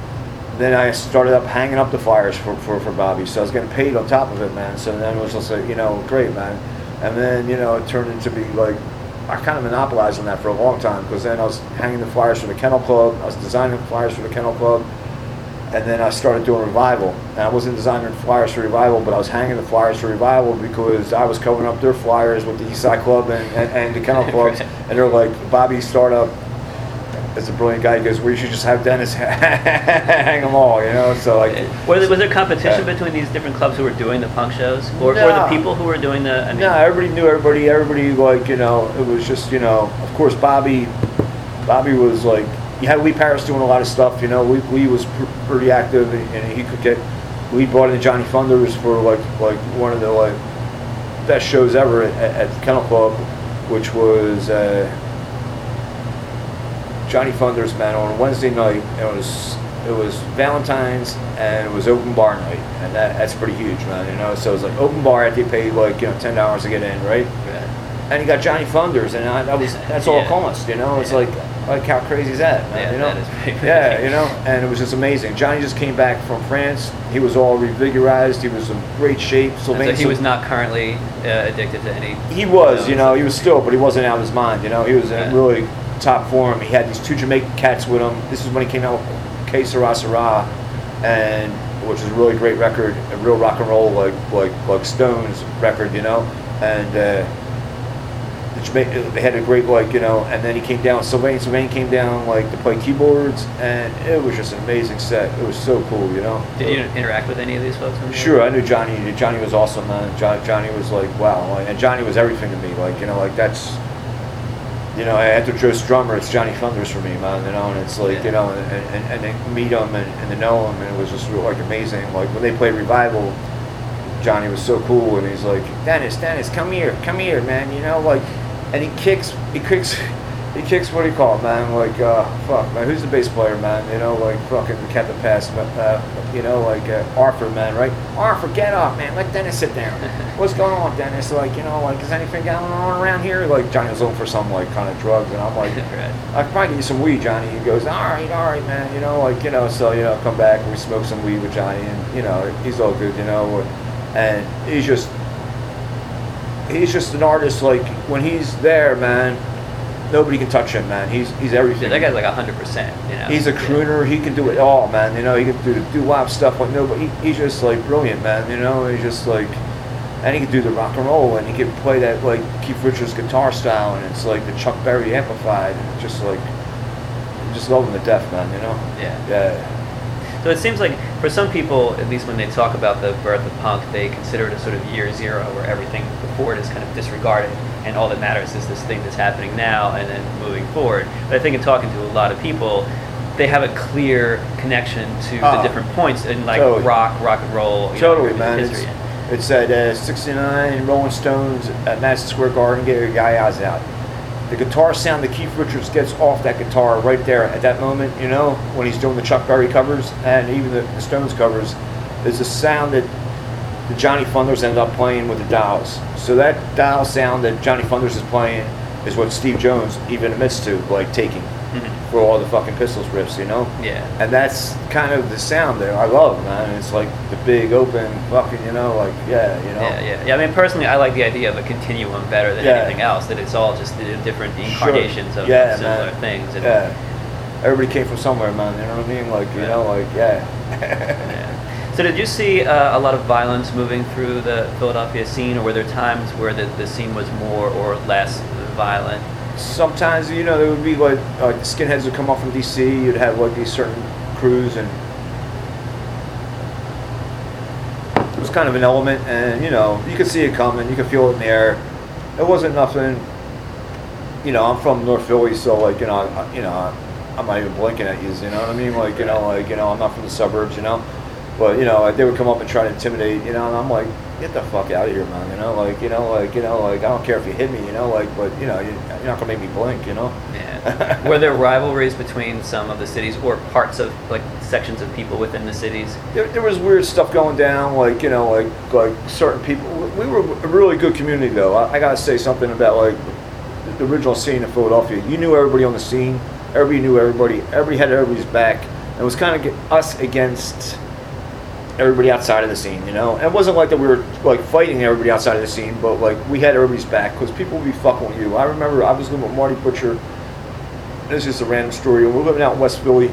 then 0.61 0.75
I 0.75 0.91
started 0.91 1.35
up 1.35 1.45
hanging 1.45 1.79
up 1.79 1.91
the 1.91 1.99
flyers 1.99 2.37
for, 2.37 2.57
for, 2.57 2.81
for 2.81 2.93
Bobby. 2.93 3.27
So 3.27 3.41
I 3.41 3.43
was 3.43 3.51
getting 3.51 3.71
paid 3.71 3.97
on 3.97 4.07
top 4.07 4.31
of 4.33 4.41
it, 4.43 4.53
man. 4.55 4.77
So 4.79 4.97
then 4.99 5.17
it 5.17 5.21
was 5.21 5.33
just 5.33 5.51
like, 5.51 5.69
you 5.69 5.75
know, 5.75 6.05
great, 6.07 6.35
man. 6.35 6.57
And 7.03 7.17
then, 7.17 7.49
you 7.49 7.57
know, 7.57 7.77
it 7.77 7.89
turned 7.89 8.11
into 8.11 8.31
be 8.31 8.45
like, 8.53 8.77
I 9.29 9.37
kind 9.37 9.59
of 9.59 9.65
monopolized 9.65 10.19
on 10.19 10.27
that 10.27 10.41
for 10.41 10.49
a 10.49 10.55
long 10.55 10.81
time 10.81 11.05
because 11.05 11.23
then 11.23 11.39
I 11.39 11.45
was 11.45 11.61
hanging 11.79 12.01
the 12.01 12.07
flyers 12.07 12.41
for 12.41 12.49
the 12.49 12.55
Kennel 12.55 12.81
Club. 12.81 13.15
I 13.23 13.27
was 13.27 13.37
designing 13.37 13.79
flyers 13.87 14.15
for 14.15 14.23
the 14.23 14.29
Kennel 14.29 14.55
Club 14.55 14.85
and 15.73 15.89
then 15.89 16.01
I 16.01 16.11
started 16.11 16.45
doing 16.45 16.67
revival. 16.67 17.11
And 17.31 17.41
I 17.41 17.49
wasn't 17.49 17.77
designing 17.77 18.13
flyers 18.15 18.53
for 18.53 18.63
revival, 18.63 19.01
but 19.01 19.15
I 19.15 19.19
was 19.19 19.29
hanging 19.29 19.57
the 19.57 19.63
flyers 19.63 20.01
for 20.01 20.09
revival 20.09 20.55
because 20.55 21.13
I 21.13 21.25
was 21.25 21.39
covering 21.39 21.69
up 21.69 21.81
their 21.81 21.95
flyers 21.95 22.45
with 22.45 22.59
the 22.59 22.65
Eastside 22.65 23.05
Club 23.05 23.31
and, 23.31 23.45
and, 23.55 23.71
and 23.71 23.95
the 23.95 24.01
Kennel 24.01 24.29
Club. 24.31 24.61
And 24.91 24.99
they're 24.99 25.07
like, 25.07 25.31
Bobby 25.53 25.81
Startup 25.81 26.29
is 27.37 27.49
a 27.49 27.53
brilliant 27.53 27.83
guy. 27.83 27.99
He 27.99 28.05
goes, 28.05 28.21
we 28.21 28.37
should 28.37 28.51
just 28.51 28.65
have 28.65 28.83
Dennis 28.85 29.15
hang 29.15 30.43
them 30.43 30.55
all, 30.55 30.85
you 30.85 30.93
know? 30.93 31.15
So 31.15 31.39
like, 31.39 31.53
Was 31.87 32.01
there, 32.01 32.11
was 32.11 32.19
there 32.19 32.31
competition 32.31 32.87
Yeah. 32.87 32.93
between 32.93 33.13
these 33.13 33.29
different 33.31 33.57
clubs 33.57 33.77
who 33.77 33.85
were 33.85 33.91
doing 33.91 34.21
the 34.21 34.29
punk 34.29 34.53
shows, 34.53 34.91
or, 35.01 35.13
or 35.13 35.15
the 35.15 35.47
people 35.49 35.75
who 35.75 35.85
were 35.85 35.97
doing 35.97 36.25
the? 36.25 36.45
I 36.45 36.53
mean, 36.53 36.61
no, 36.61 36.73
everybody 36.73 37.15
knew 37.15 37.27
everybody. 37.27 37.69
Everybody 37.69 38.13
like 38.13 38.49
you 38.49 38.57
know, 38.57 38.89
it 38.99 39.07
was 39.07 39.27
just 39.27 39.53
you 39.53 39.59
know. 39.59 39.91
Of 40.03 40.15
course, 40.15 40.35
Bobby, 40.35 40.87
Bobby 41.67 41.93
was 41.95 42.25
like 42.25 42.47
you 42.81 42.89
had 42.89 43.01
Lee 43.01 43.13
Paris 43.13 43.45
doing 43.47 43.61
a 43.61 43.67
lot 43.67 43.81
of 43.81 43.87
stuff. 43.87 44.23
You 44.23 44.29
know, 44.29 44.43
Lee, 44.43 44.61
Lee 44.73 44.87
was 44.87 45.05
pr- 45.05 45.25
pretty 45.47 45.71
active, 45.71 46.13
and, 46.13 46.29
and 46.35 46.53
he 46.59 46.65
could 46.65 46.83
get. 46.83 46.99
Lee 47.53 47.67
brought 47.67 47.91
in 47.91 48.01
Johnny 48.01 48.25
Thunders 48.25 48.77
for 48.77 49.01
like 49.01 49.21
like 49.41 49.59
one 49.79 49.93
of 49.93 50.01
the 50.01 50.11
like 50.11 50.35
best 51.27 51.47
shows 51.47 51.75
ever 51.75 52.05
at, 52.05 52.49
at, 52.49 52.63
Kennel 52.63 52.83
Club, 52.85 53.13
which 53.71 53.93
was. 53.95 54.51
Uh, 54.51 54.89
Johnny 57.11 57.33
Thunders, 57.33 57.75
man, 57.75 57.95
on 57.95 58.19
Wednesday 58.19 58.51
night. 58.51 58.83
It 59.01 59.05
was 59.17 59.57
it 59.87 59.93
was 59.93 60.15
Valentine's 60.37 61.17
and 61.39 61.67
it 61.67 61.73
was 61.75 61.89
open 61.89 62.15
bar 62.15 62.37
night, 62.41 62.59
and 62.83 62.95
that 62.95 63.17
that's 63.19 63.35
pretty 63.35 63.55
huge, 63.55 63.79
man. 63.87 64.07
You 64.11 64.17
know, 64.19 64.35
so 64.35 64.51
it 64.51 64.55
was 64.55 64.63
like 64.63 64.79
open 64.79 65.03
bar. 65.03 65.27
And 65.27 65.37
you 65.37 65.45
paid 65.45 65.73
like 65.75 66.01
you 66.01 66.09
know 66.09 66.19
ten 66.21 66.35
dollars 66.35 66.63
to 66.63 66.69
get 66.69 66.83
in, 66.83 67.03
right? 67.05 67.25
Right. 67.27 67.67
And 68.11 68.21
you 68.21 68.27
got 68.27 68.43
Johnny 68.43 68.65
Thunders, 68.65 69.15
and 69.15 69.29
I, 69.29 69.43
that 69.45 69.59
was 69.59 69.75
that's 69.89 70.07
all 70.07 70.21
it 70.21 70.29
cost. 70.29 70.69
You 70.69 70.77
know, 70.77 71.01
it's 71.01 71.11
Yeah. 71.11 71.19
like 71.19 71.29
like 71.69 71.83
how 71.85 72.01
crazy 72.01 72.33
is 72.33 72.39
that, 72.39 72.69
man? 72.71 72.79
Yeah, 72.81 72.93
you 72.93 72.99
know, 72.99 73.05
that 73.15 73.17
is 73.19 73.29
pretty 73.29 73.53
crazy. 73.53 73.67
yeah, 73.67 74.03
you 74.03 74.11
know, 74.11 74.25
and 74.47 74.65
it 74.65 74.69
was 74.69 74.79
just 74.79 74.93
amazing. 74.93 75.37
Johnny 75.37 75.61
just 75.61 75.77
came 75.77 75.95
back 75.95 76.21
from 76.27 76.43
France. 76.45 76.91
He 77.13 77.21
was 77.21 77.37
all 77.37 77.59
revigorized. 77.59 78.43
He 78.43 78.49
was 78.49 78.71
in 78.71 78.81
great 78.97 79.21
shape. 79.21 79.53
And 79.53 79.61
so 79.61 79.67
Sylvain- 79.75 79.95
he 79.95 80.07
was 80.07 80.21
not 80.21 80.45
currently 80.45 80.95
uh, 81.25 81.47
addicted 81.53 81.83
to 81.83 81.93
any. 81.93 82.15
he 82.35 82.45
was, 82.47 82.89
you 82.89 82.97
know, 82.97 83.15
he 83.15 83.23
was 83.23 83.35
still, 83.37 83.61
but 83.61 83.73
he 83.73 83.79
wasn't 83.79 84.07
out 84.07 84.17
of 84.17 84.23
his 84.23 84.33
mind. 84.33 84.65
You 84.65 84.71
know, 84.71 84.85
he 84.85 84.95
was 84.95 85.11
Yeah. 85.11 85.33
really 85.33 85.65
top 86.01 86.29
form. 86.31 86.61
He 86.61 86.69
had 86.69 86.89
these 86.89 86.99
two 87.01 87.15
Jamaican 87.15 87.57
cats 87.57 87.87
with 87.87 88.01
him. 88.03 88.15
This 88.31 88.45
is 88.45 88.53
when 88.53 88.65
he 88.65 88.71
came 88.71 88.83
out 88.83 89.01
with 89.01 89.49
Que 89.49 89.65
Sera 89.65 89.95
Sera, 89.95 90.45
and 91.03 91.53
which 91.89 92.01
is 92.01 92.07
a 92.09 92.15
really 92.15 92.37
great 92.37 92.59
record, 92.59 92.97
a 93.13 93.17
real 93.19 93.37
rock 93.37 93.61
and 93.61 93.69
roll 93.69 93.91
like 93.91 94.15
like 94.33 94.53
like 94.69 94.85
Stones 94.85 95.43
record, 95.61 95.93
you 95.95 96.03
know, 96.03 96.21
and. 96.61 96.97
Uh, 96.97 97.37
the 98.57 98.61
Jama- 98.63 99.11
they 99.13 99.21
had 99.21 99.35
a 99.35 99.43
great 99.43 99.67
like 99.67 99.93
you 99.93 100.01
know, 100.01 100.25
and 100.25 100.43
then 100.43 100.55
he 100.55 100.61
came 100.61 100.83
down. 100.83 101.03
Sylvain 101.05 101.39
Sylvain 101.39 101.69
came 101.69 101.91
down 101.91 102.27
like 102.27 102.51
to 102.51 102.57
play 102.59 102.81
keyboards, 102.81 103.45
and 103.61 103.95
it 104.09 104.23
was 104.23 104.37
just 104.37 104.53
an 104.53 104.63
amazing 104.65 104.99
set. 104.99 105.37
It 105.39 105.47
was 105.47 105.57
so 105.57 105.83
cool, 105.85 106.13
you 106.13 106.21
know. 106.21 106.45
Did 106.59 106.69
you 106.69 106.85
interact 106.99 107.29
with 107.29 107.39
any 107.39 107.57
of 107.57 107.63
these 107.63 107.77
folks? 107.77 107.97
Sure, 108.15 108.43
I 108.43 108.49
knew 108.51 108.63
Johnny. 108.63 109.13
Johnny 109.13 109.41
was 109.41 109.55
awesome, 109.55 109.87
man. 109.89 110.17
John, 110.19 110.45
Johnny 110.45 110.71
was 110.77 110.91
like, 110.91 111.09
wow, 111.19 111.59
and 111.59 111.79
Johnny 111.79 112.03
was 112.03 112.17
everything 112.17 112.51
to 112.51 112.57
me. 112.59 112.75
Like, 112.75 112.99
you 113.01 113.07
know, 113.07 113.19
like 113.19 113.37
that's, 113.37 113.69
you 115.01 115.07
know, 115.07 115.17
after 115.17 115.53
Joe 115.53 115.71
Strummer, 115.71 116.19
it's 116.19 116.31
Johnny 116.31 116.53
Thunders 116.53 116.91
for 116.91 117.01
me, 117.01 117.15
man. 117.15 117.43
You 117.47 117.53
know, 117.53 117.71
and 117.71 117.81
it's 117.81 117.99
like, 117.99 118.19
Yeah. 118.19 118.25
you 118.25 118.31
know, 118.33 118.51
and, 118.51 118.73
and, 118.95 119.05
and 119.13 119.25
then 119.25 119.55
meet 119.55 119.73
him 119.73 119.95
and, 119.95 120.07
and 120.21 120.31
to 120.31 120.37
know 120.37 120.71
him, 120.71 120.83
and 120.83 120.95
it 120.95 120.99
was 121.01 121.09
just 121.11 121.31
like 121.31 121.57
amazing. 121.57 122.05
Like 122.13 122.29
when 122.35 122.43
they 122.43 122.55
played 122.55 122.75
Revival, 122.75 123.33
Johnny 124.23 124.49
was 124.49 124.61
so 124.63 124.79
cool, 124.81 125.17
and 125.17 125.27
he's 125.27 125.43
like, 125.43 125.63
Dennis, 125.87 126.17
Dennis, 126.19 126.51
come 126.51 126.71
here, 126.71 126.95
come 127.03 127.19
here, 127.19 127.41
man. 127.41 127.73
You 127.75 127.81
know, 127.81 127.99
like, 128.01 128.21
and 128.75 128.85
he 128.85 128.91
kicks, 129.03 129.33
he 129.55 129.61
kicks. 129.61 129.99
He 130.55 130.63
kicks 130.63 130.91
what 130.93 131.03
do 131.03 131.09
you 131.09 131.15
call 131.15 131.39
it, 131.39 131.45
man? 131.45 131.73
Like, 131.73 131.97
uh, 132.01 132.25
fuck, 132.49 132.73
man. 132.75 132.89
Who's 132.89 133.03
the 133.03 133.07
bass 133.07 133.29
player, 133.29 133.57
man? 133.59 133.89
You 133.93 134.01
know, 134.01 134.17
like 134.17 134.37
fucking 134.49 134.77
that 134.93 135.23
passed, 135.23 135.53
uh, 135.53 136.03
you 136.35 136.43
know, 136.43 136.61
like 136.63 136.83
uh, 136.89 137.05
Arthur, 137.17 137.49
man, 137.51 137.77
right? 137.77 137.93
Arthur, 138.17 138.49
get 138.49 138.75
up, 138.75 138.97
man. 138.99 139.15
Let 139.15 139.33
Dennis 139.33 139.61
sit 139.61 139.73
down. 139.77 140.01
What's 140.39 140.53
going 140.55 140.73
on, 140.73 140.97
Dennis? 140.97 141.31
Like, 141.31 141.57
you 141.57 141.63
know, 141.63 141.81
like, 141.83 142.03
is 142.03 142.11
anything 142.11 142.45
going 142.45 142.57
on 142.57 143.01
around 143.01 143.23
here? 143.23 143.47
Like, 143.47 143.71
Johnny 143.71 143.91
was 143.91 144.01
looking 144.01 144.17
for 144.17 144.27
some 144.27 144.51
like 144.51 144.67
kind 144.73 144.89
of 144.89 145.01
drugs, 145.01 145.31
and 145.31 145.41
I'm 145.41 145.55
like, 145.57 145.71
I 146.35 146.43
could 146.43 146.53
probably 146.53 146.69
get 146.69 146.77
you 146.79 146.83
some 146.83 147.01
weed, 147.01 147.23
Johnny. 147.23 147.49
He 147.57 147.65
goes, 147.65 147.87
all 147.87 148.03
right, 148.03 148.31
all 148.33 148.47
right, 148.47 148.63
man. 148.65 148.93
You 148.93 149.01
know, 149.01 149.21
like, 149.21 149.45
you 149.45 149.53
know, 149.53 149.69
so, 149.69 149.93
you 149.93 150.03
know, 150.03 150.19
come 150.25 150.37
back, 150.37 150.69
we 150.69 150.77
smoke 150.77 151.05
some 151.05 151.25
weed 151.25 151.41
with 151.43 151.55
Johnny, 151.55 151.81
and, 151.81 152.17
you 152.17 152.23
know, 152.23 152.51
he's 152.65 152.81
all 152.81 152.93
good, 152.95 153.17
you 153.17 153.25
know. 153.25 153.61
And 154.17 154.45
he's 154.69 154.85
just, 154.85 155.09
he's 156.69 156.93
just 156.93 157.15
an 157.15 157.23
artist, 157.23 157.63
like, 157.63 157.87
when 158.09 158.21
he's 158.21 158.57
there, 158.63 158.97
man, 158.97 159.37
nobody 160.13 160.39
can 160.39 160.49
touch 160.49 160.73
him, 160.73 160.89
man. 160.89 161.09
He's, 161.09 161.31
he's 161.39 161.53
everything. 161.53 161.85
Yeah, 161.85 161.99
that 161.99 162.01
guy's 162.01 162.15
like 162.15 162.25
hundred 162.25 162.57
percent. 162.57 162.95
You 163.11 163.19
know. 163.19 163.27
He's 163.27 163.47
a 163.47 163.53
Yeah. 163.53 163.59
crooner. 163.61 164.07
He 164.07 164.19
can 164.21 164.35
do 164.35 164.51
it 164.51 164.59
all, 164.59 164.89
man. 164.89 165.17
You 165.17 165.23
know, 165.23 165.37
he 165.37 165.45
can 165.45 165.63
do 165.65 165.75
the 165.75 165.81
doo 165.93 166.03
wop 166.03 166.29
stuff 166.31 166.59
like 166.61 166.71
nobody. 166.71 167.07
He, 167.07 167.29
he's 167.29 167.37
just 167.37 167.63
like 167.63 167.85
brilliant, 167.87 168.23
man. 168.23 168.51
You 168.51 168.57
know, 168.59 168.87
he's 168.87 169.03
just 169.03 169.27
like, 169.27 169.49
and 170.23 170.35
he 170.35 170.41
can 170.43 170.51
do 170.53 170.61
the 170.63 170.71
rock 170.71 170.97
and 170.97 171.07
roll, 171.07 171.37
and 171.37 171.47
he 171.47 171.55
can 171.55 171.71
play 171.83 171.99
that 172.01 172.23
like 172.25 172.41
Keith 172.63 172.83
Richards 172.83 173.15
guitar 173.15 173.53
style, 173.53 173.95
and 173.95 174.05
it's 174.07 174.25
like 174.25 174.45
the 174.47 174.53
Chuck 174.59 174.77
Berry 174.85 175.15
amplified, 175.15 175.75
and 175.77 176.01
just 176.01 176.23
like, 176.25 176.41
just 177.55 177.71
love 177.71 177.87
him 177.87 177.99
to 177.99 178.05
death, 178.05 178.31
man. 178.33 178.53
You 178.53 178.61
know. 178.61 178.75
Yeah. 179.01 179.29
Yeah. 179.29 180.43
So 180.43 180.49
it 180.51 180.59
seems 180.59 180.81
like 180.81 180.97
for 181.21 181.29
some 181.29 181.51
people, 181.53 181.95
at 181.97 182.09
least 182.09 182.27
when 182.27 182.39
they 182.39 182.47
talk 182.51 182.75
about 182.75 183.03
the 183.03 183.13
birth 183.23 183.45
of 183.45 183.53
punk, 183.61 183.83
they 183.93 184.09
consider 184.09 184.47
it 184.47 184.55
a 184.55 184.59
sort 184.59 184.75
of 184.75 184.83
year 184.87 185.13
zero 185.13 185.45
where 185.55 185.67
everything 185.67 186.03
before 186.23 186.55
it 186.55 186.59
is 186.59 186.69
kind 186.69 186.83
of 186.83 186.95
disregarded 186.95 187.51
and 187.85 187.97
all 187.97 188.09
that 188.09 188.21
matters 188.21 188.55
is 188.55 188.67
this 188.69 188.83
thing 188.85 189.01
that's 189.03 189.17
happening 189.17 189.55
now 189.57 189.93
and 189.97 190.09
then 190.09 190.41
moving 190.41 190.67
forward. 190.69 191.07
But 191.29 191.37
I 191.37 191.39
think 191.39 191.55
in 191.57 191.63
talking 191.63 191.91
to 191.91 192.03
a 192.05 192.13
lot 192.13 192.31
of 192.33 192.41
people, 192.41 192.83
they 193.37 193.47
have 193.47 193.63
a 193.63 193.75
clear 193.75 194.37
connection 194.59 195.09
to 195.25 195.31
the 195.39 195.61
Oh, 195.61 195.63
different 195.63 195.89
points 195.91 196.27
in 196.27 196.45
like 196.45 196.59
totally. 196.61 196.83
rock, 196.85 197.19
rock 197.21 197.41
and 197.41 197.55
roll, 197.55 197.89
you 197.95 198.01
know, 198.01 198.15
Totally, 198.15 198.35
man. 198.39 198.59
It's, 198.61 198.71
history. 198.71 198.93
it's 199.31 199.51
at 199.51 199.71
uh, 199.71 199.95
69 199.95 200.87
Rolling 200.87 201.11
Stones 201.11 201.69
at 201.87 202.01
Madison 202.01 202.29
Square 202.29 202.51
Garden. 202.51 202.85
Get 202.85 202.97
your 203.01 203.09
Ya-Ya's 203.09 203.61
out. 203.63 203.81
The 204.51 204.57
guitar 204.57 204.93
sound 204.93 205.23
that 205.23 205.33
Keith 205.33 205.55
Richards 205.57 205.89
gets 205.91 206.13
off 206.15 206.43
that 206.43 206.59
guitar 206.59 207.01
right 207.01 207.25
there 207.25 207.45
at 207.45 207.63
that 207.63 207.81
moment, 207.81 208.13
you 208.21 208.29
know, 208.29 208.55
when 208.75 208.85
he's 208.87 208.99
doing 208.99 209.15
the 209.15 209.23
Chuck 209.23 209.47
Berry 209.47 209.69
covers 209.69 210.11
and 210.25 210.51
even 210.51 210.73
the, 210.73 210.81
the 210.83 211.01
Stones 211.01 211.33
covers, 211.33 211.75
is 212.27 212.41
a 212.41 212.45
sound 212.45 212.93
that 212.93 213.05
the 213.91 213.97
Johnny 213.97 214.25
Thunders 214.27 214.63
ended 214.63 214.79
up 214.79 214.93
playing 214.95 215.29
with 215.29 215.39
the 215.39 215.45
Dolls. 215.49 215.99
So 216.17 216.35
that 216.37 216.57
dial 216.77 217.05
sound 217.05 217.45
that 217.45 217.61
Johnny 217.63 217.83
Thunders 217.85 218.17
is 218.17 218.23
playing 218.25 218.65
is 219.07 219.17
what 219.17 219.33
Steve 219.33 219.59
Jones 219.59 219.99
even 220.09 220.33
admits 220.33 220.61
to, 220.65 220.77
like 220.91 221.13
taking 221.13 221.43
Mhm. 221.75 221.89
for 222.11 222.19
all 222.21 222.39
the 222.39 222.47
fucking 222.47 222.75
Pistols 222.77 223.07
riffs, 223.09 223.39
you 223.39 223.45
know. 223.47 223.67
Yeah. 223.83 224.03
And 224.19 224.31
that's 224.33 224.75
kind 224.91 225.13
of 225.13 225.31
the 225.31 225.39
sound 225.39 225.81
there. 225.81 225.97
I 225.97 226.05
love, 226.07 226.43
man. 226.45 226.69
It's 226.75 226.93
like 226.93 227.09
the 227.31 227.37
big 227.47 227.73
open 227.73 228.09
fucking, 228.31 228.59
you 228.67 228.73
know, 228.73 228.95
like 228.97 229.13
yeah, 229.29 229.57
you 229.63 229.73
know. 229.75 229.83
Yeah, 229.83 230.01
yeah, 230.01 230.17
yeah. 230.27 230.35
I 230.35 230.39
mean, 230.39 230.53
personally, 230.53 230.87
I 230.87 230.97
like 230.97 231.15
the 231.15 231.25
idea 231.25 231.49
of 231.49 231.57
a 231.57 231.63
continuum 231.63 232.23
better 232.31 232.55
than 232.55 232.65
Yeah. 232.65 232.73
anything 232.83 233.01
else. 233.03 233.27
That 233.27 233.39
it's 233.39 233.55
all 233.55 233.77
just 233.77 233.97
the 233.99 234.05
different 234.25 234.53
incarnations 234.59 235.37
of 235.37 235.49
Yeah, 235.49 235.77
similar 235.77 236.07
man. 236.07 236.15
things. 236.21 236.55
And, 236.55 236.65
Yeah. 236.65 236.89
Everybody 237.63 237.89
came 237.93 238.07
from 238.07 238.17
somewhere, 238.17 238.51
man. 238.53 238.73
You 238.81 238.87
know 238.87 238.97
what 238.97 239.07
I 239.07 239.09
mean? 239.09 239.31
Like 239.31 239.49
you 239.55 239.63
know, 239.63 239.83
like 239.85 240.07
yeah. 240.17 240.41
So, 241.95 242.05
did 242.05 242.17
you 242.17 242.25
see 242.25 242.63
uh, 242.65 242.97
a 242.97 243.01
lot 243.01 243.15
of 243.15 243.25
violence 243.25 243.75
moving 243.75 244.05
through 244.15 244.43
the 244.43 244.73
Philadelphia 244.79 245.27
scene, 245.27 245.59
or 245.59 245.65
were 245.65 245.73
there 245.73 245.89
times 245.91 246.31
where 246.35 246.55
the, 246.55 246.67
the 246.77 246.87
scene 246.87 247.15
was 247.17 247.31
more 247.33 247.69
or 247.69 247.97
less 248.07 248.41
violent? 248.77 249.23
Sometimes 249.59 250.31
you 250.31 250.45
know 250.45 250.57
there 250.57 250.71
would 250.71 250.85
be 250.85 250.95
like 250.95 251.19
like 251.41 251.57
skinheads 251.57 252.05
would 252.05 252.15
come 252.15 252.31
off 252.31 252.41
from 252.41 252.53
DC. 252.53 252.79
You'd 252.79 253.17
have 253.17 253.39
like 253.41 253.55
these 253.57 253.73
certain 253.73 254.01
crews, 254.37 254.77
and 254.77 254.89
it 258.35 258.41
was 258.41 258.51
kind 258.51 258.69
of 258.69 258.77
an 258.77 258.85
element. 258.85 259.21
And 259.27 259.63
you 259.63 259.71
know, 259.71 260.03
you 260.09 260.17
could 260.17 260.29
see 260.29 260.43
it 260.43 260.55
coming. 260.55 260.89
You 260.89 260.95
could 260.95 261.09
feel 261.09 261.29
it 261.31 261.35
in 261.35 261.39
the 261.41 261.47
air. 261.47 261.73
It 262.39 262.47
wasn't 262.47 262.77
nothing. 262.77 263.19
You 264.45 264.53
know, 264.53 264.65
I'm 264.65 264.81
from 264.81 265.05
North 265.05 265.27
Philly, 265.27 265.55
so 265.57 265.77
like 265.77 266.01
you 266.01 266.07
know, 266.07 266.21
I, 266.21 266.55
you 266.55 266.63
know, 266.63 266.97
I'm 267.37 267.47
not 267.47 267.59
even 267.59 267.75
blinking 267.75 268.07
at 268.07 268.23
you. 268.23 268.29
You 268.29 268.51
know 268.51 268.61
what 268.61 268.71
I 268.71 268.75
mean? 268.75 268.95
Like 268.95 269.19
you 269.19 269.27
know, 269.27 269.41
like 269.49 269.69
you 269.69 269.77
know, 269.77 269.89
I'm 269.89 269.99
not 269.99 270.15
from 270.15 270.23
the 270.23 270.31
suburbs. 270.31 270.77
You 270.77 270.83
know, 270.83 271.05
but 271.61 271.79
you 271.79 271.85
know, 271.85 272.11
they 272.11 272.25
would 272.25 272.35
come 272.37 272.49
up 272.49 272.59
and 272.61 272.69
try 272.69 272.83
to 272.85 272.93
intimidate. 272.93 273.45
You 273.45 273.53
know, 273.53 273.69
and 273.69 273.77
I'm 273.77 273.89
like, 273.91 274.07
get 274.41 274.53
the 274.55 274.63
fuck 274.63 274.91
out 274.91 275.09
of 275.09 275.15
here, 275.15 275.27
man. 275.27 275.51
You 275.51 275.57
know, 275.59 275.75
like 275.75 276.01
you 276.03 276.09
know, 276.09 276.29
like 276.33 276.55
you 276.57 276.63
know, 276.63 276.81
like 276.81 277.01
I 277.01 277.09
don't 277.11 277.25
care 277.25 277.39
if 277.39 277.47
you 277.47 277.53
hit 277.53 277.71
me. 277.71 277.79
You 277.87 277.93
know, 277.93 278.09
like 278.09 278.35
but 278.37 278.51
you 278.61 278.67
know, 278.67 278.81
you- 278.81 278.89
you're 279.21 279.27
not 279.29 279.39
gonna 279.39 279.47
make 279.53 279.61
me 279.61 279.69
blink. 279.69 280.07
You 280.07 280.15
know. 280.15 280.33
Yeah. 280.55 281.29
were 281.29 281.39
there 281.39 281.53
rivalries 281.53 282.15
between 282.15 282.63
some 282.65 282.89
of 282.89 282.99
the 282.99 283.07
cities 283.07 283.37
or 283.45 283.59
parts 283.73 283.99
of 284.01 284.11
like 284.31 284.41
sections 284.63 285.03
of 285.03 285.15
people 285.15 285.37
within 285.37 285.67
the 285.67 285.75
cities? 285.75 286.17
there, 286.33 286.49
there 286.49 286.63
was 286.63 286.79
weird 286.79 287.05
stuff 287.05 287.31
going 287.33 287.57
down, 287.59 287.95
like 287.97 288.23
you 288.23 288.31
know, 288.31 288.51
like 288.51 288.67
like 288.93 289.13
certain 289.29 289.63
people. 289.63 289.87
We 290.19 290.27
were 290.27 290.41
a 290.41 290.67
really 290.67 290.97
good 290.97 291.15
community, 291.15 291.53
though. 291.55 291.75
I, 291.77 291.93
I 291.93 292.01
gotta 292.01 292.17
say 292.17 292.39
something 292.39 292.71
about 292.73 292.97
like 292.97 293.15
the 293.99 294.05
original 294.07 294.35
scene 294.35 294.63
in 294.63 294.73
Philadelphia. 294.73 295.23
You 295.27 295.37
knew 295.37 295.55
everybody 295.55 295.85
on 295.85 295.93
the 295.93 296.01
scene. 296.01 296.41
Everybody 296.75 297.01
knew 297.01 297.19
everybody. 297.19 297.61
Everybody 297.73 297.99
had 297.99 298.11
everybody's 298.11 298.47
back. 298.47 298.83
It 299.19 299.23
was 299.23 299.37
kind 299.37 299.63
of 299.67 299.93
us 299.93 300.19
against 300.21 300.97
everybody 302.01 302.31
outside 302.31 302.65
of 302.65 302.71
the 302.71 302.77
scene, 302.77 303.07
you 303.07 303.13
know. 303.13 303.37
And 303.37 303.45
it 303.45 303.53
wasn't 303.53 303.77
like 303.77 303.91
that 303.91 303.99
we 303.99 304.07
were 304.09 304.25
like 304.43 304.61
fighting 304.61 305.03
everybody 305.05 305.31
outside 305.31 305.55
of 305.57 305.63
the 305.63 305.69
scene, 305.69 305.97
but 306.01 306.15
like 306.15 306.37
we 306.49 306.59
had 306.59 306.75
everybody's 306.75 307.05
back 307.05 307.33
because 307.35 307.51
people 307.57 307.79
would 307.79 307.85
be 307.85 307.93
fucking 307.93 308.27
with 308.29 308.41
you. 308.41 308.57
I 308.57 308.65
remember 308.65 309.05
I 309.05 309.13
was 309.13 309.31
living 309.31 309.47
with 309.47 309.57
Marty 309.57 309.75
Butcher. 309.77 310.19
This 311.29 311.47
is 311.47 311.59
just 311.59 311.61
a 311.61 311.65
random 311.67 311.93
story. 311.93 312.27
We 312.27 312.33
were 312.33 312.43
living 312.43 312.63
out 312.63 312.73
in 312.75 312.81
West 312.81 313.01
Philly 313.01 313.29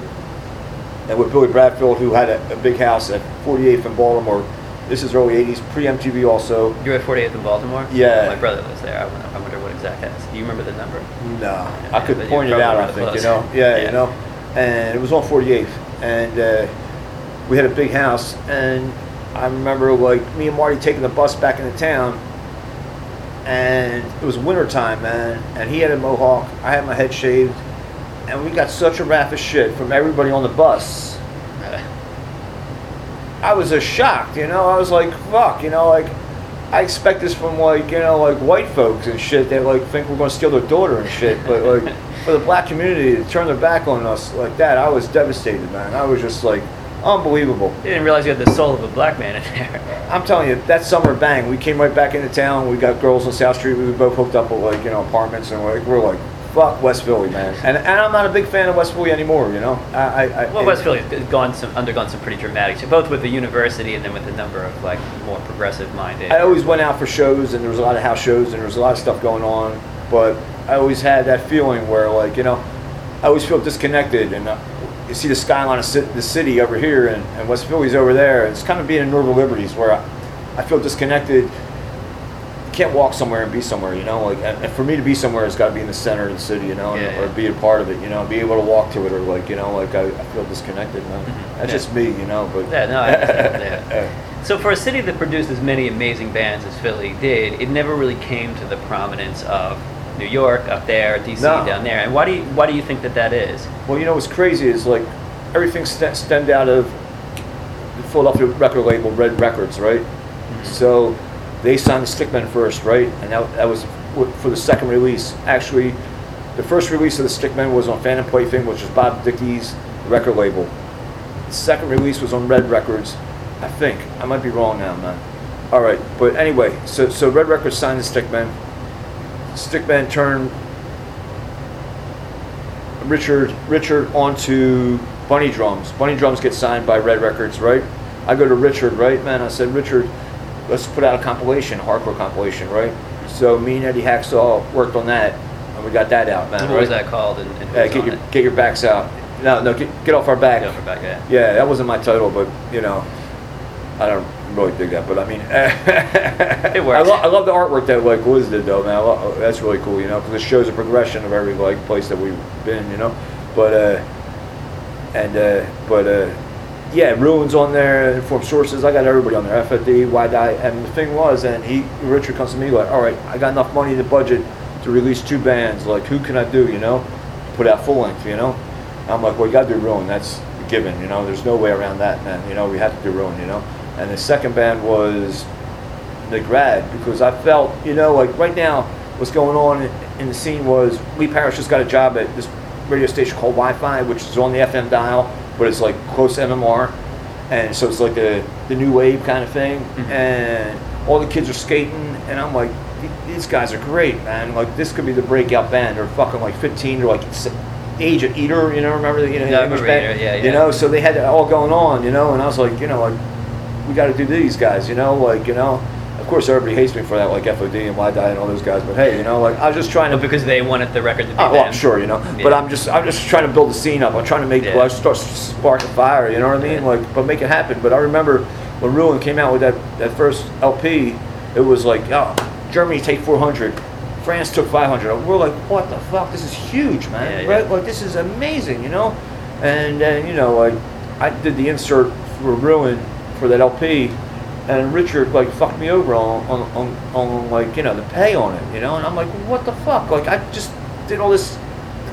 and 1.07 1.17
with 1.17 1.31
Billy 1.31 1.47
Bradfield, 1.47 1.97
who 1.97 2.11
had 2.13 2.29
a, 2.29 2.53
a 2.53 2.57
big 2.57 2.77
house 2.77 3.09
at 3.09 3.21
48th 3.45 3.85
in 3.85 3.95
Baltimore. 3.95 4.45
This 4.89 5.03
is 5.03 5.15
early 5.15 5.35
80s, 5.43 5.61
pre 5.71 5.85
MTV 5.85 6.29
also. 6.29 6.69
You 6.83 6.91
were 6.91 6.97
at 6.97 7.01
48th 7.05 7.35
in 7.35 7.43
Baltimore? 7.43 7.87
Yeah. 7.91 8.27
My 8.27 8.35
brother 8.35 8.61
lives 8.61 8.81
there. 8.81 8.99
I 8.99 9.05
wonder, 9.05 9.27
I 9.27 9.39
wonder 9.39 9.59
what 9.59 9.71
exact 9.71 10.03
house. 10.03 10.31
Do 10.31 10.37
you 10.37 10.43
remember 10.43 10.63
the 10.63 10.77
number? 10.77 10.99
No, 11.39 11.39
Yeah, 11.41 11.89
I 11.93 12.05
could 12.05 12.17
point 12.29 12.49
it 12.49 12.59
out. 12.59 12.77
I 12.77 12.87
think 12.87 12.97
really 12.97 13.17
you 13.17 13.23
know. 13.23 13.49
Yeah, 13.53 13.77
Yeah. 13.77 13.85
you 13.85 13.91
know. 13.91 14.07
And 14.55 14.97
it 14.97 15.01
was 15.01 15.11
on 15.11 15.23
48th, 15.23 15.67
and 16.01 16.39
uh, 16.39 16.67
we 17.49 17.57
had 17.57 17.65
a 17.65 17.73
big 17.73 17.91
house. 17.91 18.35
And 18.47 18.91
I 19.35 19.45
remember 19.45 19.93
like 19.93 20.21
me 20.35 20.47
and 20.47 20.57
Marty 20.57 20.79
taking 20.79 21.01
the 21.01 21.09
bus 21.09 21.35
back 21.35 21.59
into 21.59 21.77
town, 21.77 22.17
and 23.45 24.03
it 24.21 24.25
was 24.25 24.37
winter 24.37 24.67
time, 24.67 25.01
man. 25.01 25.41
And 25.57 25.69
he 25.69 25.79
had 25.79 25.91
a 25.91 25.97
mohawk. 25.97 26.45
I 26.63 26.71
had 26.71 26.85
my 26.85 26.93
head 26.93 27.13
shaved, 27.13 27.53
and 28.27 28.43
we 28.43 28.51
got 28.51 28.69
such 28.69 28.99
a 28.99 29.03
wrath 29.03 29.31
of 29.33 29.39
shit 29.39 29.75
from 29.75 29.91
everybody 29.91 30.31
on 30.31 30.43
the 30.43 30.49
bus. 30.49 31.17
I 33.41 33.53
was 33.53 33.69
just 33.69 33.85
shocked, 33.85 34.35
you 34.35 34.47
know. 34.47 34.67
I 34.67 34.77
was 34.77 34.89
like, 34.89 35.13
fuck, 35.29 35.61
you 35.61 35.69
know, 35.69 35.89
like 35.89 36.11
I 36.71 36.81
expect 36.81 37.21
this 37.21 37.35
from 37.35 37.59
like, 37.59 37.91
you 37.91 37.99
know, 37.99 38.17
like 38.17 38.37
white 38.39 38.67
folks 38.69 39.07
and 39.07 39.19
shit 39.19 39.49
that 39.49 39.63
like 39.63 39.83
think 39.85 40.09
we're 40.09 40.17
gonna 40.17 40.29
steal 40.29 40.49
their 40.49 40.67
daughter 40.67 40.97
and 40.99 41.09
shit. 41.09 41.37
But 41.45 41.63
like 41.63 41.95
for 42.25 42.31
the 42.31 42.39
black 42.39 42.67
community 42.67 43.15
to 43.15 43.23
turn 43.29 43.45
their 43.45 43.55
back 43.55 43.87
on 43.87 44.05
us 44.05 44.33
like 44.33 44.57
that, 44.57 44.77
I 44.77 44.89
was 44.89 45.07
devastated, 45.09 45.71
man. 45.71 45.93
I 45.93 46.03
was 46.03 46.19
just 46.19 46.43
like 46.43 46.63
unbelievable. 47.07 47.73
You 47.77 47.91
didn't 47.91 48.03
realize 48.03 48.25
you 48.25 48.33
had 48.33 48.45
the 48.45 48.51
soul 48.51 48.73
of 48.73 48.83
a 48.83 48.87
black 48.89 49.17
man 49.17 49.37
in 49.37 49.43
there. 49.43 50.07
I'm 50.11 50.25
telling 50.25 50.49
you, 50.49 50.55
that 50.67 50.83
summer 50.83 51.13
bang, 51.13 51.49
we 51.49 51.57
came 51.57 51.79
right 51.79 51.93
back 51.93 52.15
into 52.15 52.29
town. 52.29 52.69
We 52.69 52.77
got 52.77 53.01
girls 53.01 53.25
on 53.25 53.33
South 53.33 53.57
Street. 53.57 53.73
We 53.75 53.85
were 53.85 53.97
both 53.97 54.15
hooked 54.15 54.35
up 54.35 54.51
with 54.51 54.61
like, 54.61 54.83
you 54.83 54.89
know, 54.89 55.05
apartments 55.05 55.51
and 55.51 55.63
like 55.63 55.85
we're 55.85 56.03
like, 56.03 56.19
fuck 56.53 56.81
West 56.81 57.03
Philly, 57.03 57.29
man. 57.29 57.53
And 57.63 57.77
and 57.77 57.99
I'm 57.99 58.11
not 58.11 58.25
a 58.25 58.33
big 58.33 58.47
fan 58.47 58.67
of 58.69 58.75
West 58.75 58.93
Philly 58.93 59.11
anymore, 59.11 59.51
you 59.51 59.59
know. 59.59 59.73
I, 59.93 59.97
I, 59.97 60.23
I 60.23 60.53
Well, 60.53 60.65
West 60.65 60.83
Philly 60.83 60.99
has 60.99 61.27
gone 61.29 61.53
some, 61.53 61.75
undergone 61.75 62.09
some 62.09 62.19
pretty 62.21 62.41
dramatic, 62.41 62.89
both 62.89 63.09
with 63.09 63.21
the 63.21 63.27
university 63.27 63.95
and 63.95 64.03
then 64.03 64.13
with 64.13 64.25
the 64.25 64.31
number 64.31 64.63
of 64.63 64.83
like 64.83 64.99
more 65.25 65.39
progressive-minded. 65.41 66.31
I 66.31 66.39
always 66.39 66.63
went 66.63 66.81
out 66.81 66.97
for 66.97 67.05
shows, 67.05 67.53
and 67.53 67.63
there 67.63 67.69
was 67.69 67.79
a 67.79 67.83
lot 67.83 67.95
of 67.95 68.01
house 68.01 68.21
shows, 68.21 68.47
and 68.47 68.55
there 68.55 68.65
was 68.65 68.77
a 68.77 68.81
lot 68.81 68.93
of 68.93 68.99
stuff 68.99 69.21
going 69.21 69.43
on. 69.43 69.79
But 70.09 70.35
I 70.67 70.75
always 70.75 71.01
had 71.01 71.25
that 71.25 71.47
feeling 71.49 71.87
where, 71.89 72.09
like, 72.09 72.37
you 72.37 72.43
know, 72.43 72.63
I 73.21 73.27
always 73.27 73.45
feel 73.45 73.59
disconnected, 73.59 74.33
and 74.33 74.47
uh, 74.47 74.57
you 75.07 75.13
see 75.13 75.27
the 75.27 75.35
skyline 75.35 75.79
of 75.79 75.85
the 76.15 76.21
city 76.21 76.59
over 76.61 76.77
here, 76.77 77.07
and, 77.07 77.23
and 77.39 77.47
West 77.49 77.65
Philly's 77.67 77.95
over 77.95 78.13
there. 78.13 78.45
It's 78.47 78.63
kind 78.63 78.79
of 78.79 78.87
being 78.87 79.03
in 79.03 79.11
Northern 79.11 79.35
Liberties 79.35 79.73
where 79.73 79.93
I, 79.93 80.03
I 80.57 80.63
feel 80.63 80.79
disconnected. 80.79 81.49
Can't 82.73 82.93
walk 82.93 83.13
somewhere 83.13 83.41
and 83.41 83.51
be 83.51 83.61
somewhere, 83.61 83.95
you 83.95 84.03
know. 84.03 84.25
Like, 84.25 84.37
and 84.39 84.71
for 84.73 84.83
me 84.83 84.95
to 84.95 85.01
be 85.01 85.15
somewhere, 85.15 85.45
it's 85.45 85.55
got 85.55 85.69
to 85.69 85.73
be 85.73 85.79
in 85.81 85.87
the 85.87 85.93
center 85.93 86.27
of 86.27 86.33
the 86.33 86.39
city, 86.39 86.67
you 86.67 86.75
know, 86.75 86.93
and- 86.93 87.01
Yeah, 87.01 87.19
or 87.21 87.25
yeah. 87.25 87.33
be 87.33 87.47
a 87.47 87.53
part 87.53 87.81
of 87.81 87.89
it, 87.89 87.99
you 88.03 88.09
know, 88.09 88.23
be 88.27 88.35
able 88.35 88.59
to 88.59 88.65
walk 88.67 88.91
to 88.93 89.05
it, 89.07 89.11
or 89.11 89.19
like, 89.19 89.49
you 89.49 89.55
know, 89.55 89.75
like 89.75 89.95
I, 89.95 90.05
I 90.07 90.23
feel 90.33 90.43
disconnected, 90.45 91.03
man. 91.07 91.25
Mhm. 91.25 91.57
That's 91.57 91.71
Yeah. 91.71 91.77
just 91.77 91.93
me, 91.93 92.03
you 92.05 92.25
know. 92.27 92.49
But 92.53 92.69
Yeah, 92.69 92.85
no, 92.85 92.99
I 92.99 93.13
understand, 93.13 93.83
yeah. 93.89 94.23
So 94.43 94.57
for 94.57 94.71
a 94.71 94.75
city 94.77 95.01
that 95.01 95.17
produced 95.17 95.49
as 95.49 95.59
many 95.59 95.87
amazing 95.89 96.31
bands 96.31 96.63
as 96.65 96.77
Philly 96.79 97.13
did, 97.19 97.59
it 97.59 97.67
never 97.69 97.95
really 97.95 98.15
came 98.15 98.55
to 98.57 98.65
the 98.65 98.77
prominence 98.87 99.43
of 99.45 99.77
New 100.17 100.25
York 100.25 100.67
up 100.67 100.85
there, 100.87 101.19
DC 101.19 101.41
No. 101.41 101.65
down 101.65 101.83
there. 101.83 101.99
And 101.99 102.13
why 102.13 102.25
do 102.25 102.33
you 102.33 102.43
why 102.55 102.65
do 102.67 102.73
you 102.73 102.81
think 102.81 103.01
that 103.03 103.13
that 103.15 103.33
is? 103.33 103.65
Well, 103.87 103.97
you 103.99 104.05
know 104.05 104.15
what's 104.15 104.27
crazy 104.27 104.67
is 104.67 104.85
like 104.85 105.03
everything 105.53 105.85
st- 105.85 106.15
stemmed 106.17 106.49
out 106.49 106.67
of 106.69 106.85
the 107.97 108.03
Philadelphia 108.09 108.45
record 108.47 108.81
label, 108.85 109.11
Red 109.11 109.39
Records, 109.39 109.79
right? 109.79 110.01
Mm-hmm. 110.01 110.63
So 110.65 111.15
they 111.63 111.77
signed 111.77 112.03
the 112.03 112.07
Stickmen 112.07 112.47
first, 112.49 112.83
right? 112.83 113.07
And 113.21 113.31
that, 113.31 113.51
that 113.55 113.65
was 113.67 113.85
for 114.41 114.49
the 114.49 114.57
second 114.57 114.89
release. 114.89 115.33
Actually, 115.45 115.93
the 116.55 116.63
first 116.63 116.89
release 116.89 117.19
of 117.19 117.23
the 117.23 117.29
Stickmen 117.29 117.73
was 117.75 117.87
on 117.87 118.01
Phantom 118.01 118.25
Plaything, 118.25 118.65
which 118.65 118.81
is 118.81 118.89
Bob 118.89 119.23
Dickey's 119.23 119.75
record 120.07 120.35
label. 120.35 120.67
The 121.47 121.53
second 121.53 121.89
release 121.89 122.21
was 122.21 122.33
on 122.33 122.47
Red 122.47 122.69
Records, 122.69 123.15
I 123.61 123.67
think. 123.69 123.99
I 124.19 124.25
might 124.25 124.41
be 124.43 124.49
wrong 124.49 124.79
now, 124.79 124.95
man. 124.97 125.19
All 125.71 125.81
right, 125.81 125.99
but 126.17 126.35
anyway, 126.35 126.77
so 126.85 127.09
so 127.09 127.29
Red 127.29 127.47
Records 127.47 127.77
signed 127.77 127.99
the 127.99 128.03
Stickmen. 128.03 128.51
Stickmen 129.57 130.09
turned 130.09 130.51
Richard 133.09 133.51
Richard 133.67 134.13
onto 134.15 134.97
Bunny 135.29 135.49
Drums. 135.51 135.91
Bunny 135.93 136.15
Drums 136.15 136.39
gets 136.39 136.57
signed 136.57 136.85
by 136.85 136.97
Red 136.99 137.21
Records, 137.21 137.59
right? 137.59 137.83
I 138.27 138.35
go 138.35 138.47
to 138.47 138.55
Richard, 138.55 138.93
right, 138.93 139.23
man. 139.23 139.41
I 139.41 139.47
said, 139.47 139.69
Richard, 139.69 140.09
let's 140.69 140.87
put 140.87 141.03
out 141.03 141.19
a 141.19 141.23
compilation, 141.23 141.79
hardcore 141.79 142.17
compilation, 142.17 142.69
right? 142.69 142.93
So 143.29 143.57
me 143.57 143.77
and 143.77 143.85
Eddie 143.85 144.01
Hacksaw 144.01 144.73
worked 144.73 144.95
on 144.95 145.05
that, 145.05 145.33
and 145.75 145.85
we 145.85 145.91
got 145.91 146.09
that 146.09 146.27
out, 146.27 146.49
man. 146.51 146.61
what 146.63 146.71
right? 146.71 146.79
was 146.81 146.89
that 146.89 147.05
called? 147.07 147.39
And, 147.39 147.49
and 147.61 147.69
Uh, 147.75 147.87
get 147.87 148.05
your 148.05 148.15
it? 148.15 148.31
get 148.31 148.43
your 148.43 148.53
backs 148.53 148.83
out. 148.83 149.09
No, 149.43 149.61
no, 149.63 149.73
get, 149.73 149.87
get 150.03 150.15
off 150.15 150.27
our 150.27 150.35
back. 150.35 150.63
Go 150.63 150.71
for 150.73 150.81
back, 150.81 151.01
yeah. 151.01 151.23
Yeah, 151.29 151.53
that 151.53 151.67
wasn't 151.67 151.87
my 151.87 151.97
title, 151.99 152.29
but 152.29 152.47
you 152.73 152.81
know, 152.81 153.05
I 153.99 154.07
don't 154.07 154.25
really 154.57 154.77
dig 154.77 154.89
that. 154.91 155.07
But 155.07 155.19
I 155.19 155.25
mean, 155.25 155.41
it 156.75 156.83
works. 156.83 156.97
I, 156.97 157.09
lo- 157.09 157.21
I 157.21 157.27
love 157.27 157.45
the 157.45 157.53
artwork 157.53 157.87
that 157.87 158.03
like 158.03 158.25
Liz 158.25 158.49
did, 158.49 158.65
though, 158.65 158.83
man. 158.83 158.95
I 158.95 158.99
lo- 158.99 159.35
that's 159.39 159.61
really 159.61 159.79
cool, 159.79 160.01
you 160.01 160.07
know, 160.07 160.19
because 160.19 160.41
it 160.41 160.45
shows 160.45 160.67
a 160.67 160.73
progression 160.73 161.23
of 161.25 161.31
every 161.33 161.53
like 161.53 161.77
place 161.85 162.09
that 162.09 162.17
we've 162.17 162.37
been, 162.65 162.89
you 162.91 162.97
know. 162.97 163.15
But 163.55 163.73
uh, 163.73 164.03
and 165.15 165.35
uh, 165.37 165.65
but 165.87 166.07
uh, 166.07 166.33
yeah, 166.93 167.11
ruins 167.11 167.55
on 167.55 167.73
there, 167.73 168.13
informed 168.13 168.45
sources. 168.45 168.83
I 168.83 168.91
got 168.91 169.05
everybody 169.05 169.35
on 169.35 169.43
there, 169.43 169.63
FOD, 169.65 170.09
Why 170.09 170.27
Die. 170.27 170.51
And 170.51 170.85
the 170.85 170.89
thing 170.91 171.13
was, 171.15 171.43
and 171.43 171.63
he 171.63 171.81
Richard 172.05 172.35
comes 172.35 172.51
to 172.53 172.57
me 172.57 172.71
like, 172.71 172.89
all 172.89 173.01
right, 173.01 173.17
I 173.27 173.37
got 173.37 173.51
enough 173.51 173.73
money 173.73 173.91
in 173.91 173.97
the 173.97 174.03
budget 174.03 174.45
to 174.83 174.91
release 174.91 175.21
two 175.21 175.39
bands. 175.39 175.85
Like, 175.85 176.03
who 176.03 176.19
can 176.19 176.37
I 176.37 176.49
do? 176.49 176.71
You 176.71 176.79
know, 176.79 177.05
put 177.55 177.67
out 177.67 177.83
full 177.83 177.97
length. 178.01 178.25
You 178.25 178.37
know, 178.37 178.53
I'm 179.07 179.21
like, 179.21 179.37
well, 179.37 179.47
you 179.47 179.53
got 179.53 179.67
to 179.67 179.73
do 179.73 179.79
Ruin. 179.79 180.07
That's 180.07 180.39
given. 180.69 180.99
You 181.01 181.07
know, 181.07 181.25
there's 181.25 181.45
no 181.45 181.55
way 181.55 181.71
around 181.71 181.97
that, 181.99 182.23
man. 182.23 182.47
You 182.49 182.55
know, 182.55 182.69
we 182.69 182.77
have 182.77 182.95
to 182.95 183.03
do 183.03 183.11
Ruin. 183.11 183.37
You 183.39 183.47
know, 183.47 183.63
and 183.97 184.09
the 184.11 184.17
second 184.17 184.55
band 184.55 184.83
was 184.83 185.45
the 186.29 186.39
grad 186.39 186.89
because 186.97 187.21
I 187.21 187.31
felt, 187.43 187.71
you 187.85 187.93
know, 187.93 188.13
like 188.13 188.35
right 188.37 188.55
now, 188.55 188.83
what's 189.17 189.31
going 189.31 189.55
on 189.57 189.81
in, 189.83 189.91
in 190.21 190.27
the 190.27 190.33
scene 190.33 190.65
was 190.65 190.99
Lee 191.17 191.27
Paris 191.27 191.55
just 191.55 191.69
got 191.69 191.81
a 191.81 191.85
job 191.85 192.17
at 192.17 192.33
this 192.35 192.47
radio 192.89 193.07
station 193.07 193.35
called 193.37 193.55
WIFI, 193.55 194.07
which 194.07 194.21
is 194.23 194.37
on 194.37 194.51
the 194.51 194.59
FM 194.59 194.89
dial, 194.89 195.31
but 195.57 195.67
it's 195.67 195.81
like 195.81 195.95
close 196.09 196.35
to 196.35 196.41
MMR, 196.41 196.91
and 197.49 197.75
so 197.75 197.87
it's 197.89 197.99
like 197.99 198.15
the 198.15 198.43
the 198.67 198.75
new 198.75 198.91
wave 198.91 199.23
kind 199.23 199.43
of 199.43 199.49
thing, 199.49 199.79
Mhm. 199.95 200.09
and 200.09 200.79
all 201.09 201.19
the 201.19 201.27
kids 201.27 201.49
are 201.49 201.53
skating, 201.53 202.15
and 202.29 202.39
I'm 202.39 202.53
like, 202.53 202.69
these 203.25 203.47
guys 203.47 203.73
are 203.73 203.79
great, 203.79 204.15
man. 204.23 204.53
Like 204.55 204.75
this 204.77 204.91
could 204.91 205.05
be 205.05 205.13
the 205.13 205.21
breakout 205.21 205.71
band. 205.71 205.97
They're 205.97 206.07
fucking 206.07 206.41
like 206.41 206.55
15, 206.55 206.99
they're 206.99 207.07
like 207.07 207.21
age 207.99 208.23
of 208.23 208.37
Eater, 208.37 208.73
you 208.75 208.81
know, 208.81 208.93
remember 208.93 209.21
the 209.21 209.31
you 209.31 209.39
know, 209.39 209.45
Yeah, 209.47 209.63
English 209.63 209.81
band? 209.81 210.19
Eater, 210.19 210.23
yeah, 210.23 210.35
You 210.35 210.51
know, 210.51 210.69
so 210.71 210.87
they 210.87 211.01
had 211.01 211.15
it 211.17 211.23
all 211.23 211.45
going 211.45 211.71
on, 211.71 212.03
you 212.03 212.11
know, 212.11 212.33
and 212.33 212.41
I 212.43 212.45
was 212.45 212.57
like, 212.59 212.79
you 212.79 212.87
know, 212.87 212.99
like 213.01 213.13
we 213.87 213.93
got 213.93 214.07
to 214.07 214.13
do 214.13 214.25
these 214.25 214.57
guys, 214.57 214.87
you 214.89 214.95
know, 214.95 215.15
like 215.15 215.47
you 215.47 215.53
know. 215.53 215.81
Of 216.19 216.25
course, 216.31 216.49
everybody 216.49 216.75
hates 216.75 216.93
me 216.93 217.03
for 217.03 217.15
that, 217.15 217.25
like 217.25 217.43
FOD 217.45 217.73
and 217.87 217.95
YDI 217.95 218.31
and 218.31 218.37
all 218.39 218.47
those 218.47 218.61
guys. 218.61 218.83
But 218.83 218.95
hey, 218.95 219.17
you 219.17 219.23
know, 219.23 219.39
like 219.39 219.55
I 219.59 219.67
was 219.67 219.77
just 219.77 219.91
trying 219.91 220.11
to. 220.11 220.17
because 220.17 220.43
they 220.43 220.61
wanted 220.61 220.91
the 220.91 221.01
record 221.01 221.27
to 221.27 221.31
be 221.31 221.35
Oh, 221.39 221.51
well. 221.53 221.63
I'm 221.63 221.71
sure, 221.71 221.99
you 221.99 222.07
know, 222.07 222.17
Yeah. 222.35 222.43
but 222.43 222.51
I'm 222.53 222.67
just, 222.69 222.89
I'm 222.89 223.05
just 223.05 223.25
trying 223.29 223.47
to 223.47 223.53
build 223.53 223.69
the 223.69 223.73
scene 223.75 224.03
up. 224.03 224.13
I'm 224.13 224.25
trying 224.25 224.41
to 224.41 224.47
make, 224.47 224.63
Yeah. 224.63 224.75
like, 224.75 224.91
start 224.91 225.15
spark 225.15 225.83
a 225.83 225.87
fire. 225.89 226.29
You 226.29 226.39
know 226.39 226.49
what 226.49 226.57
I 226.57 226.63
mean? 226.67 226.83
Like, 226.83 227.01
but 227.13 227.25
make 227.25 227.41
it 227.41 227.47
happen. 227.47 227.79
But 227.81 227.93
I 227.93 227.97
remember 227.99 228.39
when 228.81 228.93
Ruin 228.93 229.19
came 229.21 229.39
out 229.39 229.53
with 229.53 229.61
that 229.61 229.75
that 229.99 230.11
first 230.17 230.43
LP, 230.61 231.15
it 231.55 231.61
was 231.61 231.85
like, 231.85 232.01
oh, 232.11 232.35
Germany 232.71 232.99
take 232.99 233.19
400, 233.21 233.73
France 234.23 234.51
took 234.51 234.67
500. 234.67 235.15
We're 235.25 235.37
like, 235.37 235.53
what 235.69 235.89
the 235.89 235.99
fuck? 236.11 236.31
This 236.31 236.43
is 236.43 236.51
huge, 236.51 237.07
man. 237.09 237.45
Yeah. 237.45 237.49
Right? 237.53 237.69
Like, 237.69 237.85
this 237.85 238.01
is 238.01 238.17
amazing, 238.17 238.83
you 238.83 238.89
know. 238.89 239.15
And 239.61 240.01
then, 240.01 240.27
you 240.27 240.33
know, 240.33 240.55
like, 240.57 240.73
I 241.21 241.29
did 241.41 241.55
the 241.55 241.69
insert 241.69 242.11
for 242.41 242.51
Ruin 242.53 242.99
for 243.37 243.47
that 243.47 243.59
LP, 243.61 244.09
and 244.67 244.93
Richard 244.93 245.31
like 245.33 245.49
fucked 245.53 245.79
me 245.79 245.89
over 245.89 246.13
on, 246.15 246.45
on, 246.47 246.61
on, 246.75 247.15
on 247.15 247.49
like 247.51 247.75
you 247.77 247.83
know 247.83 247.95
the 247.95 248.03
pay 248.13 248.35
on 248.35 248.53
it, 248.55 248.73
you 248.73 248.81
know, 248.81 248.95
and 248.95 249.05
I'm 249.05 249.15
like, 249.15 249.29
what 249.47 249.65
the 249.65 249.73
fuck? 249.73 250.09
Like 250.09 250.27
I 250.27 250.37
just 250.51 250.71
did 251.07 251.19
all 251.19 251.29
this 251.29 251.57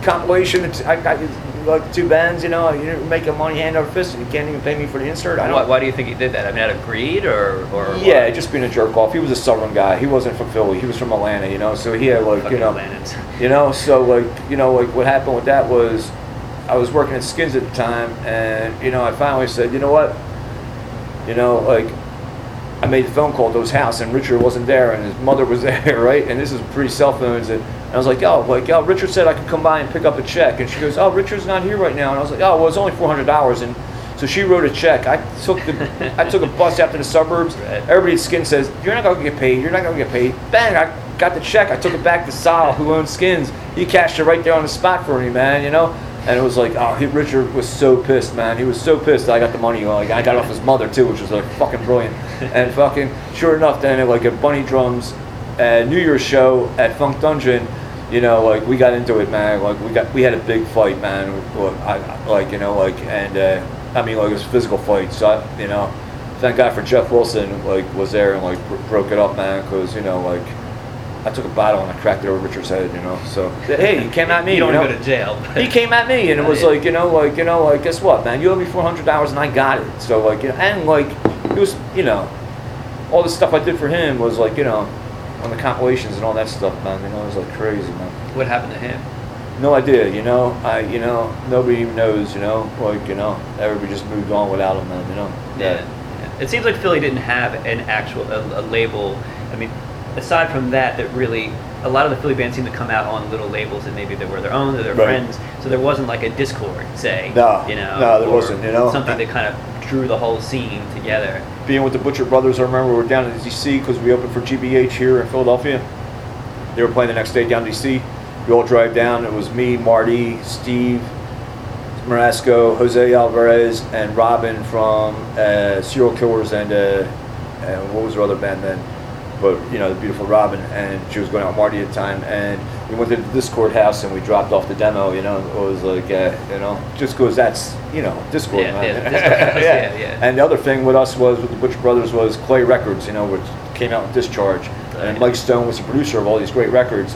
compilation. 0.03 0.65
I 0.87 1.01
got 1.01 1.19
like 1.67 1.93
two 1.95 2.07
bands, 2.09 2.43
you 2.43 2.51
know, 2.51 2.73
you're 2.73 2.99
making 3.07 3.39
money 3.39 3.59
hand 3.59 3.75
over 3.77 3.91
fist, 3.91 4.15
and 4.15 4.25
you 4.25 4.31
can't 4.31 4.49
even 4.49 4.61
pay 4.61 4.77
me 4.79 4.87
for 4.87 4.99
the 4.99 5.07
insert. 5.09 5.39
I 5.39 5.51
Why, 5.51 5.61
don't. 5.61 5.69
why 5.69 5.81
do 5.81 5.87
you 5.87 5.93
think 5.93 6.09
he 6.09 6.15
did 6.15 6.33
that? 6.33 6.47
I 6.47 6.51
mean, 6.53 6.61
out 6.63 6.71
of 6.71 6.83
greed 6.85 7.25
or 7.25 7.67
or 7.73 7.97
Yeah, 7.97 8.27
what? 8.27 8.35
just 8.35 8.53
being 8.53 8.65
a 8.65 8.69
jerk 8.69 8.97
off. 8.97 9.15
He 9.15 9.19
was 9.19 9.31
a 9.31 9.37
southern 9.37 9.73
guy. 9.73 9.99
He 9.99 10.07
wasn't 10.07 10.37
from 10.37 10.51
Philly. 10.51 10.79
He 10.79 10.87
was 10.87 10.99
from 10.99 11.11
Atlanta, 11.13 11.49
you 11.49 11.57
know. 11.59 11.75
So 11.75 11.95
he 11.95 12.07
had 12.07 12.25
like 12.25 12.43
Fucking 12.43 12.59
you 12.59 12.65
know, 12.65 12.79
you 13.41 13.49
know. 13.49 13.73
So 13.73 14.03
like 14.03 14.27
you 14.51 14.57
know, 14.57 14.75
like 14.75 14.89
what 14.95 15.07
happened 15.07 15.37
with 15.37 15.47
that 15.47 15.69
was, 15.71 16.11
I 16.69 16.77
was 16.77 16.91
working 16.93 17.15
at 17.15 17.25
Skins 17.25 17.57
at 17.57 17.63
the 17.63 17.75
time, 17.75 18.11
and 18.27 18.81
you 18.85 18.91
know, 18.91 19.03
I 19.03 19.13
finally 19.13 19.47
said, 19.49 19.73
you 19.73 19.79
know 19.79 19.91
what, 19.91 20.15
you 21.27 21.35
know, 21.35 21.61
like 21.61 21.87
I 22.83 22.87
made 22.87 23.07
the 23.07 23.11
phone 23.11 23.33
call 23.33 23.53
to 23.53 23.61
his 23.61 23.71
house, 23.71 24.01
and 24.01 24.13
Richard 24.13 24.41
wasn't 24.41 24.67
there, 24.67 24.93
and 24.93 25.05
his 25.05 25.23
mother 25.23 25.45
was 25.45 25.63
there, 25.63 26.01
right? 26.01 26.27
And 26.29 26.39
this 26.39 26.53
is 26.53 26.61
pre 26.73 26.89
cell 26.89 27.17
phones, 27.19 27.49
and, 27.49 27.63
I 27.95 27.97
was 27.97 28.09
like, 28.09 28.25
oh, 28.25 28.41
like, 28.41 28.69
oh, 28.71 28.83
Richard 28.83 29.11
said 29.11 29.29
I 29.29 29.35
could 29.35 29.47
come 29.47 29.63
by 29.63 29.79
and 29.79 29.89
pick 29.89 30.05
up 30.05 30.19
a 30.19 30.23
check, 30.25 30.59
and 30.59 30.69
she 30.69 30.81
goes, 30.81 30.99
oh, 30.99 31.13
Richard's 31.13 31.47
not 31.47 31.63
here 31.63 31.77
right 31.77 31.95
now, 31.95 32.11
and 32.11 32.19
I 32.19 32.23
was 32.23 32.33
like, 32.33 32.41
oh, 32.41 32.57
well, 32.57 32.67
it's 32.67 32.77
only 32.77 32.91
four 32.97 33.07
hundred 33.07 33.27
dollars, 33.27 33.61
and 33.61 33.75
so 34.17 34.27
she 34.27 34.43
wrote 34.43 34.65
a 34.65 34.71
check. 34.71 35.07
I 35.07 35.17
took 35.43 35.59
the, 35.65 36.15
I 36.19 36.29
took 36.29 36.43
a 36.43 36.49
bus 36.59 36.81
out 36.81 36.91
to 36.91 36.99
the 36.99 37.05
suburbs. 37.05 37.55
Right. 37.55 37.89
Everybody 37.89 38.15
at 38.15 38.21
Skins 38.21 38.49
says, 38.49 38.69
you're 38.85 38.97
not 38.97 39.05
gonna 39.05 39.23
get 39.23 39.39
paid. 39.39 39.63
You're 39.63 39.71
not 39.71 39.85
gonna 39.85 39.97
get 39.97 40.11
paid. 40.11 40.33
Bang! 40.51 40.75
I 40.77 41.19
got 41.19 41.35
the 41.35 41.41
check. 41.41 41.71
I 41.71 41.77
took 41.77 41.93
it 41.93 42.03
back 42.03 42.27
to 42.27 42.33
Sal, 42.33 42.73
who 42.73 42.95
owns 42.95 43.11
Skins. 43.11 43.53
He 43.77 43.87
cashed 43.87 44.19
it 44.19 44.25
right 44.25 44.43
there 44.43 44.55
on 44.55 44.63
the 44.63 44.69
spot 44.69 45.07
for 45.07 45.21
me, 45.21 45.31
man. 45.31 45.63
You 45.63 45.71
know. 45.71 45.97
And 46.27 46.39
it 46.39 46.43
was 46.43 46.57
like, 46.57 46.75
oh, 46.77 46.95
he, 46.95 47.07
Richard 47.07 47.53
was 47.53 47.69
so 47.69 48.03
pissed, 48.03 48.35
man. 48.35 48.57
He 48.57 48.65
was 48.65 48.81
so 48.81 48.99
pissed 48.99 49.27
that 49.27 49.35
I 49.35 49.39
got 49.39 49.53
the 49.53 49.59
money. 49.59 49.85
Like, 49.85 50.11
I 50.11 50.23
got 50.23 50.37
off 50.37 50.47
his 50.47 50.61
mother 50.63 50.89
too, 50.89 51.07
which 51.07 51.21
was 51.21 51.31
like 51.31 51.45
fucking 51.53 51.85
brilliant. 51.85 52.15
and 52.41 52.73
fucking, 52.75 53.13
sure 53.35 53.57
enough, 53.57 53.83
then 53.83 54.01
at 54.01 54.09
like 54.09 54.25
a 54.25 54.31
Bunny 54.31 54.63
Drums 54.63 55.13
uh, 55.59 55.85
New 55.89 55.99
Year's 55.99 56.23
show 56.23 56.69
at 56.79 56.97
Funk 56.99 57.21
Dungeon, 57.21 57.67
you 58.11 58.21
know, 58.21 58.45
like 58.45 58.67
we 58.67 58.77
got 58.77 58.93
into 58.93 59.19
it, 59.21 59.31
man. 59.31 59.63
Like 59.63 59.79
we 59.81 59.91
got, 59.91 60.13
we 60.15 60.23
had 60.23 60.35
a 60.35 60.41
big 60.41 60.67
fight, 60.69 60.99
man. 61.01 61.33
Like, 61.57 61.81
I, 61.81 62.27
like 62.27 62.53
you 62.53 62.59
know, 62.59 62.77
like 62.77 62.99
and 63.01 63.37
uh, 63.37 63.99
I 63.99 64.05
mean, 64.05 64.17
like 64.17 64.31
it 64.31 64.35
was 64.35 64.43
a 64.43 64.49
physical 64.49 64.79
fight. 64.79 65.13
So 65.13 65.27
I, 65.27 65.61
you 65.61 65.69
know, 65.69 65.93
thank 66.39 66.57
God 66.57 66.75
for 66.75 66.83
Jeff 66.83 67.11
Wilson, 67.11 67.65
like 67.65 67.93
was 67.95 68.13
there 68.13 68.35
and 68.35 68.43
like 68.43 68.59
bro- 68.69 68.83
broke 68.89 69.13
it 69.13 69.19
up, 69.19 69.37
man. 69.37 69.63
Because 69.63 69.95
you 69.95 70.03
know, 70.03 70.21
like 70.21 70.47
I 71.25 71.31
took 71.31 71.45
a 71.47 71.49
bottle 71.51 71.81
and 71.81 71.91
I 71.91 72.01
cracked 72.01 72.23
it 72.25 72.29
over 72.29 72.47
Richard's 72.47 72.69
head, 72.69 72.93
you 72.95 73.01
know. 73.01 73.19
So 73.25 73.49
hey, 73.67 74.01
he 74.05 74.11
came 74.11 74.31
at 74.31 74.45
me. 74.45 74.55
you 74.55 74.61
don't 74.61 74.75
know? 74.75 74.87
go 74.87 74.93
to 74.97 75.03
jail. 75.03 75.37
he 75.57 75.67
came 75.69 75.93
at 75.93 76.07
me 76.07 76.31
and 76.31 76.41
it 76.41 76.47
was 76.47 76.61
Yeah. 76.61 76.69
like 76.69 76.85
you 76.85 76.93
know 76.93 77.09
like 77.13 77.37
you 77.37 77.45
know 77.45 77.65
like 77.65 77.83
guess 77.83 78.03
what 78.03 78.25
man 78.25 78.41
you 78.43 78.51
owe 78.51 78.57
me 78.57 78.65
four 78.67 78.83
hundred 78.83 79.07
dollars 79.07 79.31
and 79.31 79.39
I 79.39 79.51
got 79.51 79.81
it 79.81 80.01
so 80.03 80.25
like 80.27 80.43
you 80.43 80.51
know 80.51 80.55
and 80.57 80.87
like 80.87 81.07
it 81.51 81.59
was 81.59 81.75
you 81.97 82.03
know 82.03 82.29
all 83.11 83.23
the 83.23 83.29
stuff 83.31 83.55
I 83.55 83.65
did 83.65 83.79
for 83.79 83.89
him 83.89 84.19
was 84.19 84.39
like 84.39 84.57
you 84.59 84.65
know 84.65 84.81
on 85.43 85.51
the 85.51 85.57
compilations 85.57 86.17
and 86.17 86.25
all 86.25 86.33
that 86.35 86.49
stuff 86.49 86.75
man 86.85 87.03
you 87.03 87.09
know 87.09 87.23
it 87.23 87.27
was 87.27 87.37
like 87.37 87.53
crazy 87.55 87.91
man 87.93 88.11
What 88.37 88.47
happened 88.47 88.73
to 88.75 88.79
him? 88.79 89.01
no 89.63 89.75
idea 89.75 90.09
you 90.09 90.23
know 90.23 90.53
I 90.65 90.81
you 90.81 90.99
know 90.99 91.35
nobody 91.49 91.79
even 91.79 91.95
knows 91.97 92.35
you 92.35 92.41
know 92.41 92.71
like 92.81 93.07
you 93.09 93.15
know 93.15 93.41
everybody 93.59 93.89
just 93.93 94.05
moved 94.07 94.31
on 94.33 94.51
without 94.51 94.77
him 94.77 94.89
man 94.89 95.09
you 95.09 95.15
know 95.17 95.33
Yeah. 95.59 95.75
yeah. 96.21 96.43
It 96.43 96.51
seems 96.51 96.65
like 96.65 96.77
Philly 96.77 96.99
didn't 97.01 97.19
have 97.19 97.55
an 97.65 97.81
actual 97.89 98.25
a, 98.33 98.61
a 98.61 98.63
label. 98.63 99.17
Aside 100.17 100.51
from 100.51 100.71
that, 100.71 100.97
that 100.97 101.09
really 101.13 101.53
a 101.83 101.89
lot 101.89 102.07
of 102.07 102.11
the 102.11 102.17
Philly 102.17 102.35
bands 102.35 102.57
seem 102.57 102.65
to 102.65 102.71
come 102.71 102.89
out 102.91 103.07
on 103.07 103.31
little 103.31 103.49
labels 103.49 103.85
that 103.85 103.95
maybe 103.95 104.15
they 104.15 104.25
were 104.25 104.41
their 104.41 104.53
own 104.53 104.75
or 104.77 104.83
their 104.83 104.95
Right. 104.95 105.05
friends. 105.07 105.39
So 105.63 105.69
there 105.69 105.81
wasn't 105.81 106.09
like 106.09 106.23
a 106.23 106.31
Dischord, 106.31 106.87
say. 106.97 107.33
No, 107.35 107.65
you 107.69 107.75
know. 107.75 107.99
no, 107.99 108.21
there 108.21 108.31
wasn't, 108.31 108.63
you 108.65 108.73
know. 108.73 108.91
something 108.93 109.19
that 109.19 109.29
kind 109.29 109.47
of 109.49 109.55
drew 109.89 110.07
the 110.09 110.17
whole 110.17 110.41
scene 110.41 110.81
together. 110.95 111.43
being 111.67 111.83
with 111.83 111.93
the 111.95 111.99
Butcher 111.99 112.25
Brothers, 112.25 112.59
I 112.59 112.63
remember 112.63 112.91
we 112.93 112.97
were 112.97 113.09
down 113.09 113.25
in 113.25 113.39
DC 113.41 113.79
because 113.81 113.99
we 113.99 114.13
opened 114.13 114.33
for 114.33 114.41
GBH 114.41 114.93
here 114.93 115.21
in 115.21 115.27
Philadelphia. 115.29 115.81
They 116.77 116.83
were 116.83 116.89
playing 116.93 117.09
the 117.09 117.15
next 117.15 117.33
day 117.33 117.47
down 117.49 117.67
in 117.67 117.73
DC. 117.73 118.03
We 118.47 118.53
all 118.53 118.63
drive 118.65 118.95
down. 118.95 119.25
It 119.25 119.33
was 119.33 119.51
me, 119.53 119.77
Marty, 119.79 120.43
Steve, 120.43 121.03
Marasco, 122.07 122.77
Jose 122.77 123.15
Alvarez, 123.15 123.81
and 123.93 124.15
Robin 124.17 124.63
from 124.65 125.15
uh, 125.39 125.81
Serial 125.83 126.15
Killers, 126.17 126.53
and 126.53 126.71
uh, 126.73 127.09
and 127.65 127.95
what 127.95 128.05
was 128.05 128.15
her 128.15 128.21
other 128.23 128.37
band 128.37 128.63
then? 128.63 128.79
But 129.45 129.61
you 129.71 129.79
know, 129.79 129.93
the 129.93 130.01
beautiful 130.01 130.25
Robin, 130.25 130.59
and 130.73 131.13
she 131.13 131.19
was 131.21 131.29
going 131.29 131.45
out 131.45 131.49
with 131.49 131.59
Marty 131.59 131.79
at 131.81 131.89
the 131.89 131.93
time, 131.93 132.25
and 132.25 132.59
we 132.89 132.95
went 132.97 133.11
to 133.11 133.17
the 133.17 133.23
Dischord 133.39 133.73
house 133.73 134.03
and 134.03 134.11
we 134.15 134.21
dropped 134.21 134.53
off 134.53 134.69
the 134.69 134.75
demo. 134.75 135.13
You 135.13 135.21
know, 135.21 135.37
it 135.37 135.55
was 135.71 135.83
like 135.83 136.05
uh, 136.11 136.35
you 136.51 136.59
know, 136.61 136.81
just 136.97 137.13
because 137.13 137.37
that's 137.37 137.77
you 137.93 138.01
know 138.01 138.15
Dischord, 138.31 138.63
Yeah, 138.63 138.73
man. 138.73 138.85
yeah, 138.85 139.11
Dischord 139.13 139.53
house, 139.53 139.63
yeah, 139.63 139.99
yeah. 139.99 140.19
And 140.27 140.39
the 140.39 140.43
other 140.43 140.57
thing 140.57 140.87
with 140.87 140.97
us 140.97 141.15
was 141.15 141.39
with 141.39 141.51
the 141.51 141.57
Butcher 141.59 141.79
Brothers 141.81 142.11
was 142.15 142.39
Clay 142.39 142.65
Records, 142.65 143.07
you 143.07 143.13
know, 143.13 143.27
which 143.27 143.43
came 143.75 143.93
out 143.93 144.05
with 144.07 144.15
Discharge, 144.15 144.67
Right. 144.67 145.09
and 145.09 145.21
Mike 145.21 145.37
Stone 145.37 145.67
was 145.67 145.77
the 145.77 145.85
producer 145.85 146.19
of 146.19 146.27
all 146.27 146.39
these 146.39 146.51
great 146.51 146.71
records. 146.71 147.15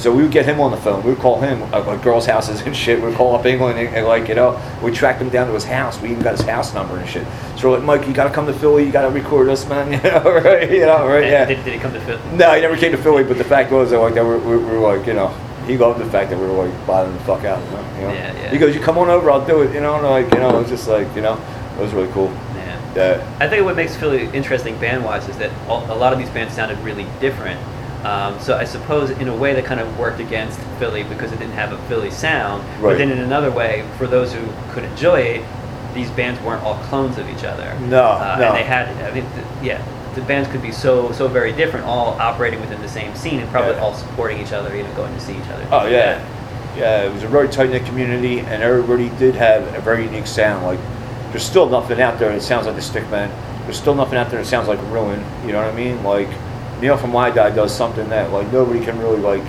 So 0.00 0.10
we 0.10 0.22
would 0.22 0.32
get 0.32 0.46
him 0.46 0.60
on 0.60 0.70
the 0.70 0.78
phone. 0.78 1.02
We 1.04 1.10
would 1.10 1.18
call 1.18 1.42
him 1.42 1.62
uh, 1.74 1.84
like 1.84 2.02
girls' 2.02 2.24
houses 2.24 2.62
and 2.62 2.74
shit. 2.74 3.02
We'd 3.02 3.14
call 3.14 3.36
up 3.36 3.44
England 3.44 3.78
and, 3.78 3.94
and 3.94 4.06
like 4.06 4.28
you 4.28 4.34
know, 4.34 4.58
we 4.82 4.92
tracked 4.92 5.20
him 5.20 5.28
down 5.28 5.46
to 5.46 5.52
his 5.52 5.64
house. 5.64 6.00
We 6.00 6.10
even 6.12 6.22
got 6.22 6.38
his 6.38 6.46
house 6.46 6.72
number 6.72 6.96
and 6.96 7.06
shit. 7.06 7.26
So 7.58 7.68
we're 7.68 7.76
like, 7.76 7.84
Mike, 7.84 8.08
you 8.08 8.14
got 8.14 8.24
to 8.24 8.30
come 8.30 8.46
to 8.46 8.54
Philly. 8.54 8.86
You 8.86 8.92
got 8.92 9.02
to 9.02 9.10
record 9.10 9.50
us, 9.50 9.68
man. 9.68 9.90
You 10.00 10.10
know, 10.10 10.40
right? 10.42 10.70
You 10.70 10.86
know, 10.86 11.06
right? 11.06 11.24
Yeah. 11.24 11.44
Did, 11.44 11.62
did 11.64 11.74
he 11.74 11.78
come 11.78 11.92
to 11.92 12.00
Philly? 12.00 12.22
No, 12.34 12.54
he 12.54 12.62
never 12.62 12.76
came 12.78 12.92
to 12.92 12.98
Philly. 12.98 13.24
But 13.24 13.36
the 13.36 13.44
fact 13.44 13.70
was 13.70 13.90
that 13.90 13.98
like 13.98 14.14
that 14.14 14.24
we 14.24 14.36
we 14.38 14.56
we 14.56 14.78
were 14.78 14.96
like 14.96 15.06
you 15.06 15.12
know. 15.12 15.28
He 15.66 15.76
loved 15.76 16.00
the 16.00 16.10
fact 16.10 16.30
that 16.30 16.38
we 16.38 16.46
were 16.46 16.66
like 16.66 16.86
bothering 16.86 17.14
the 17.14 17.22
fuck 17.24 17.44
out. 17.44 17.62
You 17.62 17.70
know? 17.70 17.94
You 17.94 18.00
know? 18.00 18.12
Yeah, 18.14 18.32
yeah. 18.32 18.50
He 18.50 18.58
goes, 18.58 18.74
"You 18.74 18.80
come 18.80 18.96
on 18.96 19.10
over, 19.10 19.30
I'll 19.30 19.46
do 19.46 19.60
it." 19.62 19.74
You 19.74 19.80
know, 19.80 19.96
and 19.96 20.04
like 20.04 20.32
you 20.32 20.40
know, 20.40 20.56
it 20.56 20.62
was 20.62 20.70
just 20.70 20.88
like 20.88 21.14
you 21.14 21.20
know, 21.20 21.38
it 21.76 21.80
was 21.80 21.92
really 21.92 22.10
cool. 22.12 22.32
Yeah. 22.54 22.94
Yeah. 22.96 23.36
I 23.38 23.48
think 23.48 23.64
what 23.64 23.76
makes 23.76 23.94
Philly 23.94 24.24
interesting 24.32 24.78
band-wise 24.80 25.28
is 25.28 25.36
that 25.36 25.50
all, 25.68 25.84
a 25.92 25.94
lot 25.94 26.14
of 26.14 26.18
these 26.18 26.30
bands 26.30 26.54
sounded 26.54 26.78
really 26.78 27.06
different. 27.20 27.60
Um, 28.04 28.40
so 28.40 28.56
I 28.56 28.64
suppose 28.64 29.10
in 29.10 29.28
a 29.28 29.36
way 29.36 29.52
that 29.54 29.64
kind 29.64 29.80
of 29.80 29.98
worked 29.98 30.20
against 30.20 30.58
Philly 30.78 31.02
because 31.02 31.32
it 31.32 31.38
didn't 31.38 31.54
have 31.54 31.72
a 31.72 31.78
Philly 31.88 32.10
sound. 32.10 32.62
Right. 32.82 32.92
But 32.92 32.98
then 32.98 33.10
in 33.10 33.18
another 33.18 33.50
way, 33.50 33.86
for 33.98 34.06
those 34.06 34.32
who 34.32 34.40
could 34.72 34.84
enjoy 34.84 35.20
it, 35.20 35.44
these 35.94 36.10
bands 36.12 36.40
weren't 36.42 36.62
all 36.62 36.76
clones 36.84 37.18
of 37.18 37.28
each 37.28 37.44
other. 37.44 37.76
No, 37.80 38.02
uh, 38.04 38.36
no. 38.38 38.46
And 38.48 38.56
they 38.56 38.62
had, 38.62 38.88
I 39.02 39.12
mean, 39.12 39.26
th- 39.34 39.46
yeah, 39.62 39.84
the 40.14 40.22
bands 40.22 40.48
could 40.48 40.62
be 40.62 40.72
so 40.72 41.12
so 41.12 41.28
very 41.28 41.52
different, 41.52 41.84
all 41.84 42.16
operating 42.20 42.60
within 42.60 42.80
the 42.80 42.88
same 42.88 43.14
scene 43.14 43.40
and 43.40 43.50
probably 43.50 43.74
Yeah. 43.74 43.80
all 43.82 43.94
supporting 43.94 44.40
each 44.40 44.52
other, 44.52 44.74
you 44.74 44.82
know, 44.82 44.92
going 44.94 45.12
to 45.12 45.20
see 45.20 45.32
each 45.32 45.48
other. 45.52 45.66
Oh 45.70 45.86
yeah, 45.86 46.24
yeah. 46.76 47.02
It 47.02 47.12
was 47.12 47.22
a 47.24 47.28
very 47.28 47.48
tight 47.48 47.70
knit 47.70 47.84
community, 47.86 48.38
and 48.40 48.62
everybody 48.62 49.08
did 49.18 49.34
have 49.34 49.62
a 49.74 49.80
very 49.80 50.04
unique 50.04 50.26
sound. 50.26 50.64
Like, 50.64 50.80
there's 51.30 51.44
still 51.44 51.68
nothing 51.68 52.00
out 52.00 52.18
there 52.18 52.32
that 52.32 52.42
sounds 52.42 52.66
like 52.66 52.76
the 52.76 52.82
Stickmen. 52.82 53.30
There's 53.64 53.76
still 53.78 53.94
nothing 53.94 54.16
out 54.16 54.30
there 54.30 54.40
that 54.40 54.48
sounds 54.48 54.68
like 54.68 54.80
Ruin. 54.90 55.22
You 55.44 55.52
know 55.52 55.62
what 55.62 55.72
I 55.72 55.76
mean? 55.76 56.02
Like, 56.02 56.28
Neil 56.80 56.96
from 56.96 57.12
YDI 57.12 57.54
does 57.54 57.74
something 57.74 58.08
that 58.08 58.32
like 58.32 58.50
nobody 58.52 58.84
can 58.84 58.98
really 58.98 59.18
like 59.18 59.42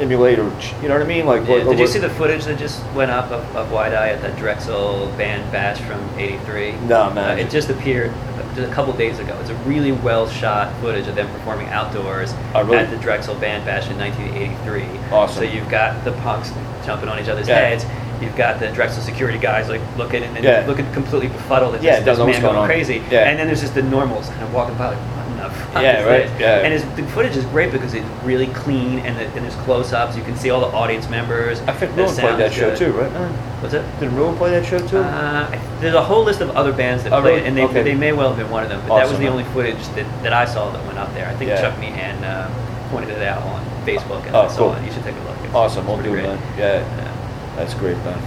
emulate 0.00 0.38
or 0.38 0.44
you 0.80 0.88
know 0.88 0.94
what 0.94 1.02
I 1.02 1.06
mean? 1.06 1.26
Like, 1.26 1.46
Yeah, 1.46 1.64
what- 1.64 1.70
did 1.76 1.80
you 1.80 1.86
see 1.86 1.98
the 1.98 2.08
footage 2.10 2.44
that 2.44 2.58
just 2.58 2.82
went 2.94 3.10
up 3.10 3.30
of, 3.30 3.44
of 3.56 3.68
YDI 3.70 4.12
at 4.14 4.22
the 4.22 4.28
Drexel 4.40 5.06
band 5.18 5.50
bash 5.52 5.78
from 5.80 6.00
'83? 6.18 6.72
No, 6.86 7.10
man. 7.10 7.38
Uh, 7.38 7.42
it 7.42 7.50
just 7.50 7.68
appeared 7.68 8.12
just 8.54 8.70
a 8.70 8.74
couple 8.74 8.92
days 8.94 9.18
ago. 9.18 9.36
It's 9.40 9.50
a 9.50 9.54
really 9.66 9.92
well 9.92 10.28
shot 10.28 10.72
footage 10.80 11.06
of 11.08 11.14
them 11.16 11.28
performing 11.32 11.68
outdoors 11.68 12.32
Oh, 12.54 12.62
really? 12.64 12.78
at 12.78 12.90
the 12.90 12.96
Drexel 12.96 13.34
band 13.36 13.64
bash 13.64 13.88
in 13.90 13.98
1983. 13.98 14.86
Awesome. 15.12 15.44
So 15.44 15.50
you've 15.50 15.68
got 15.68 16.04
the 16.04 16.12
punks 16.12 16.52
jumping 16.86 17.08
on 17.08 17.18
each 17.18 17.28
other's 17.28 17.48
Yeah. 17.48 17.56
heads. 17.58 17.84
You've 18.22 18.36
got 18.36 18.58
the 18.60 18.68
Drexel 18.68 19.02
security 19.02 19.38
guys 19.38 19.68
like 19.68 19.80
looking 19.96 20.22
and, 20.24 20.42
Yeah. 20.42 20.64
looking 20.66 20.90
completely 20.92 21.28
befuddled 21.28 21.74
at 21.76 21.82
Yeah, 21.82 21.96
this, 22.00 22.04
don't 22.04 22.14
this 22.14 22.18
know 22.18 22.24
man 22.26 22.40
going, 22.40 22.52
going 22.54 22.56
on. 22.62 22.66
crazy. 22.68 23.02
Yeah. 23.10 23.28
And 23.28 23.38
then 23.38 23.46
there's 23.46 23.60
just 23.60 23.74
the 23.74 23.82
normals 23.82 24.28
kind 24.28 24.42
of 24.42 24.52
walking 24.54 24.74
by 24.76 24.88
like, 24.88 24.98
what 25.38 25.46
in 25.46 25.52
the 25.52 25.64
fuck 25.72 25.82
Yeah, 25.82 26.02
right, 26.04 26.40
yeah. 26.40 26.58
And 26.60 26.72
it's, 26.74 26.84
the 26.96 27.02
footage 27.14 27.36
is 27.36 27.44
great 27.46 27.72
because 27.72 27.94
it's 27.94 28.06
really 28.24 28.46
clean 28.48 28.98
and, 29.00 29.16
the, 29.16 29.24
and 29.26 29.44
there's 29.44 29.54
close-ups. 29.64 30.16
You 30.16 30.22
can 30.24 30.36
see 30.36 30.50
all 30.50 30.60
the 30.60 30.74
audience 30.76 31.08
members. 31.08 31.60
I 31.62 31.72
think 31.72 31.96
Ruin 31.96 32.14
played 32.14 32.38
that 32.38 32.52
show 32.52 32.70
good. 32.70 32.78
too, 32.78 32.92
right? 32.92 33.12
Uh, 33.12 33.28
What's 33.60 33.74
it? 33.74 33.84
Did 34.00 34.12
Ruin 34.12 34.36
play 34.36 34.50
that 34.50 34.64
show 34.66 34.78
too? 34.86 34.98
Uh, 34.98 35.50
there's 35.80 35.94
a 35.94 36.02
whole 36.02 36.22
list 36.24 36.40
of 36.40 36.50
other 36.50 36.72
bands 36.72 37.04
that 37.04 37.12
Oh, 37.12 37.20
played, 37.20 37.36
really? 37.36 37.46
and 37.46 37.56
they, 37.56 37.64
Okay. 37.64 37.82
they 37.82 37.94
may 37.94 38.12
well 38.12 38.28
have 38.28 38.38
been 38.38 38.50
one 38.50 38.62
of 38.62 38.68
them. 38.68 38.80
But 38.86 38.96
that 38.98 39.08
was 39.08 39.18
the 39.18 39.24
man. 39.24 39.32
only 39.32 39.44
footage 39.52 39.78
that, 39.96 40.22
that 40.22 40.32
I 40.32 40.44
saw 40.44 40.70
that 40.70 40.84
went 40.86 40.98
up 40.98 41.12
there. 41.14 41.28
I 41.28 41.34
think 41.34 41.48
Yeah. 41.50 41.60
Chuck 41.60 41.78
Meehan 41.78 42.22
uh, 42.24 42.88
pointed 42.90 43.10
it 43.10 43.22
out 43.22 43.42
on 43.42 43.64
Facebook, 43.86 44.24
and 44.26 44.34
Oh, 44.36 44.42
I 44.42 44.48
saw 44.48 44.56
cool. 44.56 44.72
it. 44.74 44.84
You 44.84 44.92
should 44.92 45.02
take 45.04 45.16
a 45.16 45.20
look. 45.20 45.36
It's- 45.38 45.54
awesome, 45.54 45.80
it's 45.80 45.88
we'll 45.88 46.02
do 46.02 46.10
it, 46.14 46.22
great. 46.22 46.24
man. 46.26 46.38
Yeah, 46.58 46.74
Yeah. 46.96 47.56
that's 47.56 47.74
great, 47.74 47.96
man. 47.98 48.18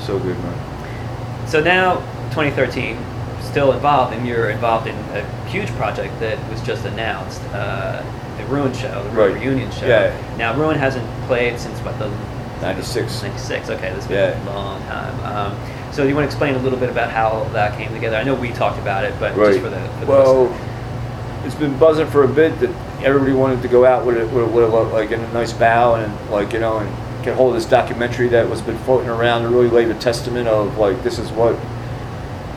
So 0.00 0.18
good, 0.18 0.38
man. 0.38 1.46
So 1.48 1.60
now, 1.60 1.96
2013, 2.30 2.96
still 3.50 3.72
involved, 3.72 4.14
and 4.14 4.26
you're 4.26 4.50
involved 4.50 4.86
in 4.86 4.94
a 4.94 5.24
huge 5.48 5.68
project 5.72 6.18
that 6.20 6.38
was 6.50 6.60
just 6.62 6.84
announced, 6.84 7.40
uh, 7.52 8.00
the 8.38 8.44
Ruin 8.46 8.72
show, 8.72 9.02
the 9.02 9.10
Ruin 9.10 9.32
Right. 9.34 9.42
reunion 9.42 9.70
show. 9.72 9.86
Yeah. 9.86 10.12
Now, 10.38 10.54
Ruin 10.54 10.78
hasn't 10.78 11.04
played 11.26 11.58
since 11.58 11.78
what 11.80 11.98
the 11.98 12.08
96. 12.62 13.22
96. 13.22 13.68
Okay, 13.70 13.90
that's 13.92 14.06
been 14.06 14.34
Yeah. 14.46 14.52
a 14.52 14.54
long 14.54 14.80
time. 14.82 15.14
Um, 15.24 15.52
so 15.90 16.04
you 16.04 16.14
want 16.14 16.24
to 16.24 16.28
explain 16.28 16.54
a 16.54 16.58
little 16.58 16.78
bit 16.78 16.90
about 16.90 17.10
how 17.10 17.46
that 17.52 17.76
came 17.76 17.92
together? 17.92 18.16
I 18.16 18.22
know 18.22 18.34
we 18.34 18.50
talked 18.50 18.78
about 18.78 19.04
it, 19.04 19.14
but 19.18 19.36
Right. 19.36 19.48
just 19.48 19.60
for 19.60 19.68
the, 19.70 19.76
for 19.98 20.04
the 20.06 20.12
well, 20.12 20.34
listener. 20.42 20.56
it's 21.46 21.54
been 21.56 21.74
buzzing 21.76 22.06
for 22.06 22.22
a 22.22 22.28
bit 22.28 22.60
that 22.60 22.70
everybody 23.02 23.32
wanted 23.32 23.62
to 23.62 23.68
go 23.68 23.84
out 23.84 24.04
with 24.04 24.16
it, 24.16 24.30
with, 24.30 24.44
a- 24.44 24.46
with 24.46 24.64
a, 24.64 24.68
like 24.68 25.10
in 25.10 25.20
a 25.20 25.32
nice 25.32 25.52
bow 25.52 25.94
and 25.94 26.12
like 26.30 26.52
you 26.52 26.60
know 26.60 26.78
and 26.78 26.88
get 27.24 27.34
hold 27.34 27.48
of 27.50 27.54
this 27.54 27.64
documentary 27.68 28.28
that 28.28 28.48
was 28.48 28.60
been 28.62 28.78
floating 28.78 29.08
around 29.08 29.44
and 29.44 29.52
really 29.54 29.68
lay 29.68 29.84
the 29.86 29.94
testament 29.94 30.46
of 30.48 30.78
like 30.78 31.02
this 31.02 31.18
is 31.18 31.30
what 31.32 31.54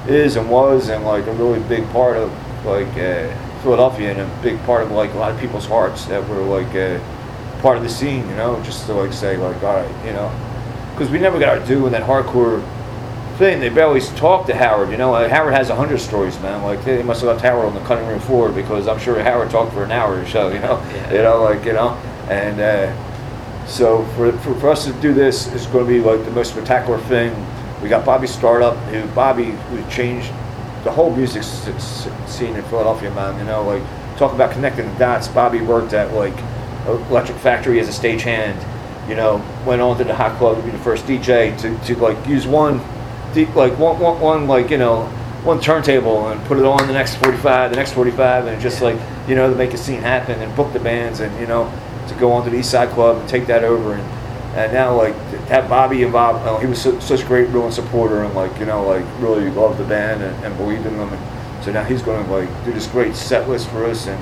is 0.08 0.36
and 0.36 0.50
was 0.50 0.90
and 0.90 1.04
like 1.04 1.26
a 1.28 1.34
really 1.34 1.60
big 1.68 1.88
part 1.92 2.18
of 2.18 2.30
like 2.66 2.88
uh, 2.98 3.34
Philadelphia 3.62 4.12
and 4.12 4.20
a 4.22 4.44
big 4.44 4.62
part 4.64 4.84
of 4.84 4.92
like 4.92 5.14
a 5.14 5.18
lot 5.18 5.32
of 5.32 5.40
people's 5.40 5.66
hearts 5.66 6.06
that 6.06 6.28
were 6.28 6.42
like 6.42 6.74
uh, 6.76 7.00
part 7.62 7.78
of 7.78 7.84
the 7.84 7.90
scene, 7.90 8.28
you 8.30 8.36
know, 8.36 8.62
just 8.64 8.86
to 8.88 8.94
like 8.94 9.14
say 9.14 9.38
like 9.38 9.62
all 9.64 9.76
right, 9.76 10.06
you 10.06 10.12
know, 10.14 10.32
because 10.94 11.10
we 11.10 11.20
never 11.20 11.40
got 11.40 11.58
our 11.58 11.66
due 11.66 11.86
in 11.86 11.92
that 11.94 12.04
hardcore 12.04 12.62
thing. 13.38 13.60
They 13.60 13.70
barely 13.70 14.02
talked 14.02 14.48
to 14.48 14.56
Howard. 14.56 14.92
You 14.92 14.98
know, 14.98 15.14
uh, 15.14 15.28
Howard 15.30 15.54
has 15.54 15.70
a 15.70 15.76
hundred 15.76 16.00
stories, 16.00 16.40
man. 16.42 16.62
Like 16.64 16.84
they 16.84 17.02
must 17.04 17.22
have 17.22 17.30
left 17.30 17.42
Howard 17.42 17.66
on 17.66 17.74
the 17.74 17.82
cutting 17.82 18.08
room 18.08 18.20
floor 18.20 18.52
because 18.52 18.88
I'm 18.88 19.00
sure 19.00 19.22
Howard 19.24 19.50
talked 19.50 19.74
for 19.74 19.84
an 19.84 19.92
hour 19.92 20.20
or 20.20 20.28
so. 20.28 20.50
You 20.50 20.60
know, 20.60 20.80
Yeah. 20.94 21.12
you 21.14 21.22
know, 21.24 21.42
like 21.44 21.64
you 21.66 21.74
know, 21.74 21.92
and 22.30 22.60
uh, 22.60 23.66
so 23.66 24.04
for, 24.16 24.32
for 24.40 24.54
for 24.56 24.70
us 24.70 24.86
to 24.86 24.94
do 25.02 25.14
this 25.14 25.48
is 25.54 25.66
going 25.68 25.86
to 25.86 25.92
be 25.92 26.00
like 26.02 26.24
the 26.26 26.32
most 26.32 26.52
spectacular 26.52 27.00
thing. 27.02 27.34
We 27.84 27.90
got 27.90 28.06
Bobby 28.06 28.28
Startup, 28.28 28.78
who 28.86 29.06
Bobby 29.08 29.44
who 29.44 29.92
changed 29.92 30.30
the 30.86 30.92
whole 30.92 31.14
music 31.14 31.44
scene 31.44 32.56
in 32.56 32.64
Philadelphia, 32.64 33.12
man. 33.12 33.38
You 33.38 33.44
know, 33.44 33.64
like 33.64 33.84
talk 34.18 34.34
about 34.34 34.54
connecting 34.54 34.86
the 34.86 34.98
dots. 34.98 35.28
Bobby 35.28 35.60
worked 35.60 35.92
at 35.92 36.14
like 36.14 36.34
Electric 37.10 37.38
Factory 37.40 37.82
as 37.82 37.90
a 37.90 37.92
stagehand. 37.92 38.58
You 39.10 39.16
know, 39.16 39.46
went 39.66 39.82
on 39.82 39.98
to 39.98 40.06
the 40.06 40.16
Hot 40.16 40.38
Club 40.38 40.56
to 40.56 40.64
be 40.64 40.72
the 40.72 40.78
first 40.78 41.06
DJ 41.06 41.60
to, 41.60 41.78
to 41.88 42.00
like 42.02 42.26
use 42.26 42.48
one, 42.48 42.78
like 43.36 43.78
one, 43.78 44.00
one, 44.00 44.20
one 44.22 44.48
like 44.48 44.70
you 44.70 44.78
know 44.78 45.04
one 45.44 45.60
turntable 45.60 46.30
and 46.30 46.42
put 46.46 46.58
it 46.58 46.64
on 46.64 46.88
the 46.88 46.94
next 46.94 47.16
45, 47.16 47.70
the 47.70 47.76
next 47.76 47.92
45, 47.92 48.48
and 48.48 48.62
just 48.62 48.82
like 48.82 48.98
you 49.28 49.36
know 49.36 49.50
to 49.50 49.56
make 49.58 49.74
a 49.74 49.78
scene 49.78 50.00
happen 50.00 50.40
and 50.40 50.56
book 50.56 50.72
the 50.72 50.80
bands 50.80 51.20
and 51.20 51.38
you 51.38 51.48
know 51.48 51.70
to 52.08 52.16
go 52.16 52.32
on 52.32 52.46
to 52.46 52.50
the 52.50 52.58
East 52.58 52.72
Side 52.72 52.90
Club 52.92 53.18
and 53.18 53.28
take 53.28 53.46
that 53.48 53.66
over 53.66 53.96
and 53.96 54.23
and 54.56 54.72
now 54.72 54.96
like 54.96 55.16
to 55.32 55.66
Bobby 55.68 56.04
involved, 56.04 56.46
oh, 56.48 56.58
he 56.60 56.68
was 56.68 56.82
so, 56.82 57.00
such 57.00 57.24
a 57.24 57.26
great 57.26 57.50
Ruin 57.50 57.72
supporter 57.72 58.24
and 58.24 58.34
like 58.36 58.58
you 58.60 58.66
know 58.66 58.86
like 58.86 59.06
really 59.20 59.50
loved 59.50 59.80
the 59.80 59.84
band 59.86 60.22
and, 60.22 60.46
and 60.46 60.56
believed 60.58 60.86
in 60.86 60.98
them. 60.98 61.10
And 61.10 61.64
so 61.64 61.72
now 61.72 61.84
he's 61.84 62.02
going 62.02 62.26
to 62.26 62.32
like 62.32 62.66
do 62.66 62.72
this 62.72 62.88
great 62.88 63.16
set 63.16 63.50
list 63.50 63.70
for 63.70 63.86
us 63.86 64.08
and 64.08 64.20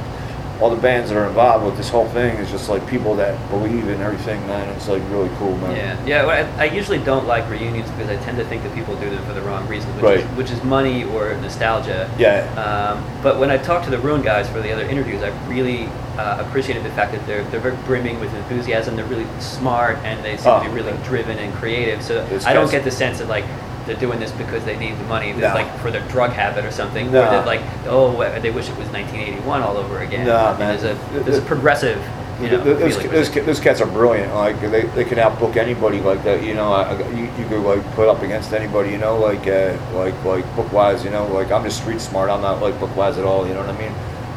all 0.62 0.70
the 0.70 0.80
bands 0.82 1.09
that 1.09 1.18
are 1.18 1.26
involved 1.28 1.66
with 1.66 1.76
this 1.76 1.89
whole 1.89 2.07
thing 2.09 2.38
is 2.38 2.49
just 2.51 2.70
like 2.70 2.88
people 2.88 3.16
that 3.16 3.34
believe 3.49 3.88
in 3.88 3.99
everything, 3.99 4.39
man. 4.45 4.70
It's 4.76 4.88
like 4.88 5.01
really 5.09 5.30
cool, 5.39 5.57
man. 5.57 5.76
Yeah, 5.76 6.05
yeah. 6.05 6.26
Well, 6.26 6.45
I, 6.59 6.66
I 6.66 6.66
usually 6.72 6.99
don't 6.99 7.26
like 7.26 7.49
reunions 7.49 7.89
because 7.91 8.09
I 8.09 8.18
tend 8.18 8.38
to 8.38 8.45
think 8.45 8.62
that 8.64 8.74
people 8.76 8.95
do 8.97 9.09
them 9.09 9.26
for 9.26 9.34
the 9.34 9.41
wrong 9.41 9.68
reason, 9.68 9.89
which, 9.95 10.03
Right. 10.03 10.20
is, 10.20 10.26
which 10.38 10.51
is 10.51 10.64
money 10.64 11.03
or 11.03 11.34
nostalgia. 11.38 12.09
Yeah. 12.20 12.45
Um, 12.55 13.03
but 13.24 13.39
when 13.39 13.49
I 13.49 13.57
talked 13.57 13.86
to 13.86 13.91
the 13.91 13.97
Ruin 13.97 14.22
guys 14.22 14.47
for 14.49 14.62
the 14.62 14.72
other 14.72 14.86
interviews, 14.86 15.24
I 15.24 15.30
really 15.47 15.88
uh, 16.20 16.43
appreciated 16.45 16.84
the 16.84 16.91
fact 16.91 17.12
that 17.14 17.26
they're 17.26 17.43
they're 17.45 17.59
very 17.59 17.78
brimming 17.88 18.20
with 18.20 18.32
enthusiasm. 18.36 18.95
They're 18.95 19.05
really 19.05 19.26
smart 19.39 19.97
and 20.03 20.24
they 20.24 20.36
seem 20.38 20.43
to 20.43 20.51
Oh. 20.57 20.64
be 20.64 20.70
really 20.70 20.93
driven 21.05 21.39
and 21.39 21.51
creative. 21.55 22.03
So 22.03 22.24
I 22.45 22.53
don't 22.53 22.70
get 22.70 22.84
the 22.84 22.91
sense 22.91 23.18
that 23.18 23.28
like 23.28 23.45
they're 23.86 23.95
doing 23.99 24.19
this 24.19 24.32
because 24.34 24.63
they 24.65 24.77
need 24.77 24.97
the 24.97 25.03
money, 25.05 25.34
No. 25.34 25.53
like 25.53 25.69
for 25.79 25.91
their 25.91 26.07
drug 26.09 26.32
habit 26.32 26.65
or 26.65 26.71
something, 26.71 27.07
or 27.09 27.11
No. 27.11 27.21
that 27.32 27.45
like 27.45 27.61
oh 27.88 28.17
they 28.39 28.51
wish 28.51 28.69
it 28.69 28.77
was 28.77 28.88
1981 28.89 29.61
all 29.61 29.77
over 29.77 29.99
again. 29.99 30.25
No, 30.25 30.55
man. 30.57 30.77
There's 30.77 30.84
a 30.84 31.19
there's 31.23 31.38
a 31.38 31.41
progressive. 31.41 31.97
You 32.41 32.49
know, 32.49 32.63
Th- 32.63 32.79
those, 32.79 33.29
those, 33.29 33.45
those 33.45 33.59
cats 33.59 33.82
are 33.82 33.86
brilliant. 33.86 34.34
Like 34.34 34.59
they, 34.61 34.82
they 34.95 35.03
can 35.03 35.19
outbook 35.19 35.57
anybody. 35.57 35.99
Like 36.01 36.23
that, 36.23 36.43
you 36.43 36.55
know. 36.55 36.73
I, 36.73 36.97
you, 37.11 37.25
you 37.38 37.45
could 37.47 37.61
like 37.61 37.84
put 37.93 38.07
up 38.07 38.23
against 38.23 38.51
anybody. 38.51 38.89
You 38.89 38.97
know, 38.97 39.19
like 39.19 39.45
uh, 39.45 39.77
like 39.93 40.15
like 40.25 40.55
book 40.55 40.71
wise. 40.73 41.03
You 41.03 41.11
know, 41.11 41.27
like 41.27 41.51
I'm 41.51 41.63
just 41.63 41.82
street 41.82 42.01
smart. 42.01 42.32
I'm 42.32 42.41
not 42.41 42.59
like 42.59 42.79
book 42.79 42.95
wise 42.95 43.19
at 43.19 43.25
all. 43.25 43.45
You 43.47 43.53
know 43.53 43.59
what 43.61 43.75
I 43.75 43.77
mean? 43.77 43.93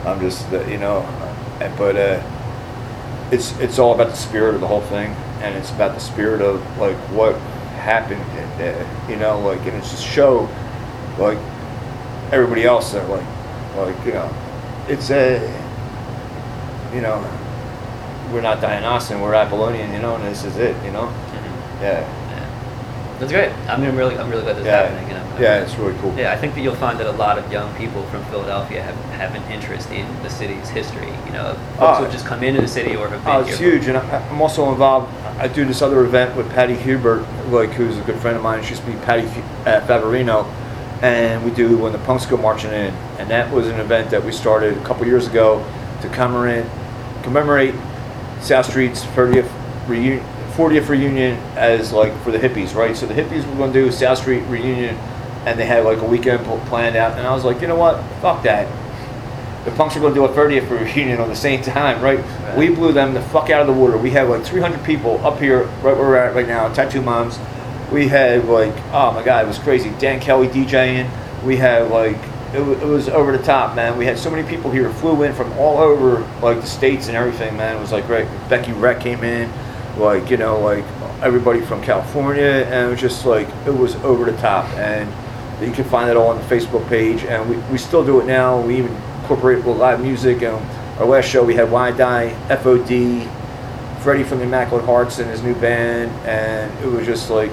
I'm 0.06 0.20
just 0.20 0.52
uh, 0.52 0.60
you 0.66 0.76
know, 0.76 1.00
but 1.78 1.96
uh, 1.96 2.20
it's 3.32 3.58
it's 3.58 3.78
all 3.78 3.94
about 3.94 4.10
the 4.10 4.16
spirit 4.16 4.54
of 4.54 4.60
the 4.60 4.66
whole 4.68 4.82
thing, 4.82 5.12
and 5.40 5.54
it's 5.56 5.70
about 5.70 5.94
the 5.94 6.00
spirit 6.00 6.42
of 6.42 6.60
like 6.78 6.96
what 7.10 7.34
happened. 7.84 8.22
Uh, 8.60 8.84
you 9.08 9.16
know, 9.16 9.38
like 9.40 9.60
and 9.60 9.76
it's 9.76 9.90
just 9.90 10.04
show 10.04 10.48
like 11.18 11.38
everybody 12.32 12.64
else 12.64 12.92
that 12.92 13.08
like 13.08 13.26
like 13.76 14.06
you 14.06 14.12
know, 14.12 14.30
it's 14.88 15.10
a 15.10 15.38
you 16.92 17.00
know, 17.00 17.18
we're 18.32 18.40
not 18.40 18.60
Dionysian, 18.60 19.20
we're 19.20 19.34
Apollonian, 19.34 19.92
you 19.92 19.98
know, 20.00 20.14
and 20.16 20.24
this 20.24 20.44
is 20.44 20.56
it, 20.56 20.76
you 20.84 20.92
know? 20.92 21.06
Mhm. 21.06 21.82
Yeah. 21.82 22.23
That's 23.28 23.32
great. 23.32 23.68
I 23.70 23.76
mean, 23.78 23.88
I'm 23.88 23.96
really, 23.96 24.18
I'm 24.18 24.28
really 24.28 24.42
glad 24.42 24.56
this 24.56 24.60
is 24.62 24.66
Yeah, 24.66 24.82
happening. 24.86 25.08
You 25.08 25.14
know? 25.14 25.36
yeah, 25.40 25.62
it's 25.62 25.74
really 25.76 25.98
cool. 26.00 26.14
Yeah, 26.16 26.32
I 26.32 26.36
think 26.36 26.54
that 26.54 26.60
you'll 26.60 26.74
find 26.74 26.98
that 27.00 27.06
a 27.06 27.12
lot 27.12 27.38
of 27.38 27.50
young 27.50 27.74
people 27.76 28.02
from 28.06 28.22
Philadelphia 28.26 28.82
have, 28.82 28.94
have 29.18 29.34
an 29.34 29.42
interest 29.50 29.90
in 29.90 30.06
the 30.22 30.28
city's 30.28 30.68
history. 30.68 31.08
You 31.26 31.32
know, 31.32 31.54
folks 31.78 31.98
Oh. 32.00 32.04
who 32.04 32.12
just 32.12 32.26
come 32.26 32.42
into 32.42 32.60
the 32.60 32.68
city 32.68 32.94
or 32.96 33.08
have 33.08 33.24
been 33.24 33.32
Oh, 33.34 33.42
here. 33.42 33.48
it's 33.48 33.56
for- 33.56 33.64
huge, 33.64 33.86
and 33.88 33.96
I, 33.96 34.18
I'm 34.30 34.42
also 34.42 34.70
involved. 34.70 35.10
I 35.38 35.48
do 35.48 35.64
this 35.64 35.80
other 35.82 36.04
event 36.04 36.36
with 36.36 36.50
Patty 36.52 36.74
Hubert, 36.74 37.24
like 37.48 37.70
who's 37.70 37.96
a 37.96 38.02
good 38.02 38.16
friend 38.16 38.36
of 38.36 38.42
mine. 38.42 38.62
She 38.62 38.70
used 38.70 38.84
to 38.84 38.90
be 38.92 38.98
Patty 38.98 39.26
uh, 39.66 39.80
Favorino, 39.86 40.46
and 41.02 41.42
we 41.44 41.50
do 41.50 41.78
when 41.78 41.92
the 41.92 41.98
punks 42.00 42.26
go 42.26 42.36
marching 42.36 42.70
in, 42.72 42.92
and 43.18 43.30
that 43.30 43.50
was 43.50 43.66
an 43.68 43.80
event 43.80 44.10
that 44.10 44.22
we 44.22 44.32
started 44.32 44.76
a 44.76 44.84
couple 44.84 45.06
years 45.06 45.26
ago 45.26 45.64
to 46.02 46.08
commemorate 46.10 46.66
commemorate 47.22 47.74
South 48.42 48.66
Street's 48.66 49.02
30th 49.02 49.50
reunion. 49.88 50.22
40th 50.56 50.88
reunion 50.88 51.36
as 51.56 51.92
like 51.92 52.16
for 52.22 52.30
the 52.30 52.38
hippies, 52.38 52.74
right? 52.74 52.96
So 52.96 53.06
the 53.06 53.14
hippies 53.14 53.46
were 53.48 53.56
going 53.56 53.72
to 53.72 53.84
do 53.86 53.92
South 53.92 54.18
Street 54.18 54.40
reunion, 54.42 54.94
and 55.46 55.58
they 55.58 55.66
had 55.66 55.84
like 55.84 55.98
a 55.98 56.04
weekend 56.04 56.44
pl- 56.44 56.60
planned 56.66 56.96
out. 56.96 57.18
And 57.18 57.26
I 57.26 57.32
was 57.34 57.44
like, 57.44 57.60
you 57.60 57.66
know 57.68 57.76
what? 57.76 58.02
Fuck 58.20 58.42
that 58.44 58.68
the 59.64 59.70
punks 59.70 59.96
are 59.96 60.00
going 60.00 60.12
to 60.12 60.20
do 60.20 60.24
a 60.26 60.28
30th 60.28 60.68
reunion 60.94 61.20
on 61.20 61.28
the 61.28 61.34
same 61.36 61.62
time, 61.62 62.02
right? 62.02 62.18
Right. 62.18 62.58
We 62.58 62.68
blew 62.68 62.92
them 62.92 63.14
the 63.14 63.22
fuck 63.22 63.48
out 63.50 63.62
of 63.62 63.66
the 63.66 63.72
water. 63.72 63.96
We 63.96 64.10
had 64.10 64.28
like 64.28 64.44
300 64.44 64.84
people 64.84 65.24
up 65.26 65.40
here, 65.40 65.62
right 65.64 65.82
where 65.84 65.96
we're 65.96 66.16
at 66.16 66.34
right 66.34 66.46
now, 66.46 66.68
Tattooed 66.72 67.04
Moms. 67.04 67.38
We 67.90 68.08
had 68.08 68.44
like, 68.44 68.74
oh 68.92 69.12
my 69.12 69.22
god, 69.24 69.44
it 69.44 69.48
was 69.48 69.58
crazy. 69.58 69.90
Dan 69.98 70.20
Kelly 70.20 70.48
DJing. 70.48 71.10
We 71.44 71.56
had 71.56 71.90
like, 71.90 72.16
it, 72.54 72.60
wa- 72.60 72.72
it 72.72 72.84
was 72.86 73.08
over 73.08 73.36
the 73.36 73.42
top, 73.42 73.74
man. 73.74 73.96
We 73.96 74.04
had 74.04 74.18
so 74.18 74.30
many 74.30 74.46
people 74.46 74.70
here, 74.70 74.90
flew 74.90 75.22
in 75.22 75.32
from 75.34 75.50
all 75.54 75.78
over 75.78 76.20
like 76.42 76.60
the 76.60 76.66
states 76.66 77.08
and 77.08 77.16
everything, 77.16 77.56
man. 77.56 77.76
It 77.76 77.80
was 77.80 77.92
like 77.92 78.06
great. 78.06 78.28
Becky 78.50 78.72
Rec 78.72 79.00
came 79.00 79.24
in, 79.24 79.50
like 79.96 80.30
you 80.30 80.36
know, 80.36 80.60
like 80.60 80.84
everybody 81.22 81.60
from 81.60 81.82
California, 81.82 82.42
and 82.42 82.88
it 82.88 82.90
was 82.90 83.00
just 83.00 83.26
like 83.26 83.48
it 83.66 83.74
was 83.74 83.96
over 83.96 84.30
the 84.30 84.36
top. 84.38 84.66
And 84.74 85.10
you 85.64 85.72
can 85.72 85.84
find 85.84 86.10
it 86.10 86.16
all 86.16 86.28
on 86.28 86.36
the 86.36 86.44
Facebook 86.44 86.86
page, 86.88 87.24
and 87.24 87.48
we, 87.48 87.56
we 87.72 87.78
still 87.78 88.04
do 88.04 88.20
it 88.20 88.26
now. 88.26 88.60
We 88.60 88.78
even 88.78 88.94
incorporate 89.20 89.58
it 89.58 89.64
with 89.64 89.76
live 89.78 90.00
music. 90.00 90.42
And 90.42 90.56
our 90.98 91.06
last 91.06 91.28
show, 91.28 91.44
we 91.44 91.54
had 91.54 91.68
YDI, 91.68 92.48
FOD, 92.48 94.02
Freddie 94.02 94.24
from 94.24 94.38
the 94.38 94.44
Immaculate 94.44 94.84
Hearts 94.84 95.18
and 95.18 95.30
his 95.30 95.42
new 95.42 95.54
band, 95.54 96.10
and 96.26 96.70
it 96.84 96.86
was 96.86 97.06
just 97.06 97.30
like 97.30 97.50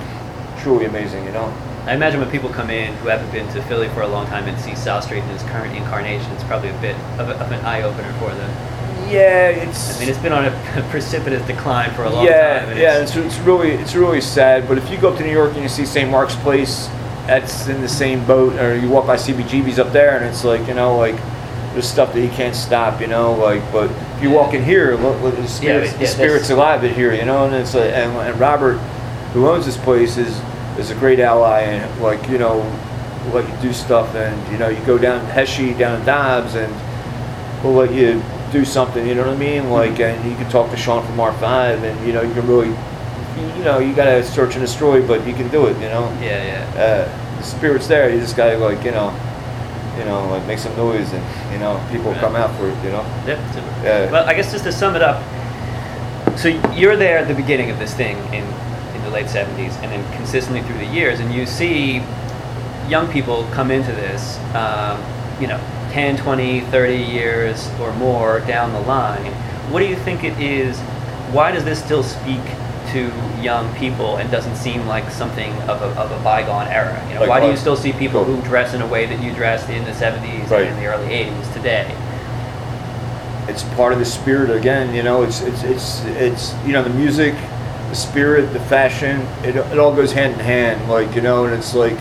truly 0.60 0.86
amazing, 0.86 1.26
you 1.26 1.32
know. 1.32 1.54
I 1.86 1.96
imagine 1.96 2.20
when 2.20 2.30
people 2.30 2.50
come 2.50 2.70
in 2.70 2.94
who 2.98 3.08
haven't 3.08 3.32
been 3.32 3.52
to 3.54 3.62
Philly 3.64 3.90
for 3.90 4.02
a 4.02 4.08
long 4.08 4.28
time 4.28 4.48
and 4.48 4.60
see 4.62 4.76
South 4.76 5.04
Street 5.04 5.24
in 5.24 5.30
its 5.30 5.44
current 5.44 5.76
incarnation, 5.76 6.32
it's 6.34 6.44
probably 6.44 6.70
a 6.70 6.82
bit 6.82 6.96
of, 7.18 7.30
a, 7.30 7.40
of 7.40 7.52
an 7.52 7.66
eye 7.66 7.82
opener 7.82 8.14
for 8.20 8.30
them. 8.36 8.81
Yeah, 9.12 9.50
it's 9.50 9.98
I 9.98 10.00
mean, 10.00 10.10
it's 10.10 10.20
been 10.20 10.34
on 10.34 10.46
a 10.78 10.88
precipitous 10.90 11.46
decline 11.48 11.92
for 11.92 12.04
a 12.06 12.10
long 12.10 12.26
yeah, 12.26 12.60
time. 12.60 12.70
and 12.70 12.80
yeah. 12.80 12.96
it's- 13.02 13.16
It's, 13.16 13.36
it's 13.36 13.38
really 13.46 13.72
it's 13.72 13.96
really 13.96 14.22
sad. 14.22 14.68
But 14.68 14.78
if 14.78 14.90
you 14.90 14.98
go 14.98 15.12
up 15.12 15.18
to 15.18 15.24
New 15.24 15.32
York 15.32 15.54
and 15.54 15.64
you 15.64 15.70
see 15.70 15.86
St. 15.86 16.10
Mark's 16.10 16.36
Place, 16.38 16.88
that's 17.28 17.68
in 17.68 17.82
the 17.82 17.90
same 17.90 18.26
boat. 18.26 18.54
Or 18.60 18.76
you 18.78 18.90
walk 18.90 19.06
by 19.08 19.16
CBGB's 19.16 19.80
up 19.80 19.92
there, 19.92 20.18
and 20.18 20.26
it's 20.26 20.44
like 20.44 20.68
you 20.68 20.74
know 20.74 20.98
like 20.98 21.16
there's 21.74 21.88
stuff 21.88 22.12
that 22.14 22.22
you 22.22 22.30
can't 22.30 22.56
stop, 22.56 23.00
you 23.00 23.08
know. 23.08 23.34
Like, 23.34 23.62
but 23.72 23.90
if 24.18 24.24
you 24.24 24.30
walk 24.32 24.54
in 24.54 24.64
here, 24.64 24.96
look, 24.98 25.22
look 25.22 25.36
the 25.36 25.48
spirits, 25.48 25.94
yeah, 25.94 26.00
the 26.00 26.08
spirits 26.08 26.50
alive 26.50 26.84
in 26.84 26.94
here, 26.94 27.14
you 27.14 27.24
know. 27.26 27.46
And 27.46 27.56
it's 27.56 27.74
like, 27.74 27.92
and, 27.94 28.12
and 28.18 28.40
Robert, 28.40 28.78
who 29.34 29.48
owns 29.48 29.66
this 29.66 29.78
place, 29.78 30.18
is 30.18 30.42
is 30.78 30.90
a 30.90 30.96
great 30.96 31.20
ally, 31.20 31.62
and 31.62 32.02
like 32.02 32.28
you 32.30 32.38
know, 32.38 32.60
let 33.34 33.48
you 33.48 33.62
do 33.62 33.74
stuff, 33.74 34.14
and 34.16 34.52
you 34.52 34.58
know, 34.58 34.68
you 34.70 34.84
go 34.86 34.98
down 34.98 35.26
Heshy, 35.28 35.74
down 35.78 36.04
Dobbs, 36.06 36.56
and 36.56 36.74
we'll 37.64 37.74
let 37.74 37.94
you 37.94 38.22
do 38.52 38.66
something, 38.66 39.08
you 39.08 39.16
know 39.16 39.26
what 39.26 39.36
I 39.36 39.38
mean? 39.38 39.70
Like, 39.70 40.00
and 40.00 40.30
you 40.30 40.36
can 40.36 40.50
talk 40.50 40.70
to 40.72 40.78
Sean 40.78 41.06
from 41.06 41.16
R5, 41.20 41.84
and 41.84 42.06
you 42.08 42.14
know, 42.14 42.22
you 42.22 42.34
can 42.34 42.48
really, 42.48 42.68
you- 42.68 43.64
know, 43.64 43.80
you 43.80 43.94
gotta 43.94 44.24
search 44.24 44.56
and 44.56 44.62
destroy, 44.62 45.06
but 45.06 45.26
you 45.26 45.34
can 45.34 45.48
do 45.50 45.68
it, 45.68 45.76
you 45.78 45.88
know? 45.88 46.12
yeah, 46.22 46.66
yeah. 46.76 46.82
Uh, 46.84 47.38
the 47.38 47.44
spirit's 47.44 47.88
there, 47.88 48.10
you 48.10 48.20
just 48.20 48.36
gotta, 48.36 48.58
like, 48.58 48.84
you 48.84 48.92
know, 48.92 49.14
you 49.98 50.04
know, 50.06 50.28
like 50.30 50.46
make 50.48 50.58
some 50.60 50.76
noise, 50.76 51.12
and, 51.14 51.24
you 51.54 51.60
know, 51.60 51.80
people 51.92 52.12
Right. 52.12 52.20
come 52.20 52.36
out 52.36 52.52
for 52.58 52.68
it, 52.68 52.76
you 52.84 52.90
know? 52.92 53.06
Yep, 53.28 53.40
super. 53.54 53.68
Yeah. 53.84 54.12
Well, 54.12 54.26
I 54.28 54.34
guess 54.34 54.52
just 54.52 54.64
to 54.66 54.72
sum 54.72 54.96
it 54.96 55.02
up, 55.02 55.22
so 56.36 56.48
you're 56.74 56.96
there 56.96 57.18
at 57.20 57.28
the 57.28 57.34
beginning 57.36 57.70
of 57.70 57.78
this 57.80 57.94
thing 57.94 58.18
in, 58.34 58.44
in 58.96 59.04
the 59.04 59.10
late 59.12 59.28
70s 59.28 59.74
and 59.84 59.92
then 59.92 60.04
consistently 60.18 60.62
through 60.64 60.78
the 60.80 60.86
years, 60.92 61.20
and 61.20 61.34
you 61.34 61.46
see 61.46 62.02
young 62.90 63.08
people 63.12 63.46
come 63.52 63.70
into 63.72 63.92
this, 63.94 64.38
um, 64.56 65.00
you 65.40 65.48
know, 65.48 65.60
10, 65.92 66.18
20, 66.18 66.62
30 66.62 66.96
years 66.98 67.70
or 67.80 67.92
more 67.94 68.40
down 68.42 68.72
the 68.74 68.80
line. 68.82 69.32
What 69.72 69.80
do 69.82 69.86
you 69.88 69.96
think 69.98 70.24
it 70.24 70.40
is? 70.40 70.80
Why 71.32 71.52
does 71.52 71.64
this 71.66 71.84
still 71.84 72.04
speak 72.04 72.40
to 72.92 73.12
young 73.42 73.74
people 73.76 74.18
and 74.18 74.30
doesn't 74.32 74.56
seem 74.56 74.86
like 74.88 75.10
something 75.12 75.52
of 75.64 75.82
a, 75.82 75.88
of 76.00 76.12
a 76.12 76.24
bygone 76.24 76.68
era? 76.68 77.02
You 77.10 77.16
know, 77.16 77.20
Like 77.22 77.30
why 77.30 77.40
do 77.42 77.48
you 77.48 77.58
still 77.58 77.76
see 77.76 77.92
people 77.94 78.24
who 78.24 78.42
dress 78.44 78.74
in 78.74 78.82
a 78.82 78.88
way 78.88 79.06
that 79.06 79.22
you 79.22 79.34
dressed 79.34 79.70
in 79.70 79.84
the 79.84 79.92
70s 79.92 80.50
Right. 80.50 80.68
and 80.68 80.78
the 80.82 80.86
early 80.88 81.08
80s 81.08 81.54
today? 81.54 81.94
it's 83.48 83.64
part 83.76 83.92
of 83.92 83.98
the 84.00 84.06
spirit 84.06 84.52
again 84.52 84.94
you 84.94 85.02
know 85.02 85.24
it's 85.24 85.42
it's 85.42 85.64
it's 85.64 86.06
it's 86.06 86.54
you 86.64 86.72
know 86.72 86.84
the 86.84 86.92
music 86.92 87.34
the 87.90 87.96
spirit 87.96 88.54
the 88.54 88.60
fashion 88.62 89.20
it, 89.44 89.56
it 89.56 89.80
all 89.80 89.94
goes 89.94 90.12
hand 90.14 90.32
in 90.34 90.40
hand 90.40 90.88
like 90.88 91.14
you 91.16 91.22
know 91.22 91.46
and 91.46 91.54
it's 91.56 91.74
like 91.74 91.98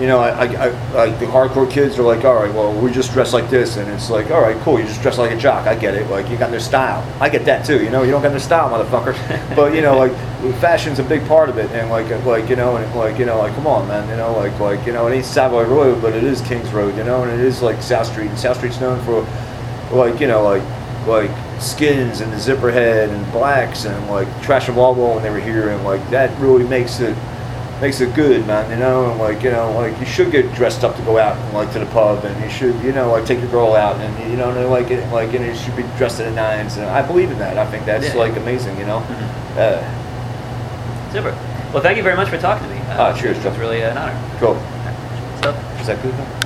you 0.00 0.06
know 0.06 0.18
I, 0.18 0.46
I, 0.46 0.68
I 0.68 0.68
like 0.94 1.20
the 1.20 1.26
hardcore 1.26 1.70
kids 1.70 1.98
are 1.98 2.02
like 2.02 2.24
all 2.24 2.34
right 2.34 2.52
well 2.52 2.72
we 2.80 2.90
just 2.90 3.12
dress 3.12 3.34
like 3.34 3.50
this 3.50 3.76
and 3.76 3.90
it's 3.90 4.08
like 4.08 4.30
all 4.30 4.40
right 4.40 4.56
cool 4.62 4.80
you 4.80 4.86
just 4.86 5.02
dress 5.02 5.18
like 5.18 5.30
a 5.30 5.36
jock 5.36 5.66
i 5.66 5.74
get 5.74 5.94
it 5.94 6.08
like 6.08 6.30
you 6.30 6.38
got 6.38 6.50
no 6.50 6.58
style. 6.58 7.06
I 7.20 7.28
get 7.28 7.44
that 7.44 7.66
too 7.66 7.84
you 7.84 7.90
know 7.90 8.02
you 8.02 8.10
don't 8.10 8.22
got 8.22 8.32
no 8.32 8.38
style 8.38 8.70
motherfucker. 8.70 9.14
But 9.56 9.74
you 9.74 9.82
know 9.82 9.98
like 9.98 10.12
fashion's 10.60 10.98
a 10.98 11.04
big 11.04 11.26
part 11.28 11.50
of 11.50 11.58
it 11.58 11.70
and 11.72 11.90
like 11.90 12.08
like 12.24 12.48
you 12.48 12.56
know 12.56 12.76
and 12.76 12.94
like 12.94 13.18
you 13.18 13.26
know 13.26 13.38
like 13.38 13.54
come 13.54 13.66
on 13.66 13.86
man 13.88 14.08
you 14.08 14.16
know 14.16 14.32
like 14.32 14.58
like 14.58 14.86
you 14.86 14.92
know 14.92 15.06
it 15.06 15.14
ain't 15.14 15.26
Savile 15.26 15.64
Row 15.64 16.00
but 16.00 16.14
it 16.14 16.24
is 16.24 16.40
kings 16.42 16.70
road 16.72 16.96
you 16.96 17.04
know 17.04 17.22
and 17.22 17.30
it 17.32 17.40
is 17.40 17.60
like 17.60 17.82
south 17.82 18.06
street 18.06 18.28
and 18.28 18.38
south 18.38 18.56
street's 18.56 18.80
known 18.80 19.04
for 19.04 19.26
like 19.94 20.18
you 20.20 20.28
know 20.28 20.42
like 20.42 20.62
like 21.06 21.30
skins 21.60 22.20
and 22.20 22.32
the 22.32 22.38
zipper 22.38 22.70
head 22.70 23.10
and 23.10 23.32
blacks 23.32 23.84
and 23.84 24.10
like 24.10 24.28
trash 24.42 24.68
and 24.68 24.76
Vaudeville 24.76 25.14
when 25.14 25.22
they 25.22 25.30
were 25.30 25.40
here 25.40 25.70
and 25.70 25.84
like 25.84 26.08
that 26.10 26.36
really 26.40 26.64
makes 26.64 27.00
it 27.00 27.16
makes 27.80 28.00
it 28.00 28.14
good 28.14 28.46
man 28.46 28.70
you 28.70 28.76
know 28.76 29.10
and 29.10 29.18
like 29.18 29.42
you 29.42 29.50
know 29.50 29.72
like 29.72 29.98
you 29.98 30.04
should 30.06 30.30
get 30.30 30.52
dressed 30.54 30.84
up 30.84 30.94
to 30.96 31.02
go 31.02 31.16
out 31.18 31.34
and 31.36 31.54
like 31.54 31.72
to 31.72 31.78
the 31.78 31.86
pub 31.86 32.22
and 32.24 32.44
you 32.44 32.50
should 32.50 32.74
you 32.82 32.92
know 32.92 33.10
like 33.10 33.24
take 33.24 33.40
your 33.40 33.48
girl 33.50 33.74
out 33.74 33.96
and 33.96 34.30
you 34.30 34.36
know 34.36 34.50
and 34.50 34.68
like 34.70 34.90
it 34.90 35.00
like 35.12 35.32
and 35.32 35.44
you 35.46 35.54
should 35.54 35.74
be 35.76 35.82
dressed 35.96 36.20
in 36.20 36.26
the 36.26 36.32
nines 36.34 36.76
and 36.76 36.86
I 36.90 37.00
believe 37.06 37.30
in 37.30 37.38
that 37.38 37.56
I 37.56 37.64
think 37.70 37.86
that's 37.86 38.08
Yeah. 38.08 38.20
like 38.20 38.36
amazing 38.36 38.76
you 38.78 38.84
know 38.84 39.00
Mhm. 39.00 39.58
uh, 39.58 41.12
Super. 41.12 41.34
Well, 41.72 41.82
thank 41.82 41.96
you 41.96 42.02
very 42.04 42.16
much 42.16 42.28
for 42.28 42.38
talking 42.38 42.68
to 42.68 42.74
me. 42.74 42.80
Uh, 42.90 42.96
Ah, 42.98 43.12
cheers, 43.16 43.36
It's 43.36 43.44
Jeff. 43.44 43.58
really 43.58 43.80
an 43.82 43.96
honor. 43.98 44.14
cool 44.38 44.56
So, 45.42 45.50
is 45.80 45.86
that 45.86 46.00
good 46.02 46.12
though? 46.16 46.26